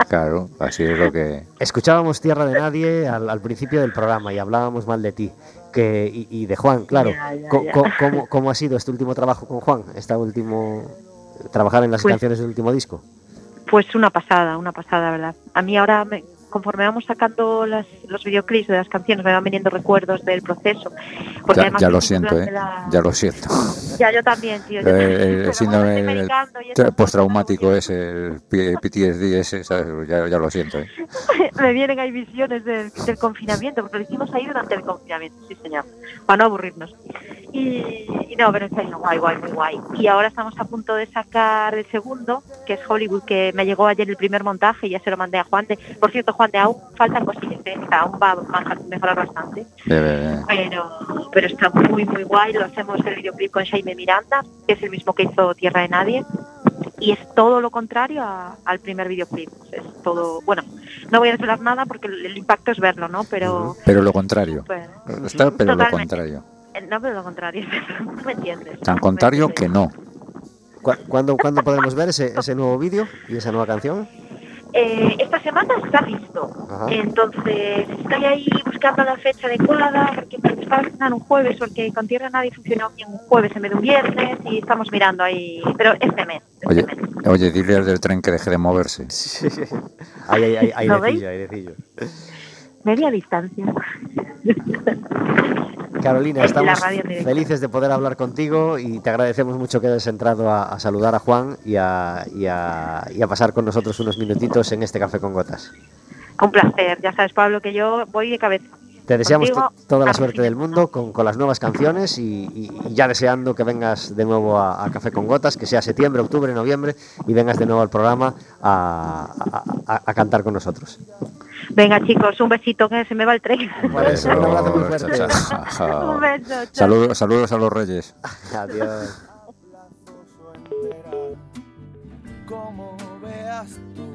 Claro, 0.06 0.48
así 0.58 0.84
es 0.84 0.98
lo 0.98 1.10
que. 1.12 1.44
Escuchábamos 1.58 2.20
Tierra 2.20 2.46
de 2.46 2.58
Nadie 2.58 3.08
al, 3.08 3.28
al 3.28 3.40
principio 3.40 3.80
del 3.80 3.92
programa 3.92 4.32
y 4.32 4.38
hablábamos 4.38 4.86
mal 4.86 5.02
de 5.02 5.12
ti 5.12 5.32
que, 5.72 6.10
y, 6.12 6.26
y 6.30 6.46
de 6.46 6.56
Juan, 6.56 6.86
claro. 6.86 7.10
Ya, 7.10 7.34
ya, 7.34 7.48
Co- 7.48 7.64
ya. 7.64 7.72
co- 7.72 7.84
¿Cómo, 7.98 8.26
cómo 8.28 8.50
ha 8.50 8.54
sido 8.54 8.76
este 8.76 8.90
último 8.90 9.14
trabajo 9.14 9.46
con 9.46 9.60
Juan? 9.60 9.82
Este 9.94 10.14
último. 10.16 10.84
Trabajar 11.52 11.84
en 11.84 11.90
las 11.90 12.02
Pues- 12.02 12.12
canciones 12.12 12.38
del 12.38 12.48
último 12.48 12.72
disco. 12.72 13.02
Pues 13.70 13.94
una 13.94 14.10
pasada, 14.10 14.56
una 14.56 14.72
pasada, 14.72 15.10
¿verdad? 15.10 15.34
A 15.54 15.62
mí 15.62 15.76
ahora, 15.76 16.04
me- 16.04 16.24
conforme 16.50 16.84
vamos 16.84 17.04
sacando 17.04 17.66
las, 17.66 17.86
los 18.06 18.24
videoclips 18.24 18.68
de 18.68 18.76
las 18.76 18.88
canciones, 18.88 19.24
me 19.24 19.32
van 19.32 19.44
viniendo 19.44 19.70
recuerdos 19.70 20.24
del 20.24 20.42
proceso. 20.42 20.90
Porque 21.46 21.56
Ya, 21.56 21.62
además 21.62 21.80
ya 21.82 21.90
lo 21.90 22.00
siento, 22.00 22.38
¿eh? 22.40 22.50
la- 22.50 22.86
Ya 22.90 23.00
lo 23.00 23.12
siento. 23.12 23.48
Ya, 23.98 24.12
yo 24.12 24.22
también, 24.22 24.62
tío. 24.62 24.80
yo 24.82 24.88
El, 24.88 24.96
también. 24.96 26.04
Bueno, 26.06 26.22
y 26.64 26.70
eso, 26.70 26.92
postraumático 26.92 27.72
ese, 27.74 28.26
el 28.52 28.78
PTSD 28.80 29.38
ese, 29.40 29.64
¿sabes? 29.64 30.08
Ya, 30.08 30.26
ya 30.28 30.38
lo 30.38 30.50
siento, 30.50 30.78
¿eh? 30.78 30.88
me 31.60 31.72
vienen 31.72 31.98
ahí 31.98 32.10
visiones 32.10 32.64
del, 32.64 32.90
del 33.04 33.18
confinamiento, 33.18 33.82
porque 33.82 33.98
lo 33.98 34.04
hicimos 34.04 34.32
ahí 34.34 34.46
durante 34.46 34.74
el 34.74 34.82
confinamiento, 34.82 35.36
sí 35.48 35.56
señor, 35.62 35.84
para 36.26 36.38
no 36.38 36.44
aburrirnos. 36.44 36.94
Y, 37.52 37.78
y 38.28 38.36
no, 38.38 38.52
pero 38.52 38.66
está 38.66 38.82
guay, 38.82 39.18
guay, 39.18 39.36
muy 39.38 39.50
guay. 39.52 39.80
Y 39.94 40.06
ahora 40.06 40.28
estamos 40.28 40.54
a 40.58 40.64
punto 40.64 40.94
de 40.94 41.06
sacar 41.06 41.74
el 41.74 41.86
segundo, 41.90 42.42
que 42.66 42.74
es 42.74 42.80
Hollywood, 42.88 43.22
que 43.24 43.52
me 43.54 43.64
llegó 43.64 43.86
ayer 43.86 44.08
el 44.08 44.16
primer 44.16 44.44
montaje 44.44 44.86
y 44.86 44.90
ya 44.90 45.00
se 45.00 45.10
lo 45.10 45.16
mandé 45.16 45.38
a 45.38 45.44
Juan 45.44 45.66
de. 45.66 45.78
Por 45.98 46.10
cierto, 46.12 46.32
Juan 46.32 46.50
de, 46.50 46.58
aún 46.58 46.76
faltan 46.96 47.24
cosillas, 47.24 47.60
¿eh? 47.64 47.76
Aún 47.90 48.18
va 48.22 48.32
a 48.32 48.74
mejorar 48.88 49.16
bastante. 49.16 49.66
Pero, 50.46 50.90
pero 51.32 51.46
está 51.46 51.70
muy, 51.70 52.04
muy 52.04 52.22
guay. 52.24 52.52
Lo 52.52 52.64
hacemos 52.66 53.04
el 53.06 53.14
videoclip 53.16 53.50
con 53.50 53.64
Jaime 53.64 53.94
Miranda, 53.94 54.42
que 54.66 54.74
es 54.74 54.82
el 54.82 54.90
mismo 54.90 55.14
que 55.14 55.24
hizo 55.24 55.54
Tierra 55.54 55.80
de 55.82 55.88
Nadie. 55.88 56.24
Y 57.00 57.12
es 57.12 57.18
todo 57.34 57.60
lo 57.60 57.70
contrario 57.70 58.22
a- 58.22 58.56
al 58.64 58.78
primer 58.80 59.08
videoclip. 59.08 59.48
Es 59.72 59.82
todo, 60.02 60.40
bueno, 60.42 60.62
no 61.10 61.18
voy 61.20 61.28
a 61.28 61.32
desvelar 61.32 61.60
nada 61.60 61.86
porque 61.86 62.08
el, 62.08 62.26
el 62.26 62.36
impacto 62.36 62.72
es 62.72 62.78
verlo, 62.80 63.08
¿no? 63.08 63.24
Pero, 63.24 63.76
Pero 63.86 64.02
lo 64.02 64.12
contrario. 64.12 64.64
pues, 64.66 65.26
Está, 65.26 65.50
pero 65.52 65.72
lo 65.76 65.78
contrario. 65.90 66.44
Eh, 66.78 66.86
no, 66.88 67.00
pero 67.00 67.14
lo 67.14 67.24
contrario, 67.24 67.64
no 68.04 68.22
me 68.22 68.32
entiendes. 68.32 68.80
Tan 68.80 68.96
¿Me 68.96 69.00
contrario 69.00 69.48
que 69.54 69.68
no. 69.68 69.90
¿Cu- 70.82 70.92
¿Cuándo, 71.08 71.36
¿cuándo 71.36 71.62
podemos 71.62 71.94
ver 71.94 72.08
ese, 72.10 72.32
ese 72.38 72.54
nuevo 72.54 72.78
vídeo 72.78 73.06
y 73.28 73.36
esa 73.36 73.50
nueva 73.50 73.66
canción? 73.66 74.08
Eh, 74.74 75.16
esta 75.18 75.40
semana 75.40 75.74
está 75.82 76.02
listo. 76.02 76.50
Ajá. 76.70 76.86
Entonces, 76.90 77.88
estoy 77.88 78.24
ahí 78.26 78.46
buscando 78.66 79.02
la 79.02 79.16
fecha 79.16 79.46
adecuada 79.46 80.12
porque 80.14 80.36
me 80.42 80.52
gustaba 80.52 80.82
estrenar 80.82 81.14
un 81.14 81.20
jueves 81.20 81.56
porque 81.58 81.90
con 81.92 82.06
Tierra 82.06 82.28
Nadie 82.28 82.50
funcionó 82.52 82.90
bien 82.90 83.08
un 83.10 83.16
jueves 83.18 83.50
en 83.56 83.62
vez 83.62 83.70
de 83.70 83.76
un 83.76 83.82
viernes 83.82 84.38
y 84.44 84.58
estamos 84.58 84.92
mirando 84.92 85.24
ahí. 85.24 85.62
Pero 85.78 85.94
este 85.98 86.26
mes. 86.26 86.42
este 86.60 86.66
Oye, 86.68 86.82
mes. 86.84 86.96
oye, 87.26 87.50
dile 87.50 87.76
al 87.76 87.86
del 87.86 87.98
tren 87.98 88.20
que 88.20 88.30
deje 88.30 88.50
de 88.50 88.58
moverse. 88.58 89.06
Ahí 90.28 90.56
hay 90.74 90.86
¿Lo 90.86 91.00
decillo, 91.00 91.28
hay 91.30 91.38
decillo. 91.38 91.72
Media 92.84 93.10
distancia. 93.10 93.64
Carolina, 96.02 96.44
estamos 96.44 96.80
felices 97.24 97.60
de 97.60 97.68
poder 97.68 97.90
hablar 97.90 98.16
contigo 98.16 98.78
y 98.78 99.00
te 99.00 99.10
agradecemos 99.10 99.56
mucho 99.58 99.80
que 99.80 99.88
hayas 99.88 100.06
entrado 100.06 100.50
a, 100.50 100.64
a 100.64 100.78
saludar 100.80 101.14
a 101.14 101.18
Juan 101.18 101.56
y 101.64 101.76
a, 101.76 102.24
y, 102.34 102.46
a, 102.46 103.06
y 103.14 103.22
a 103.22 103.26
pasar 103.26 103.52
con 103.52 103.64
nosotros 103.64 103.98
unos 104.00 104.16
minutitos 104.18 104.70
en 104.72 104.82
este 104.82 104.98
Café 104.98 105.18
con 105.20 105.32
Gotas. 105.32 105.72
Un 106.40 106.50
placer. 106.52 106.98
Ya 107.02 107.12
sabes, 107.12 107.32
Pablo, 107.32 107.60
que 107.60 107.72
yo 107.72 108.04
voy 108.12 108.30
de 108.30 108.38
cabeza. 108.38 108.64
Te 109.06 109.16
deseamos 109.16 109.50
Contigo, 109.50 109.72
toda 109.86 110.04
la 110.04 110.12
suerte 110.12 110.42
del 110.42 110.54
mundo 110.54 110.88
con, 110.88 111.12
con 111.14 111.24
las 111.24 111.38
nuevas 111.38 111.58
canciones 111.58 112.18
y, 112.18 112.70
ya 112.90 113.08
deseando 113.08 113.54
que 113.54 113.64
vengas 113.64 114.14
de 114.14 114.24
nuevo 114.26 114.58
a, 114.58 114.84
a 114.84 114.90
Café 114.90 115.10
con 115.10 115.26
Gotas, 115.26 115.56
que 115.56 115.64
sea 115.64 115.80
septiembre, 115.80 116.20
octubre, 116.20 116.52
noviembre 116.52 116.94
y 117.26 117.32
vengas 117.32 117.58
de 117.58 117.64
nuevo 117.64 117.80
al 117.80 117.88
programa 117.88 118.34
a, 118.62 119.32
a- 119.50 119.94
a- 119.94 120.02
a 120.04 120.14
cantar 120.14 120.44
con 120.44 120.52
nosotros. 120.52 120.98
Venga, 121.70 122.00
chicos, 122.04 122.40
un 122.40 122.48
besito 122.48 122.88
que 122.88 123.04
se 123.04 123.14
me 123.14 123.24
va 123.24 123.34
el 123.34 123.40
tren. 123.40 123.70
Eso, 124.10 124.28
un 124.30 124.44
abrazo 124.44 124.76
muy 124.76 124.98
Chao, 124.98 124.98
fuerte. 124.98 125.18
chao. 125.76 126.10
un 126.12 126.20
beso. 126.20 126.48
chao. 126.48 126.66
Saludos, 126.72 127.18
saludos 127.18 127.52
a 127.52 127.58
los 127.58 127.72
reyes. 127.72 128.14
Adiós. 128.56 129.24
Como 132.46 132.96
veas 133.22 133.78
tú, 133.94 134.06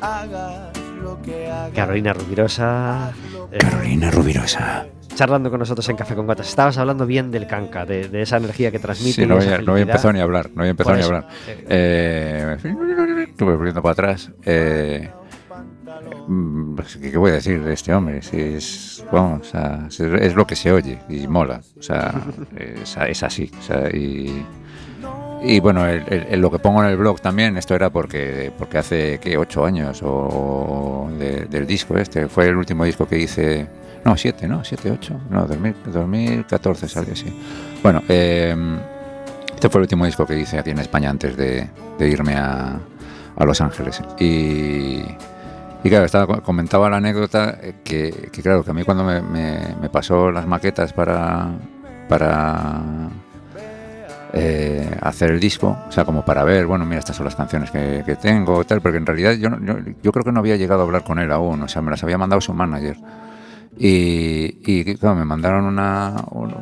hagas 0.00 0.78
lo 1.02 1.20
que 1.22 1.50
hagas. 1.50 1.72
Carolina 1.74 2.12
Rubirosa. 2.14 3.12
eh, 3.52 3.58
Carolina 3.58 4.10
Rubirosa. 4.10 4.86
charlando 5.14 5.50
con 5.50 5.58
nosotros 5.60 5.86
en 5.90 5.96
Café 5.96 6.14
con 6.14 6.26
Gotas. 6.26 6.48
Estabas 6.48 6.78
hablando 6.78 7.04
bien 7.06 7.30
del 7.30 7.46
canca, 7.46 7.84
de, 7.84 8.08
de 8.08 8.22
esa 8.22 8.38
energía 8.38 8.70
que 8.70 8.78
transmite. 8.78 9.22
Sí, 9.22 9.26
no 9.26 9.36
había, 9.36 9.58
no 9.58 9.72
había 9.72 9.84
felicidad. 9.84 9.88
empezado 9.88 10.12
ni 10.14 10.20
a 10.20 10.22
hablar, 10.22 10.50
no 10.54 10.62
había 10.62 10.70
empezado 10.70 10.96
ni 10.96 11.02
a 11.02 11.06
hablar. 11.06 11.28
Eh, 11.68 12.56
estuve 13.28 13.54
volviendo 13.56 13.82
para 13.82 13.92
atrás. 13.92 14.30
Eh, 14.44 15.10
¿qué, 17.00 17.10
qué 17.10 17.16
voy 17.18 17.30
a 17.30 17.34
decir 17.34 17.62
de 17.62 17.72
este 17.72 17.92
hombre? 17.94 18.22
Si 18.22 18.36
es, 18.40 19.04
vamos, 19.12 19.48
o 19.48 19.50
sea, 19.50 19.84
es, 19.88 20.00
es 20.00 20.34
lo 20.34 20.46
que 20.46 20.56
se 20.56 20.72
oye 20.72 20.98
y 21.08 21.26
mola. 21.26 21.60
O 21.78 21.82
sea, 21.82 22.12
es, 22.56 22.96
es 22.96 23.22
así. 23.22 23.50
o 23.58 23.62
sea, 23.62 23.88
y, 23.90 24.44
y 25.42 25.60
bueno, 25.60 25.86
el- 25.86 26.02
el- 26.08 26.26
el- 26.30 26.40
lo 26.40 26.50
que 26.50 26.58
pongo 26.58 26.82
en 26.82 26.90
el 26.90 26.96
blog 26.96 27.20
también, 27.20 27.56
esto 27.56 27.74
era 27.74 27.90
porque, 27.90 28.50
porque 28.58 28.78
hace 28.78 29.18
¿qué? 29.20 29.36
ocho 29.38 29.64
años 29.64 30.02
o, 30.02 30.08
o 31.08 31.10
de- 31.18 31.44
del 31.46 31.66
disco 31.66 31.96
este, 31.98 32.28
fue 32.28 32.46
el 32.48 32.56
último 32.56 32.84
disco 32.84 33.06
que 33.06 33.18
hice, 33.18 33.66
no, 34.04 34.16
siete, 34.16 34.48
¿no? 34.48 34.64
Siete, 34.64 34.90
ocho, 34.90 35.20
no, 35.30 35.46
2000 35.46 35.74
2014 35.92 36.88
salió 36.88 37.12
así. 37.12 37.26
Bueno, 37.82 38.02
eh, 38.08 38.54
este 39.54 39.68
fue 39.68 39.78
el 39.80 39.82
último 39.82 40.04
disco 40.06 40.26
que 40.26 40.38
hice 40.38 40.58
aquí 40.58 40.70
en 40.70 40.78
España 40.80 41.10
antes 41.10 41.36
de, 41.36 41.68
de 41.98 42.08
irme 42.08 42.34
a, 42.34 42.78
a 43.36 43.44
Los 43.44 43.60
Ángeles. 43.60 44.02
Y, 44.18 45.02
y 45.86 45.88
claro, 45.88 46.04
estaba, 46.04 46.40
comentaba 46.40 46.90
la 46.90 46.96
anécdota 46.96 47.58
eh, 47.62 47.74
que, 47.84 48.12
claro, 48.42 48.64
que 48.64 48.70
a 48.70 48.74
mí 48.74 48.82
cuando 48.82 49.04
me, 49.04 49.88
pasó 49.92 50.30
las 50.32 50.46
maquetas 50.46 50.92
para, 50.92 51.48
para 52.08 52.82
eh, 54.32 54.90
hacer 55.00 55.30
el 55.30 55.40
disco, 55.40 55.76
o 55.88 55.92
sea, 55.92 56.04
como 56.04 56.24
para 56.24 56.44
ver, 56.44 56.66
bueno, 56.66 56.84
mira, 56.84 56.98
estas 56.98 57.16
son 57.16 57.24
las 57.24 57.36
canciones 57.36 57.70
que, 57.70 58.16
tengo, 58.20 58.64
tal, 58.64 58.80
porque 58.80 58.98
en 58.98 59.06
realidad 59.06 59.32
yo, 59.34 59.50
yo, 59.60 59.74
yo 60.02 60.12
creo 60.12 60.24
que 60.24 60.32
no 60.32 60.40
había 60.40 60.56
llegado 60.56 60.80
a 60.82 60.84
hablar 60.84 61.04
con 61.04 61.18
él 61.18 61.30
aún, 61.30 61.62
o 61.62 61.68
sea, 61.68 61.82
me 61.82 61.90
las 61.90 62.02
había 62.02 62.18
mandado 62.18 62.40
su 62.40 62.52
manager. 62.52 62.96
Y, 63.78 64.58
y 64.66 64.98
me 65.02 65.24
mandaron 65.24 65.64
una, 65.66 66.14
un- 66.30 66.54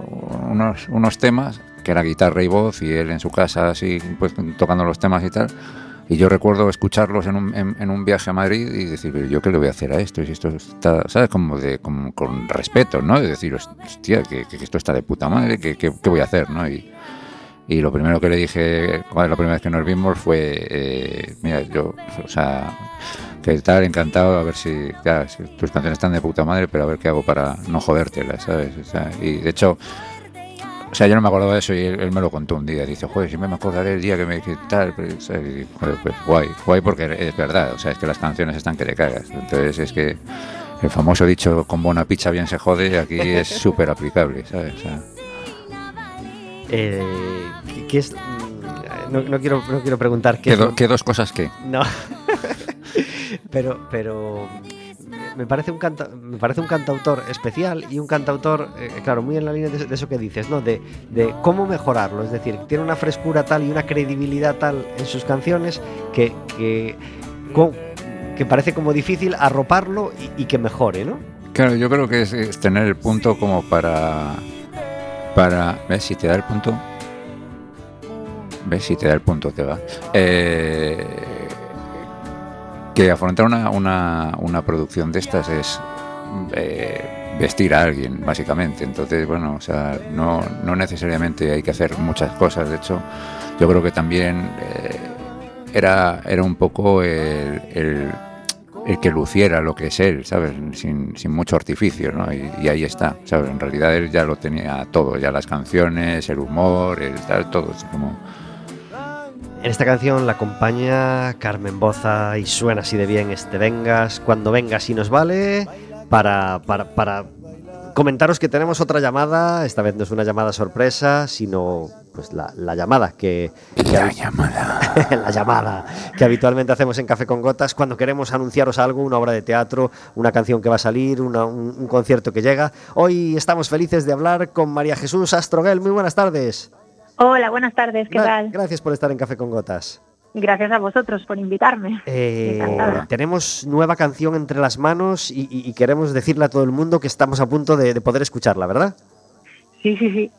unos, 0.51 0.89
unos 0.89 1.18
temas 1.18 1.61
que 1.85 1.93
era 1.93 2.03
guitarra 2.03 2.43
y 2.43 2.49
voz, 2.49 2.83
y 2.83 2.93
él 2.93 3.11
en 3.11 3.20
su 3.20 3.31
casa 3.31 3.68
así, 3.70 3.99
pues 4.18 4.35
tocando 4.59 4.85
los 4.85 4.99
temas 4.99 5.22
y 5.25 5.31
tal. 5.31 5.47
Y 6.09 6.16
yo 6.16 6.28
recuerdo 6.28 6.68
escucharlos 6.68 7.26
en 7.26 7.36
un, 7.36 7.55
en, 7.55 7.76
en 7.78 7.90
un 7.90 8.05
viaje 8.05 8.28
a 8.30 8.32
Madrid 8.32 8.68
y 8.74 8.84
decir, 8.84 9.12
"Pero 9.12 9.26
yo 9.26 9.40
qué 9.40 9.50
le 9.50 9.59
voy 9.59 9.68
a 9.68 9.70
hacer 9.70 9.92
a 9.92 10.00
esto, 10.00 10.22
y 10.22 10.30
esto 10.30 10.48
está, 10.48 11.02
¿sabes? 11.09 11.28
Como 11.30 11.59
de, 11.59 11.78
con 11.78 12.48
respeto, 12.48 13.00
¿no? 13.00 13.20
De 13.20 13.28
decir, 13.28 13.55
hostia, 13.55 14.22
que, 14.22 14.44
que 14.44 14.57
esto 14.57 14.76
está 14.78 14.92
de 14.92 15.02
puta 15.02 15.28
madre, 15.28 15.59
que, 15.59 15.76
que- 15.76 15.92
¿qué 16.02 16.11
voy 16.11 16.20
a 16.20 16.24
hacer, 16.24 16.50
no? 16.50 16.68
Y, 16.68 16.90
y 17.66 17.80
lo 17.80 17.90
primero 17.90 18.20
que 18.20 18.28
le 18.28 18.36
dije, 18.36 19.02
cuando 19.11 19.30
la 19.30 19.36
primera 19.36 19.55
vez 19.55 19.62
que 19.62 19.70
nos 19.70 19.84
vimos 19.86 20.18
fue, 20.18 20.66
eh, 20.70 21.36
mira, 21.42 21.62
yo, 21.62 21.94
o 22.22 22.28
sea, 22.28 22.76
que 23.42 23.59
tal, 23.62 23.84
encantado, 23.84 24.38
a 24.38 24.42
ver 24.42 24.55
si, 24.55 24.90
tus 25.59 25.70
canciones 25.70 25.92
están 25.92 26.12
de 26.12 26.20
puta 26.20 26.44
madre, 26.44 26.68
pero 26.68 26.84
a 26.84 26.86
ver 26.86 26.98
qué 26.98 27.09
hago 27.09 27.22
para 27.22 27.57
no 27.68 27.80
jodértelas, 27.80 28.42
¿sabes? 28.42 28.72
Y 29.22 29.38
de 29.38 29.48
hecho, 29.50 29.78
o 30.95 30.97
sea, 30.97 31.09
yo 31.09 31.16
no 31.16 31.20
me 31.20 31.26
acordaba 31.26 31.55
de 31.55 31.59
eso 31.59 31.74
y 31.74 31.80
él, 31.86 31.99
él 31.99 32.12
me 32.12 32.20
lo 32.20 32.30
contó 32.30 32.55
un 32.55 32.64
día. 32.64 32.86
Dice, 32.86 33.09
joder, 33.09 33.28
siempre 33.28 33.49
me 33.49 33.57
acordaré 33.57 33.95
el 33.95 34.01
día 34.01 34.16
que 34.16 34.24
me 34.24 34.40
que 34.40 34.57
tal. 34.68 34.92
Joder, 34.95 35.66
pues 36.05 36.14
guay, 36.24 36.49
guay 36.64 36.80
porque 36.82 37.16
es 37.18 37.36
verdad. 37.36 37.72
O 37.74 37.78
sea, 37.78 37.90
es 37.90 37.99
que 37.99 38.07
las 38.07 38.18
canciones 38.18 38.57
están 38.57 38.76
que 38.76 38.84
te 38.84 38.95
cagas. 38.95 39.28
Entonces 39.30 39.76
es 39.80 39.92
que 39.92 40.16
el 40.82 40.90
famoso 40.90 41.26
dicho 41.26 41.64
con 41.64 41.82
buena 41.82 42.05
picha 42.05 42.30
bien 42.30 42.47
se 42.47 42.59
jode, 42.59 42.97
aquí 42.97 43.18
es 43.18 43.49
súper 43.64 43.90
aplicable, 43.90 44.45
¿sabes? 44.47 44.74
O 44.74 44.78
sea, 44.78 45.01
Eh, 46.70 47.03
¿qué- 47.74 47.86
qué 47.88 47.99
es? 47.99 48.14
No, 49.11 49.20
no 49.22 49.40
quiero, 49.40 49.62
no 49.68 49.80
quiero 49.80 49.99
preguntar 49.99 50.40
qué 50.40 50.57
¿qué, 50.57 50.68
qué 50.76 50.86
dos 50.88 51.03
cosas 51.03 51.32
qué? 51.32 51.51
No. 51.66 51.82
pero, 53.51 53.86
pero 53.90 54.49
me 55.37 55.47
parece 55.47 55.70
un 55.70 55.78
me 56.22 56.39
parece 56.39 56.61
un 56.61 56.66
cantautor 56.66 57.22
especial 57.28 57.87
y 57.91 57.99
un 57.99 58.07
cantautor, 58.07 58.68
eh, 58.78 58.91
claro, 59.03 59.22
muy 59.22 59.37
en 59.37 59.45
la 59.45 59.53
línea 59.53 59.68
de, 59.68 59.95
eso 59.95 60.09
que 60.09 60.18
dices, 60.18 60.49
¿no? 60.49 60.61
De, 60.61 60.80
de 61.11 61.35
cómo 61.43 61.66
mejorarlo. 61.66 62.22
Es 62.22 62.30
decir, 62.30 62.59
tiene 62.68 62.85
una 62.85 62.97
frescura 62.97 63.45
tal 63.45 63.62
y 63.62 63.70
una 63.70 63.87
credibilidad 63.87 64.57
tal 64.57 64.87
en 64.99 65.07
sus 65.07 65.24
canciones 65.24 65.80
que, 66.12 66.32
que, 66.57 66.97
que 68.37 68.47
parece 68.47 68.74
como 68.74 68.93
difícil 68.93 69.35
arroparlo 69.39 70.12
y, 70.37 70.45
que 70.45 70.59
mejore, 70.59 71.05
¿no? 71.05 71.18
Claro, 71.53 71.74
yo 71.76 71.89
creo 71.89 72.09
que 72.09 72.22
es, 72.22 72.32
es 72.32 72.59
tener 72.59 72.87
el 72.87 72.97
punto 72.97 73.39
como 73.39 73.62
para. 73.62 74.35
para 75.35 75.78
¿Ves? 75.89 76.05
Si 76.05 76.14
te 76.16 76.26
da 76.26 76.35
el 76.35 76.43
punto. 76.43 76.74
¿Ves? 78.66 78.85
Si 78.85 78.97
te 78.97 79.07
da 79.07 79.14
el 79.14 79.20
punto, 79.20 79.53
te 79.53 79.62
va. 79.62 79.78
Eh, 80.12 81.34
que 82.95 83.11
afrontar 83.11 83.47
una, 83.47 83.70
una, 83.70 84.32
una 84.38 84.62
producción 84.62 85.11
de 85.12 85.18
estas 85.18 85.49
es 85.49 85.80
eh, 86.53 87.36
vestir 87.38 87.74
a 87.74 87.82
alguien, 87.82 88.20
básicamente. 88.24 88.84
Entonces, 88.84 89.26
bueno, 89.26 89.55
o 89.57 89.61
sea, 89.61 89.99
no, 90.12 90.40
no 90.64 90.76
necesariamente 90.76 91.51
hay 91.53 91.62
que 91.62 91.70
hacer 91.72 91.97
muchas 91.99 92.32
cosas. 92.32 92.68
De 92.70 92.76
hecho, 92.76 93.01
yo 93.59 93.68
creo 93.68 93.82
que 93.82 93.90
también 93.90 94.49
eh, 94.61 94.99
era, 95.72 96.20
era 96.24 96.42
un 96.42 96.55
poco 96.57 97.03
el, 97.03 97.61
el- 97.72 98.12
que 99.01 99.11
luciera 99.11 99.61
lo 99.62 99.74
que 99.74 99.86
es 99.86 99.99
él, 99.99 100.24
¿sabes? 100.26 100.53
Sin, 100.78 101.16
sin 101.16 101.32
mucho 101.32 101.57
artificio, 101.57 102.12
¿no? 102.12 102.30
Y, 102.32 102.51
y 102.62 102.68
ahí 102.68 102.84
está, 102.84 103.16
¿sabes? 103.24 103.51
En 103.51 103.59
realidad 103.59 103.95
él 103.97 104.11
ya 104.11 104.24
lo 104.24 104.36
tenía 104.36 104.86
todo, 104.90 105.16
ya 105.16 105.32
las 105.32 105.47
canciones, 105.47 106.28
el 106.28 106.38
humor, 106.38 107.03
el 107.03 107.14
tal, 107.22 107.51
todo. 107.51 107.72
como... 107.90 108.16
En 109.65 109.71
esta 109.71 109.87
canción 109.87 110.27
la 110.27 110.33
acompaña 110.33 111.35
Carmen 111.39 111.81
Boza 111.81 112.37
y 112.39 112.45
suena 112.45 112.83
así 112.83 112.99
de 112.99 113.07
bien 113.07 113.31
este 113.31 113.57
Vengas, 113.57 114.21
cuando 114.21 114.51
vengas 114.53 114.91
y 114.91 114.95
nos 114.95 115.09
vale, 115.09 115.67
para, 116.11 116.61
para, 116.67 116.95
para 116.95 117.25
comentaros 117.95 118.39
que 118.39 118.51
tenemos 118.51 118.83
otra 118.83 119.01
llamada, 119.01 119.65
esta 119.65 119.81
vez 119.81 119.95
no 119.97 120.03
es 120.03 120.11
una 120.11 120.23
llamada 120.23 120.53
sorpresa, 120.53 121.27
sino 121.29 121.89
pues 122.15 122.35
la, 122.35 122.53
la 122.57 122.75
llamada 122.75 123.12
que... 123.12 123.53
La 123.91 124.12
llamada. 124.12 124.81
la 125.11 125.31
llamada 125.31 125.87
que 126.19 126.25
habitualmente 126.27 126.71
hacemos 126.73 126.99
en 126.99 127.07
Café 127.07 127.25
con 127.25 127.41
Gotas 127.41 127.75
cuando 127.75 127.97
queremos 127.97 128.35
anunciaros 128.35 128.79
algo, 128.79 129.03
una 129.03 129.17
obra 129.17 129.33
de 129.33 129.41
teatro, 129.41 129.91
una 130.15 130.31
canción 130.31 130.61
que 130.61 130.69
va 130.69 130.75
a 130.75 130.79
salir, 130.79 131.23
una- 131.23 131.47
un, 131.47 131.75
un 131.79 131.87
concierto 131.89 132.33
que 132.35 132.43
llega. 132.43 132.71
Hoy 132.95 133.35
estamos 133.35 133.71
felices 133.71 134.05
de 134.05 134.12
hablar 134.12 134.51
con 134.51 134.69
María 134.69 134.95
Jesús 134.95 135.33
Astroguel. 135.33 135.81
Muy 135.81 135.91
buenas 135.91 136.15
tardes. 136.15 136.71
Hola, 137.17 137.51
buenas 137.51 137.75
tardes, 137.75 138.09
¿qué 138.09 138.19
Gra- 138.19 138.25
tal? 138.25 138.51
Gracias 138.51 138.81
por 138.81 138.93
estar 138.93 139.11
en 139.11 139.19
Café 139.19 139.37
con 139.37 139.51
Gotas. 139.51 140.03
Gracias 140.37 140.73
a 140.73 140.79
vosotros 140.79 141.25
por 141.27 141.39
invitarme. 141.39 142.03
Eh, 142.07 142.61
tenemos 143.09 143.65
nueva 143.69 143.95
canción 143.95 144.35
entre 144.35 144.59
las 144.59 144.79
manos 144.79 145.31
y, 145.31 145.43
y- 145.43 145.69
y 145.69 145.75
queremos 145.75 146.12
decirle 146.12 146.45
a 146.47 146.49
todo 146.49 146.65
el 146.65 146.71
mundo 146.73 146.99
que 146.99 147.07
estamos 147.07 147.41
a 147.41 147.49
punto 147.49 147.77
de, 147.77 147.95
de 147.95 148.01
poder 148.01 148.23
escucharla, 148.23 148.67
¿verdad? 148.67 148.97
Sí, 149.83 149.97
sí, 149.97 150.11
sí. 150.11 150.31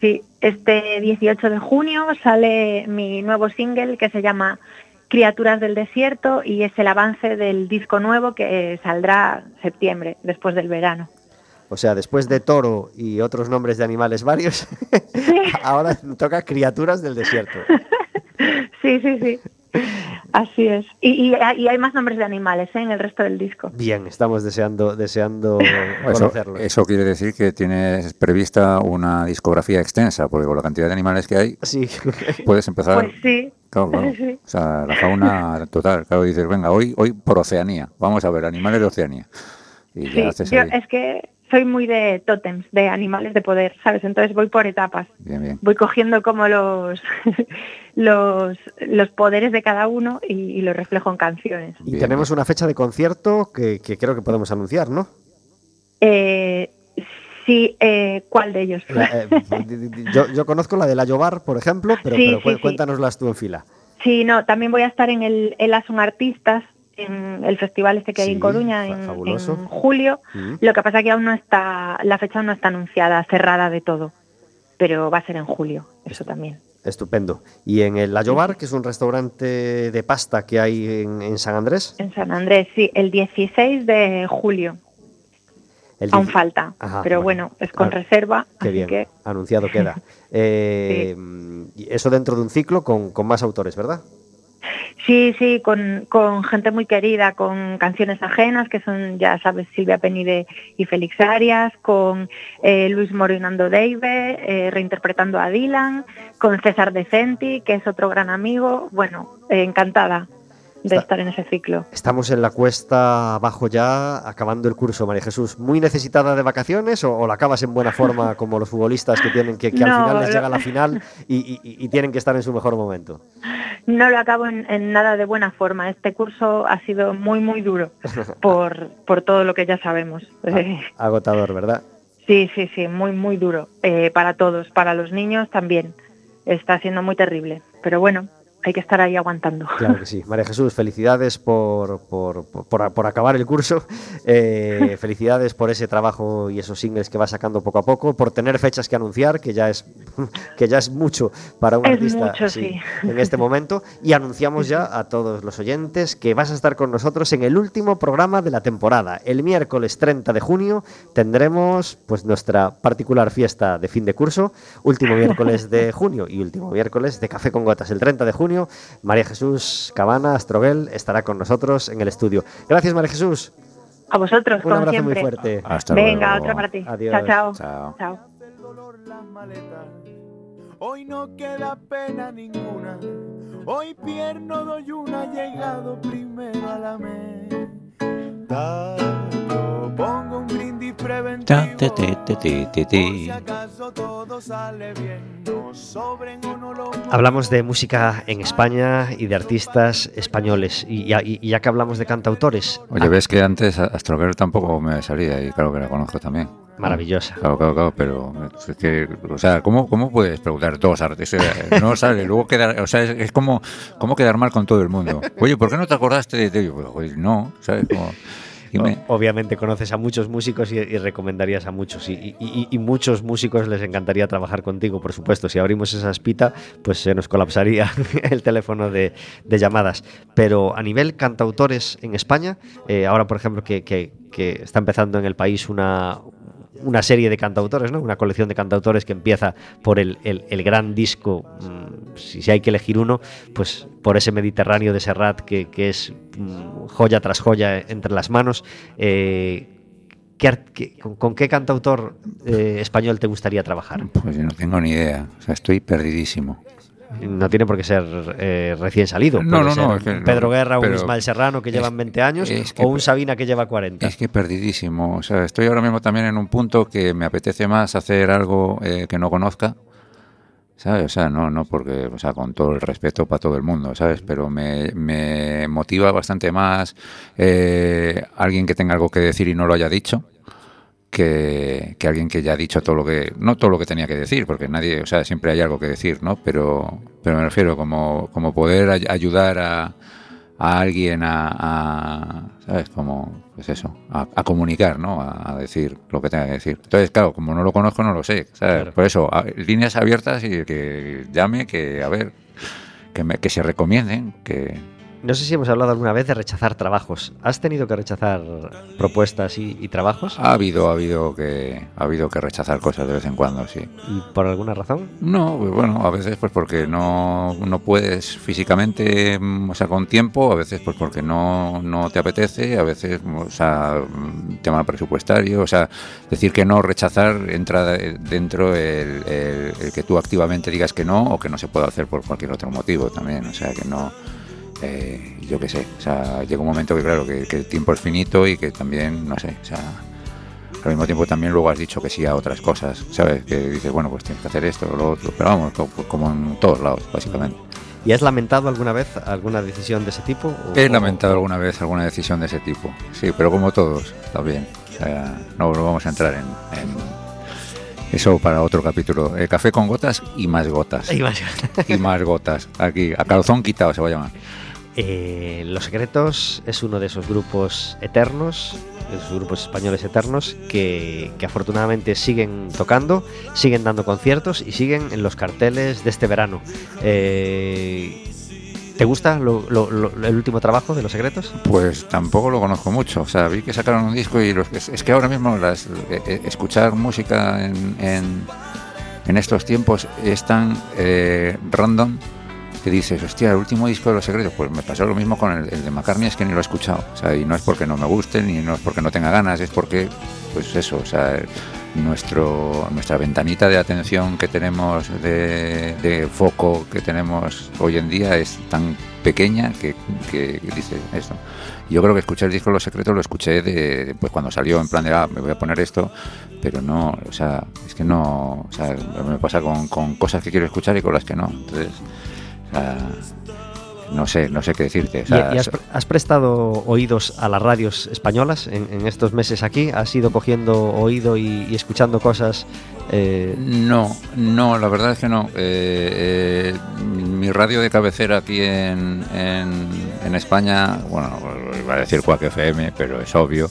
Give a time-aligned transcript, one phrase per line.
[0.00, 4.58] Sí, este 18 de junio sale mi nuevo single que se llama
[5.08, 10.68] Criaturas del Desierto y es el avance del disco nuevo que saldrá septiembre, después del
[10.68, 11.08] verano.
[11.74, 14.66] O sea, después de toro y otros nombres de animales varios,
[15.62, 17.58] ahora toca criaturas del desierto.
[18.82, 19.40] Sí, sí, sí.
[20.32, 20.84] Así es.
[21.00, 22.80] Y, y hay- y hay más nombres de animales ¿eh?
[22.82, 23.70] en el resto del disco.
[23.74, 25.58] Bien, estamos deseando, deseando
[26.06, 26.56] Eso, conocerlo.
[26.58, 31.26] eso quiere decir que tienes prevista una discografía extensa, porque con la cantidad de animales
[31.26, 31.88] que hay, Sí.
[32.44, 33.00] puedes empezar...
[33.08, 33.52] Pues sí.
[33.70, 34.10] Claro, claro.
[34.10, 34.38] Sí, sí.
[34.44, 36.04] O sea, la fauna total.
[36.06, 37.88] Claro, dices, venga, hoy, hoy por Oceanía.
[37.98, 39.26] Vamos a ver, animales de Oceanía.
[39.94, 44.02] Y Sí, haces yo es que soy muy de tótems, de animales de poder, ¿sabes?
[44.02, 45.06] Entonces voy por etapas.
[45.20, 45.58] Bien, bien.
[45.62, 47.00] Voy cogiendo como los
[47.94, 51.76] los, los poderes de cada uno y, y los reflejo en canciones.
[51.86, 55.06] Y tenemos una fecha de concierto que, que creo que podemos anunciar, ¿no?
[56.00, 56.70] Eh,
[57.46, 58.82] sí, eh, ¿cuál de ellos?
[58.88, 59.28] La- eh,
[60.12, 62.58] yo, yo conozco la de la Llobar, por ejemplo, pero, Sí, pero sí, cu- sí.
[62.58, 63.64] cuéntanoslas tú en fila.
[64.02, 66.64] Sí, no, también voy a estar en el El Asun Artistas,
[66.96, 69.06] en el festival este que hay Sí, en Coruña en,
[69.68, 70.20] julio.
[70.34, 70.54] Mm.
[70.60, 73.80] Lo que pasa que aún no está, la fecha aún no está anunciada, cerrada de
[73.80, 74.12] todo,
[74.78, 76.60] pero va a ser en julio, eso también.
[76.84, 77.42] Estupendo.
[77.64, 81.38] Y en el La Llobar, que es un restaurante de pasta que hay en, en
[81.38, 81.94] San Andrés.
[81.98, 84.76] En San Andrés, sí, el 16 de julio.
[86.00, 89.70] El Aún falta, Ajá, pero bueno, es con Ah, reserva, Qué así bien, que anunciado
[89.70, 89.96] queda.
[90.36, 91.16] Eh,
[91.88, 94.00] Eso dentro de un ciclo con, con más autores, ¿verdad?
[95.06, 99.98] Sí, sí, con, con gente muy querida, con canciones ajenas, que son, ya sabes, Silvia
[99.98, 100.46] Penide
[100.76, 102.28] y Félix Arias, con
[102.62, 106.04] eh, Luis Morinando Deive, eh, reinterpretando a Dylan,
[106.38, 108.88] con César Decenti, que es otro gran amigo.
[108.92, 110.28] Bueno, encantada
[110.84, 111.84] de Está- estar en ese ciclo.
[111.92, 115.58] Estamos en la cuesta abajo ya, acabando el curso, María Jesús.
[115.58, 119.30] ¿Muy necesitada de vacaciones o, o la acabas en buena forma como los futbolistas que
[119.30, 122.36] tienen que, que al final les llega la final y, y- y tienen que estar
[122.36, 123.20] en su mejor momento?
[123.86, 125.90] No lo acabo en, en nada de buena forma.
[125.90, 127.90] Este curso ha sido muy, muy duro
[128.40, 130.22] por, por todo lo que ya sabemos.
[130.44, 131.82] Eh, Agotador, ¿verdad?
[132.26, 133.68] Sí, sí, sí, muy, muy duro.
[133.82, 135.94] Eh, para todos, para los niños también.
[136.46, 137.60] Está siendo muy terrible.
[137.82, 138.28] Pero bueno,
[138.64, 139.66] hay que estar ahí aguantando.
[139.78, 140.22] Claro que sí.
[140.26, 143.84] María Jesús, felicidades por, por, por- acabar el curso.
[144.24, 148.30] Eh, felicidades por ese trabajo y esos singles que vas sacando poco a poco, por
[148.30, 149.84] tener fechas que anunciar, que ya es,
[150.56, 152.80] que ya es mucho para un Es artista mucho, sí.
[153.02, 153.82] en este momento.
[154.02, 157.58] Y anunciamos ya a todos los oyentes que vas a estar con nosotros en el
[157.58, 159.20] último programa de la temporada.
[159.24, 164.52] El miércoles 30 de junio tendremos pues nuestra particular fiesta de fin de curso,
[164.82, 168.53] último miércoles de junio y último miércoles de Café con Gotas el 30 de junio.
[169.02, 172.44] María Jesús Cabana, Astroguel, estará con nosotros en el estudio.
[172.68, 173.52] Gracias, María Jesús.
[174.10, 175.20] A vosotros, Un como abrazo muy siempre.
[175.20, 175.62] fuerte.
[175.64, 176.42] Hasta Venga, luego.
[176.44, 176.84] otra para ti.
[176.86, 177.12] Adiós.
[177.12, 177.52] Chao, chao.
[177.54, 177.94] Chao.
[177.98, 178.18] Chao.
[180.78, 182.98] Hoy no queda pena ninguna.
[183.66, 187.34] Hoy pierno doy una llegado primero a la meta.
[191.04, 191.60] Preventivo.
[191.76, 192.86] Te, te, te, te, te, Por te.
[192.88, 199.08] si acaso todo sale bien, no sobren o no lo Hablamos de música en España
[199.16, 200.84] y de artistas españoles.
[200.88, 205.00] Y ya, y ya que hablamos de cantautores, Oye, ves que antes Astroguer tampoco me
[205.02, 206.48] salía y claro que la conozco también.
[206.78, 207.34] maravillosa.
[207.36, 208.32] Claro, claro, claro, pero
[208.68, 211.32] es que, o sea, ¿cómo, cómo puedes preguntar dos artes?
[211.34, 211.38] Eh,
[211.80, 213.60] No sale, luego quedar, o sea, es, es como,
[213.98, 215.20] como quedar mal con todo el mundo.
[215.40, 216.74] Oye, ¿por qué no te acordaste de ello?
[216.92, 217.86] Pues, no, ¿sabes?
[217.88, 218.10] Como,
[219.08, 222.08] Obviamente conoces a muchos músicos y, recomendarías a muchos.
[222.08, 225.48] Y, y- muchos músicos les encantaría trabajar contigo, por supuesto.
[225.48, 226.52] Si abrimos esa espita,
[226.82, 227.90] pues se nos colapsaría
[228.30, 229.12] el teléfono de,
[229.48, 230.04] llamadas.
[230.34, 232.58] Pero a nivel cantautores en España,
[232.88, 234.12] eh, ahora por ejemplo que
[234.62, 236.20] está empezando en el país una,
[236.82, 238.00] una serie de cantautores, ¿no?
[238.00, 242.70] una colección de cantautores que empieza por el, el- gran disco, mm, si, hay que
[242.70, 243.20] elegir uno,
[243.54, 248.30] pues por ese Mediterráneo de Serrat que, que es mm, joya tras joya entre las
[248.30, 248.64] manos.
[248.98, 249.68] Eh,
[250.38, 254.06] ¿qué ar- qué- con, qué cantautor eh, español te gustaría trabajar?
[254.08, 256.64] pues yo no tengo ni idea, estoy perdidísimo.
[257.20, 258.04] No tiene por qué ser
[258.38, 259.42] eh, recién salido.
[259.42, 261.74] No, puede no, ser no, es que Pedro Guerra o un Ismael Serrano que es-
[261.74, 264.06] llevan 20 años es que o un Sabina que lleva 40.
[264.06, 267.66] Es que perdidísimo, o sea, estoy ahora mismo también en un punto que me apetece
[267.68, 269.76] más hacer algo eh, que no conozca,
[270.76, 271.04] ¿sabes?
[271.04, 273.94] O sea, no, no porque, o sea, con todo el respeto para todo el mundo,
[273.94, 274.20] ¿sabes?
[274.22, 276.94] Pero me, me motiva bastante más
[277.38, 280.24] eh, alguien que tenga algo que decir y no lo haya dicho.
[281.14, 284.08] Que, que alguien que ya ha dicho todo lo que no todo lo que tenía
[284.08, 287.44] que decir porque nadie o sea siempre hay algo que decir no pero pero me
[287.44, 289.94] refiero como como poder ay- ayudar a,
[290.58, 295.96] a alguien a, a, sabes como pues eso a, a comunicar no a, a decir
[296.10, 298.74] lo que tenga que decir entonces claro como no lo conozco no lo sé ¿sabes?
[298.82, 298.92] Claro.
[298.92, 302.32] por eso líneas abiertas y que llame que a ver
[303.12, 304.76] que, me- que se recomienden que
[305.24, 307.32] No sé si hemos hablado alguna vez de rechazar trabajos.
[307.42, 308.42] ¿Has tenido que rechazar
[308.98, 310.38] propuestas y, y trabajos?
[310.38, 313.80] ha habido ha habido que ha habido que rechazar cosas de vez en cuando sí
[314.08, 315.08] ¿Y por alguna razón?
[315.22, 320.06] No, pues bueno, a veces pues porque no, no puedes físicamente, mm, o sea, con
[320.06, 324.84] tiempo, a veces pues porque no, no te apetece, a veces, o sea, mm, tema
[324.84, 325.88] presupuestario, o sea,
[326.30, 331.04] decir que no, rechazar, entra de- dentro el, el- el que tú activamente digas que
[331.06, 333.88] no o que no se puede hacer por cualquier otro motivo también, o sea, que
[333.88, 334.12] no,
[334.84, 337.92] eh, yo qué sé, o sea, llega un momento que claro, que, que el tiempo
[337.92, 339.78] es finito y que también, no sé, o sea,
[340.84, 343.44] al mismo tiempo también luego has dicho que sí a otras cosas, ¿sabes?
[343.44, 346.30] Que dices, bueno, pues tienes que hacer esto o lo otro, pero vamos, co- como
[346.30, 347.56] en todos lados, básicamente.
[348.04, 350.48] ¿Y has lamentado alguna vez alguna decisión de ese tipo?
[350.48, 354.12] o- He o- lamentado alguna vez alguna decisión de ese tipo, sí, pero como todos,
[354.32, 354.66] también.
[354.90, 356.40] O sea, no, no vamos a entrar en,
[356.78, 356.94] en
[358.12, 359.36] eso para otro capítulo.
[359.36, 361.08] Eh, café con gotas y más gotas.
[361.10, 361.40] Ahí vas.
[361.88, 362.68] Y más gotas.
[362.78, 364.30] Aquí, a calzón quitado se va a llamar.
[364.96, 368.76] Eh, Los Secretos es uno de esos grupos eternos,
[369.14, 373.24] esos grupos españoles eternos que, que afortunadamente siguen tocando,
[373.54, 376.60] siguen dando conciertos y siguen en los carteles de este verano.
[377.02, 378.30] Eh,
[378.96, 379.88] ¿Te gusta lo- lo-
[380.24, 381.52] el último trabajo de Los Secretos?
[381.64, 383.22] Pues tampoco lo conozco mucho.
[383.22, 385.86] O sea, vi que sacaron un disco y los, es, es que ahora mismo las,
[385.86, 388.42] eh, eh, escuchar música en, en,
[389.26, 392.18] en estos tiempos es tan eh, random
[392.84, 394.52] que dices, hostia, el último disco de Los Secretos.
[394.54, 396.60] Pues me pasó lo mismo con el, el de McCartney, es que ni lo he
[396.60, 397.02] escuchado.
[397.14, 399.30] O sea, y no es porque no me guste, ni no es porque no tenga
[399.30, 400.06] ganas, es porque,
[400.52, 401.40] pues eso, o sea,
[401.94, 408.36] nuestro, nuestra ventanita de atención que tenemos, de, de foco que tenemos hoy en día
[408.36, 409.94] es tan pequeña que,
[410.30, 411.34] que dice esto.
[411.88, 414.88] Yo creo que escuché el disco Los Secretos, lo escuché de, pues cuando salió, en
[414.88, 416.10] plan de, ah, me voy a poner esto,
[416.60, 418.94] pero no, o sea, es que no, o sea,
[419.26, 421.46] me pasa con, con cosas que quiero escuchar y con las que no.
[421.50, 421.88] Entonces,
[424.12, 425.20] no sé, no sé qué decirte.
[425.20, 429.06] o ¿Y, sea, y has, pre- has prestado oídos a las radios españolas en, en
[429.06, 429.90] estos meses aquí?
[429.92, 432.66] ¿Has ido cogiendo oído y, y escuchando cosas?
[433.10, 435.48] eh, No, no, la verdad es que no.
[435.56, 439.88] Eh, eh, mi radio de cabecera aquí en, en,
[440.24, 441.30] en España, bueno,
[441.82, 443.68] iba a decir Quack FM, pero es obvio,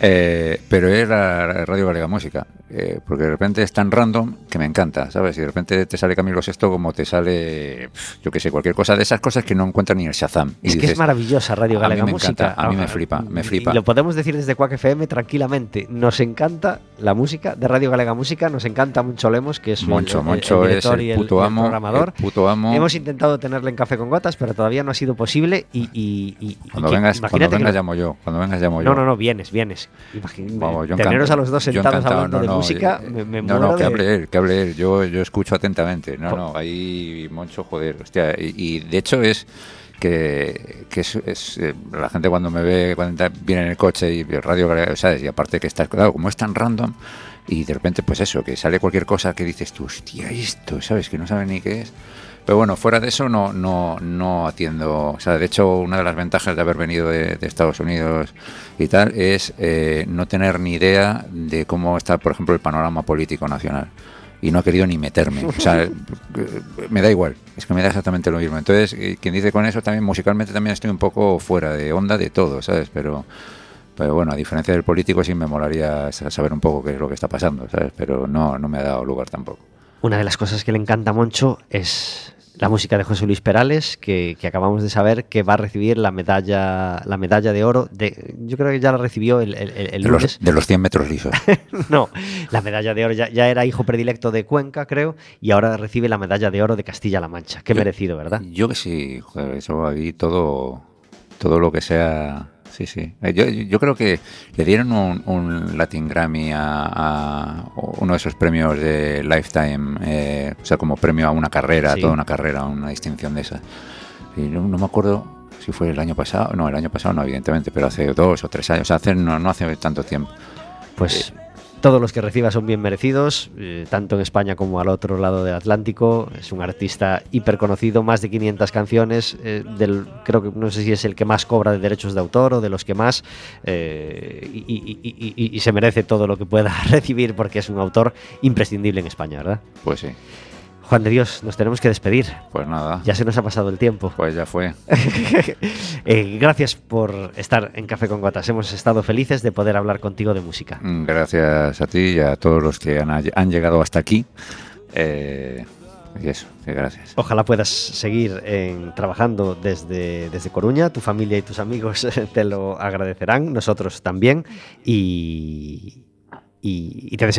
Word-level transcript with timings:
eh, 0.00 0.60
pero 0.68 0.88
era 0.88 1.64
Radio 1.64 1.86
Galega 1.86 2.06
Música, 2.06 2.46
eh, 2.70 3.00
porque 3.06 3.24
de 3.24 3.30
repente 3.30 3.62
es 3.62 3.72
tan 3.72 3.90
random 3.90 4.34
que 4.50 4.58
me 4.58 4.64
encanta, 4.64 5.10
¿sabes? 5.10 5.36
Y 5.38 5.40
de 5.40 5.46
repente 5.46 5.86
te 5.86 5.96
sale 5.96 6.14
Camilo 6.14 6.40
Sexto 6.42 6.70
como 6.70 6.92
te 6.92 7.04
sale, 7.04 7.90
yo 8.22 8.30
qué 8.30 8.40
sé, 8.40 8.50
cualquier 8.50 8.74
cosa 8.74 8.94
de 8.96 9.02
esas 9.02 9.20
cosas 9.20 9.44
que 9.44 9.54
no 9.54 9.66
encuentras 9.66 9.96
ni 9.96 10.06
el 10.06 10.12
Shazam. 10.12 10.54
Y 10.62 10.68
es 10.68 10.76
que 10.76 10.86
es 10.86 10.98
maravillosa 10.98 11.54
Radio 11.54 11.78
a 11.78 11.80
mí 11.80 11.82
Galega 11.82 12.04
me 12.04 12.12
Música. 12.12 12.30
encanta, 12.32 12.62
a 12.62 12.68
mí 12.68 12.76
me 12.76 12.88
flipa, 12.88 13.20
me 13.22 13.42
flipa. 13.42 13.70
Y 13.72 13.74
lo 13.74 13.82
podemos 13.84 14.14
decir 14.14 14.36
desde 14.36 14.54
Quack 14.54 14.72
FM 14.72 15.06
tranquilamente. 15.06 15.86
Nos 15.90 16.20
encanta 16.20 16.80
la 16.98 17.14
música 17.14 17.54
de 17.54 17.66
Radio 17.68 17.90
Galega 17.90 18.14
Música, 18.14 18.48
nos 18.48 18.64
encanta 18.64 19.02
Moncho 19.02 19.30
Lemos, 19.30 19.60
que 19.60 19.72
es 19.72 19.86
Moncho, 19.86 20.18
el, 20.20 20.24
Moncho 20.24 20.64
el 20.64 20.70
es 20.70 20.76
director 20.84 21.00
y 21.00 21.10
el 21.10 21.16
puto 21.18 21.40
y 21.42 21.46
amo, 21.46 21.62
programador. 21.62 22.12
puto 22.14 22.48
amo. 22.48 22.74
Hemos 22.74 22.94
intentado 22.94 23.38
tenerle 23.38 23.70
en 23.70 23.76
Café 23.76 23.96
con 23.96 24.10
Gotas, 24.10 24.36
pero 24.36 24.54
todavía 24.54 24.82
no 24.84 24.90
ha 24.90 24.94
sido 24.94 25.14
posible. 25.14 25.66
Y, 25.72 25.88
y- 25.92 26.36
y- 26.40 26.58
y 26.64 26.70
Cuando 26.70 26.90
vengas, 26.90 27.20
cuando 27.20 27.48
vengas 27.48 27.74
llamo 27.74 27.94
yo, 27.94 28.16
cuando 28.24 28.40
vengas 28.40 28.60
llamo 28.60 28.82
yo. 28.82 28.88
No, 28.90 28.94
no, 28.94 29.04
no, 29.04 29.16
vienes, 29.16 29.50
vienes. 29.50 29.87
Imagín- 30.14 30.58
Vamos, 30.58 30.88
yo 30.88 30.96
teneros 30.96 31.30
a 31.30 31.36
los 31.36 31.50
dos 31.50 31.62
sentados 31.62 31.86
encantado, 31.98 32.14
hablando 32.22 32.36
no, 32.38 32.42
de 32.42 32.46
no, 32.48 32.56
música, 32.56 33.00
eh, 33.04 33.10
me, 33.10 33.24
me 33.24 33.42
no, 33.42 33.54
muero 33.58 33.72
no, 33.72 33.76
que 33.76 33.82
de- 33.82 33.86
hable 33.86 34.14
él, 34.14 34.28
que 34.28 34.38
hable 34.38 34.62
él. 34.62 34.74
Yo, 34.74 35.04
yo 35.04 35.20
escucho 35.20 35.54
atentamente. 35.54 36.16
No, 36.16 36.34
no, 36.34 36.56
ahí 36.56 37.28
Moncho, 37.30 37.62
joder, 37.64 37.96
hostia. 38.02 38.30
Y, 38.38 38.54
y 38.56 38.80
de 38.80 38.98
hecho 38.98 39.20
es 39.22 39.46
que, 40.00 40.86
que 40.88 41.00
es, 41.00 41.16
es, 41.16 41.58
eh, 41.58 41.74
la 41.92 42.08
gente 42.08 42.28
cuando 42.28 42.50
me 42.50 42.62
ve, 42.62 42.92
cuando 42.96 43.28
viene 43.42 43.62
en 43.62 43.68
el 43.68 43.76
coche 43.76 44.12
y 44.14 44.22
radio, 44.24 44.96
¿sabes? 44.96 45.22
Y 45.22 45.26
aparte 45.26 45.60
que 45.60 45.66
está, 45.66 45.86
claro, 45.88 46.12
como 46.12 46.28
es 46.28 46.36
tan 46.36 46.54
random 46.54 46.92
y 47.46 47.64
de 47.64 47.74
repente 47.74 48.02
pues 48.02 48.20
eso, 48.20 48.42
que 48.42 48.56
sale 48.56 48.78
cualquier 48.80 49.04
cosa 49.06 49.34
que 49.34 49.44
dices 49.44 49.72
tú, 49.72 49.84
hostia, 49.84 50.30
esto, 50.30 50.80
¿sabes? 50.80 51.08
Que 51.08 51.18
no 51.18 51.26
sabe 51.26 51.46
ni 51.46 51.60
qué 51.60 51.82
es. 51.82 51.92
Pero 52.48 52.56
bueno, 52.56 52.76
fuera 52.76 52.98
de 52.98 53.08
eso 53.08 53.28
no, 53.28 53.52
no, 53.52 53.98
no 54.00 54.48
atiendo. 54.48 55.10
O 55.10 55.20
sea, 55.20 55.36
de 55.36 55.44
hecho, 55.44 55.76
una 55.80 55.98
de 55.98 56.02
las 56.04 56.16
ventajas 56.16 56.56
de 56.56 56.62
haber 56.62 56.78
venido 56.78 57.06
de, 57.10 57.36
de 57.36 57.46
Estados 57.46 57.78
Unidos 57.78 58.32
y 58.78 58.88
tal 58.88 59.12
es 59.14 59.52
eh, 59.58 60.06
no 60.08 60.26
tener 60.26 60.58
ni 60.58 60.72
idea 60.72 61.26
de 61.30 61.66
cómo 61.66 61.98
está, 61.98 62.16
por 62.16 62.32
ejemplo, 62.32 62.54
el 62.54 62.60
panorama 62.62 63.02
político 63.02 63.46
nacional. 63.48 63.88
Y 64.40 64.50
no 64.50 64.60
he 64.60 64.62
querido 64.62 64.86
ni 64.86 64.96
meterme. 64.96 65.44
O 65.44 65.52
sea, 65.52 65.90
me 66.88 67.02
da 67.02 67.10
igual. 67.10 67.36
Es 67.54 67.66
que 67.66 67.74
me 67.74 67.82
da 67.82 67.88
exactamente 67.88 68.30
lo 68.30 68.38
mismo. 68.38 68.56
Entonces, 68.56 68.94
eh, 68.98 69.18
quien 69.20 69.34
dice 69.34 69.52
con 69.52 69.66
eso 69.66 69.82
también, 69.82 70.02
musicalmente 70.04 70.54
también 70.54 70.72
estoy 70.72 70.88
un 70.88 70.96
poco 70.96 71.38
fuera 71.38 71.74
de 71.74 71.92
onda 71.92 72.16
de 72.16 72.30
todo, 72.30 72.62
¿sabes? 72.62 72.88
Pero, 72.88 73.26
pero 73.94 74.14
bueno, 74.14 74.32
a 74.32 74.36
diferencia 74.36 74.72
del 74.72 74.84
político, 74.84 75.22
sí 75.22 75.34
me 75.34 75.46
molaría 75.46 76.10
sa- 76.12 76.30
saber 76.30 76.54
un 76.54 76.60
poco 76.60 76.82
qué 76.82 76.94
es 76.94 76.98
lo 76.98 77.08
que 77.08 77.14
está 77.14 77.28
pasando, 77.28 77.68
¿sabes? 77.68 77.92
Pero 77.94 78.26
no, 78.26 78.58
no 78.58 78.68
me 78.70 78.78
ha 78.78 78.82
dado 78.84 79.04
lugar 79.04 79.28
tampoco. 79.28 79.58
Una 80.00 80.16
de 80.16 80.24
las 80.24 80.38
cosas 80.38 80.64
que 80.64 80.72
le 80.72 80.78
encanta 80.78 81.10
a 81.10 81.12
Moncho 81.12 81.58
es 81.68 82.34
la 82.58 82.68
música 82.68 82.98
de 82.98 83.04
José 83.04 83.24
Luis 83.26 83.40
Perales, 83.40 83.96
que, 83.96 84.36
que 84.40 84.46
acabamos 84.46 84.82
de 84.82 84.90
saber 84.90 85.26
que 85.26 85.42
va 85.42 85.54
a 85.54 85.56
recibir 85.56 85.96
la 85.98 86.10
medalla, 86.10 87.00
la 87.04 87.16
medalla 87.16 87.52
de 87.52 87.62
oro. 87.64 87.88
De, 87.92 88.34
yo 88.46 88.56
creo 88.56 88.70
que 88.70 88.80
ya 88.80 88.90
la 88.92 88.98
recibió 88.98 89.40
el, 89.40 89.54
el- 89.54 89.72
De 89.90 89.98
lunes. 90.08 90.22
los, 90.22 90.38
de 90.40 90.52
los 90.52 90.66
100 90.66 90.80
metros 90.80 91.08
lisos. 91.08 91.32
No, 91.88 92.08
la 92.50 92.60
medalla 92.60 92.92
de 92.94 93.04
oro 93.04 93.14
ya, 93.14 93.28
ya 93.30 93.48
era 93.48 93.64
hijo 93.64 93.84
predilecto 93.84 94.30
de 94.30 94.44
Cuenca, 94.44 94.86
creo, 94.86 95.14
y 95.40 95.52
ahora 95.52 95.76
recibe 95.76 96.08
la 96.08 96.18
medalla 96.18 96.50
de 96.50 96.62
oro 96.62 96.76
de 96.76 96.84
Castilla-La 96.84 97.28
Mancha. 97.28 97.62
Qué 97.62 97.72
Yo- 97.74 97.78
merecido, 97.78 98.16
¿verdad? 98.16 98.42
Yo 98.50 98.68
que 98.68 98.74
sí, 98.74 99.20
joder, 99.20 99.54
eso 99.56 99.86
ahí 99.86 100.12
todo, 100.12 100.82
todo 101.38 101.60
lo 101.60 101.70
que 101.72 101.80
sea. 101.80 102.48
Sí, 102.78 102.86
sí. 102.86 103.12
Eh, 103.22 103.32
Yo, 103.34 103.48
yo 103.48 103.80
creo 103.80 103.96
que 103.96 104.20
le 104.54 104.64
dieron 104.64 104.92
un, 104.92 105.20
un 105.26 105.76
Latin 105.76 106.06
Grammy 106.06 106.52
a, 106.52 106.84
a 106.86 107.64
uno 107.74 108.12
de 108.12 108.16
esos 108.18 108.36
premios 108.36 108.78
de 108.78 109.24
Lifetime, 109.24 109.98
eh, 110.02 110.54
o 110.62 110.64
sea, 110.64 110.76
como 110.76 110.94
premio 110.96 111.26
a 111.26 111.32
una 111.32 111.50
carrera, 111.50 111.94
Sí. 111.94 111.98
a 111.98 112.02
toda 112.02 112.12
una 112.14 112.24
carrera, 112.24 112.62
una 112.66 112.90
distinción 112.90 113.34
de 113.34 113.40
esa. 113.40 113.60
Y 114.36 114.42
no, 114.42 114.62
no 114.62 114.78
me 114.78 114.84
acuerdo 114.84 115.48
si 115.58 115.72
fue 115.72 115.90
el 115.90 115.98
año 115.98 116.14
pasado, 116.14 116.54
no, 116.54 116.68
el 116.68 116.76
año 116.76 116.88
pasado 116.88 117.12
no, 117.14 117.22
evidentemente, 117.24 117.72
pero 117.72 117.88
hace 117.88 118.06
dos 118.14 118.44
o 118.44 118.48
tres 118.48 118.70
años, 118.70 118.82
o 118.82 118.84
sea, 118.84 118.96
hace, 118.96 119.12
no, 119.12 119.40
no 119.40 119.50
hace 119.50 119.74
tanto 119.76 120.04
tiempo. 120.04 120.30
Pues 120.94 121.34
todos 121.80 122.00
los 122.00 122.12
que 122.12 122.20
reciba 122.20 122.50
son 122.50 122.66
bien 122.66 122.80
merecidos, 122.80 123.50
eh, 123.56 123.86
tanto 123.88 124.16
en 124.16 124.22
España 124.22 124.56
como 124.56 124.80
al 124.80 124.88
otro 124.88 125.18
lado 125.18 125.44
del 125.44 125.54
Atlántico. 125.54 126.28
Es 126.38 126.50
un 126.52 126.60
artista 126.62 127.22
hiper 127.30 127.56
conocido, 127.58 128.02
más 128.02 128.20
de 128.20 128.30
500 128.30 128.72
canciones. 128.72 129.36
eh, 129.44 129.62
del, 129.78 130.06
creo 130.24 130.42
que 130.42 130.50
no 130.54 130.70
sé 130.70 130.82
si 130.84 130.92
es 130.92 131.04
el 131.04 131.14
que 131.14 131.24
más 131.24 131.46
cobra 131.46 131.72
de 131.72 131.78
derechos 131.78 132.14
de 132.14 132.20
autor 132.20 132.54
o 132.54 132.60
de 132.60 132.68
los 132.68 132.84
que 132.84 132.94
más. 132.94 133.22
eh, 133.64 134.48
y, 134.52 134.98
y- 135.36 135.60
se 135.60 135.72
merece 135.72 136.02
todo 136.02 136.26
lo 136.26 136.36
que 136.36 136.46
pueda 136.46 136.72
recibir 136.90 137.34
porque 137.34 137.58
es 137.58 137.68
un 137.68 137.78
autor 137.78 138.12
imprescindible 138.42 139.00
en 139.00 139.06
España, 139.06 139.38
¿verdad? 139.38 139.60
Pues 139.84 140.00
sí, 140.00 140.08
Juan 140.88 141.04
de 141.04 141.10
Dios, 141.10 141.42
nos 141.44 141.56
tenemos 141.56 141.80
que 141.80 141.88
despedir. 141.88 142.26
pues 142.50 142.66
nada, 142.66 143.02
Ya 143.04 143.14
se 143.14 143.24
nos 143.24 143.36
ha 143.36 143.42
pasado 143.42 143.68
el 143.68 143.76
tiempo. 143.78 144.12
pues 144.16 144.34
ya 144.34 144.46
fue. 144.46 144.74
Eh, 146.04 146.38
gracias 146.40 146.74
por 146.74 147.32
estar 147.36 147.70
en 147.74 147.86
Café 147.86 148.08
con 148.08 148.20
Gotas. 148.22 148.48
Hemos 148.48 148.72
estado 148.72 149.02
felices 149.02 149.42
de 149.42 149.52
poder 149.52 149.76
hablar 149.76 150.00
contigo 150.00 150.32
de 150.32 150.40
música. 150.40 150.78
Mm, 150.80 151.04
Gracias 151.04 151.80
a 151.82 151.86
ti 151.86 151.98
y 152.16 152.20
a 152.20 152.36
todos 152.36 152.62
los 152.62 152.78
que 152.78 152.98
han, 153.00 153.10
han 153.10 153.50
llegado 153.50 153.82
hasta 153.82 153.98
aquí. 153.98 154.24
Eh, 154.94 155.66
y 156.22 156.28
eso, 156.28 156.46
que 156.64 156.72
gracias. 156.72 157.12
Ojalá 157.16 157.44
puedas 157.44 157.68
seguir 157.68 158.42
en- 158.46 158.94
trabajando 158.94 159.54
desde, 159.54 160.30
desde 160.30 160.48
Coruña. 160.50 160.88
Tu 160.90 161.00
familia 161.00 161.36
y 161.36 161.42
tus 161.42 161.58
amigos 161.58 162.06
te 162.32 162.44
lo 162.44 162.80
agradecerán, 162.80 163.52
nosotros 163.52 164.00
también. 164.00 164.46
Y, 164.84 166.04
y- 166.62 167.08
y 167.12 167.16
te 167.18 167.26
deseamos 167.26 167.36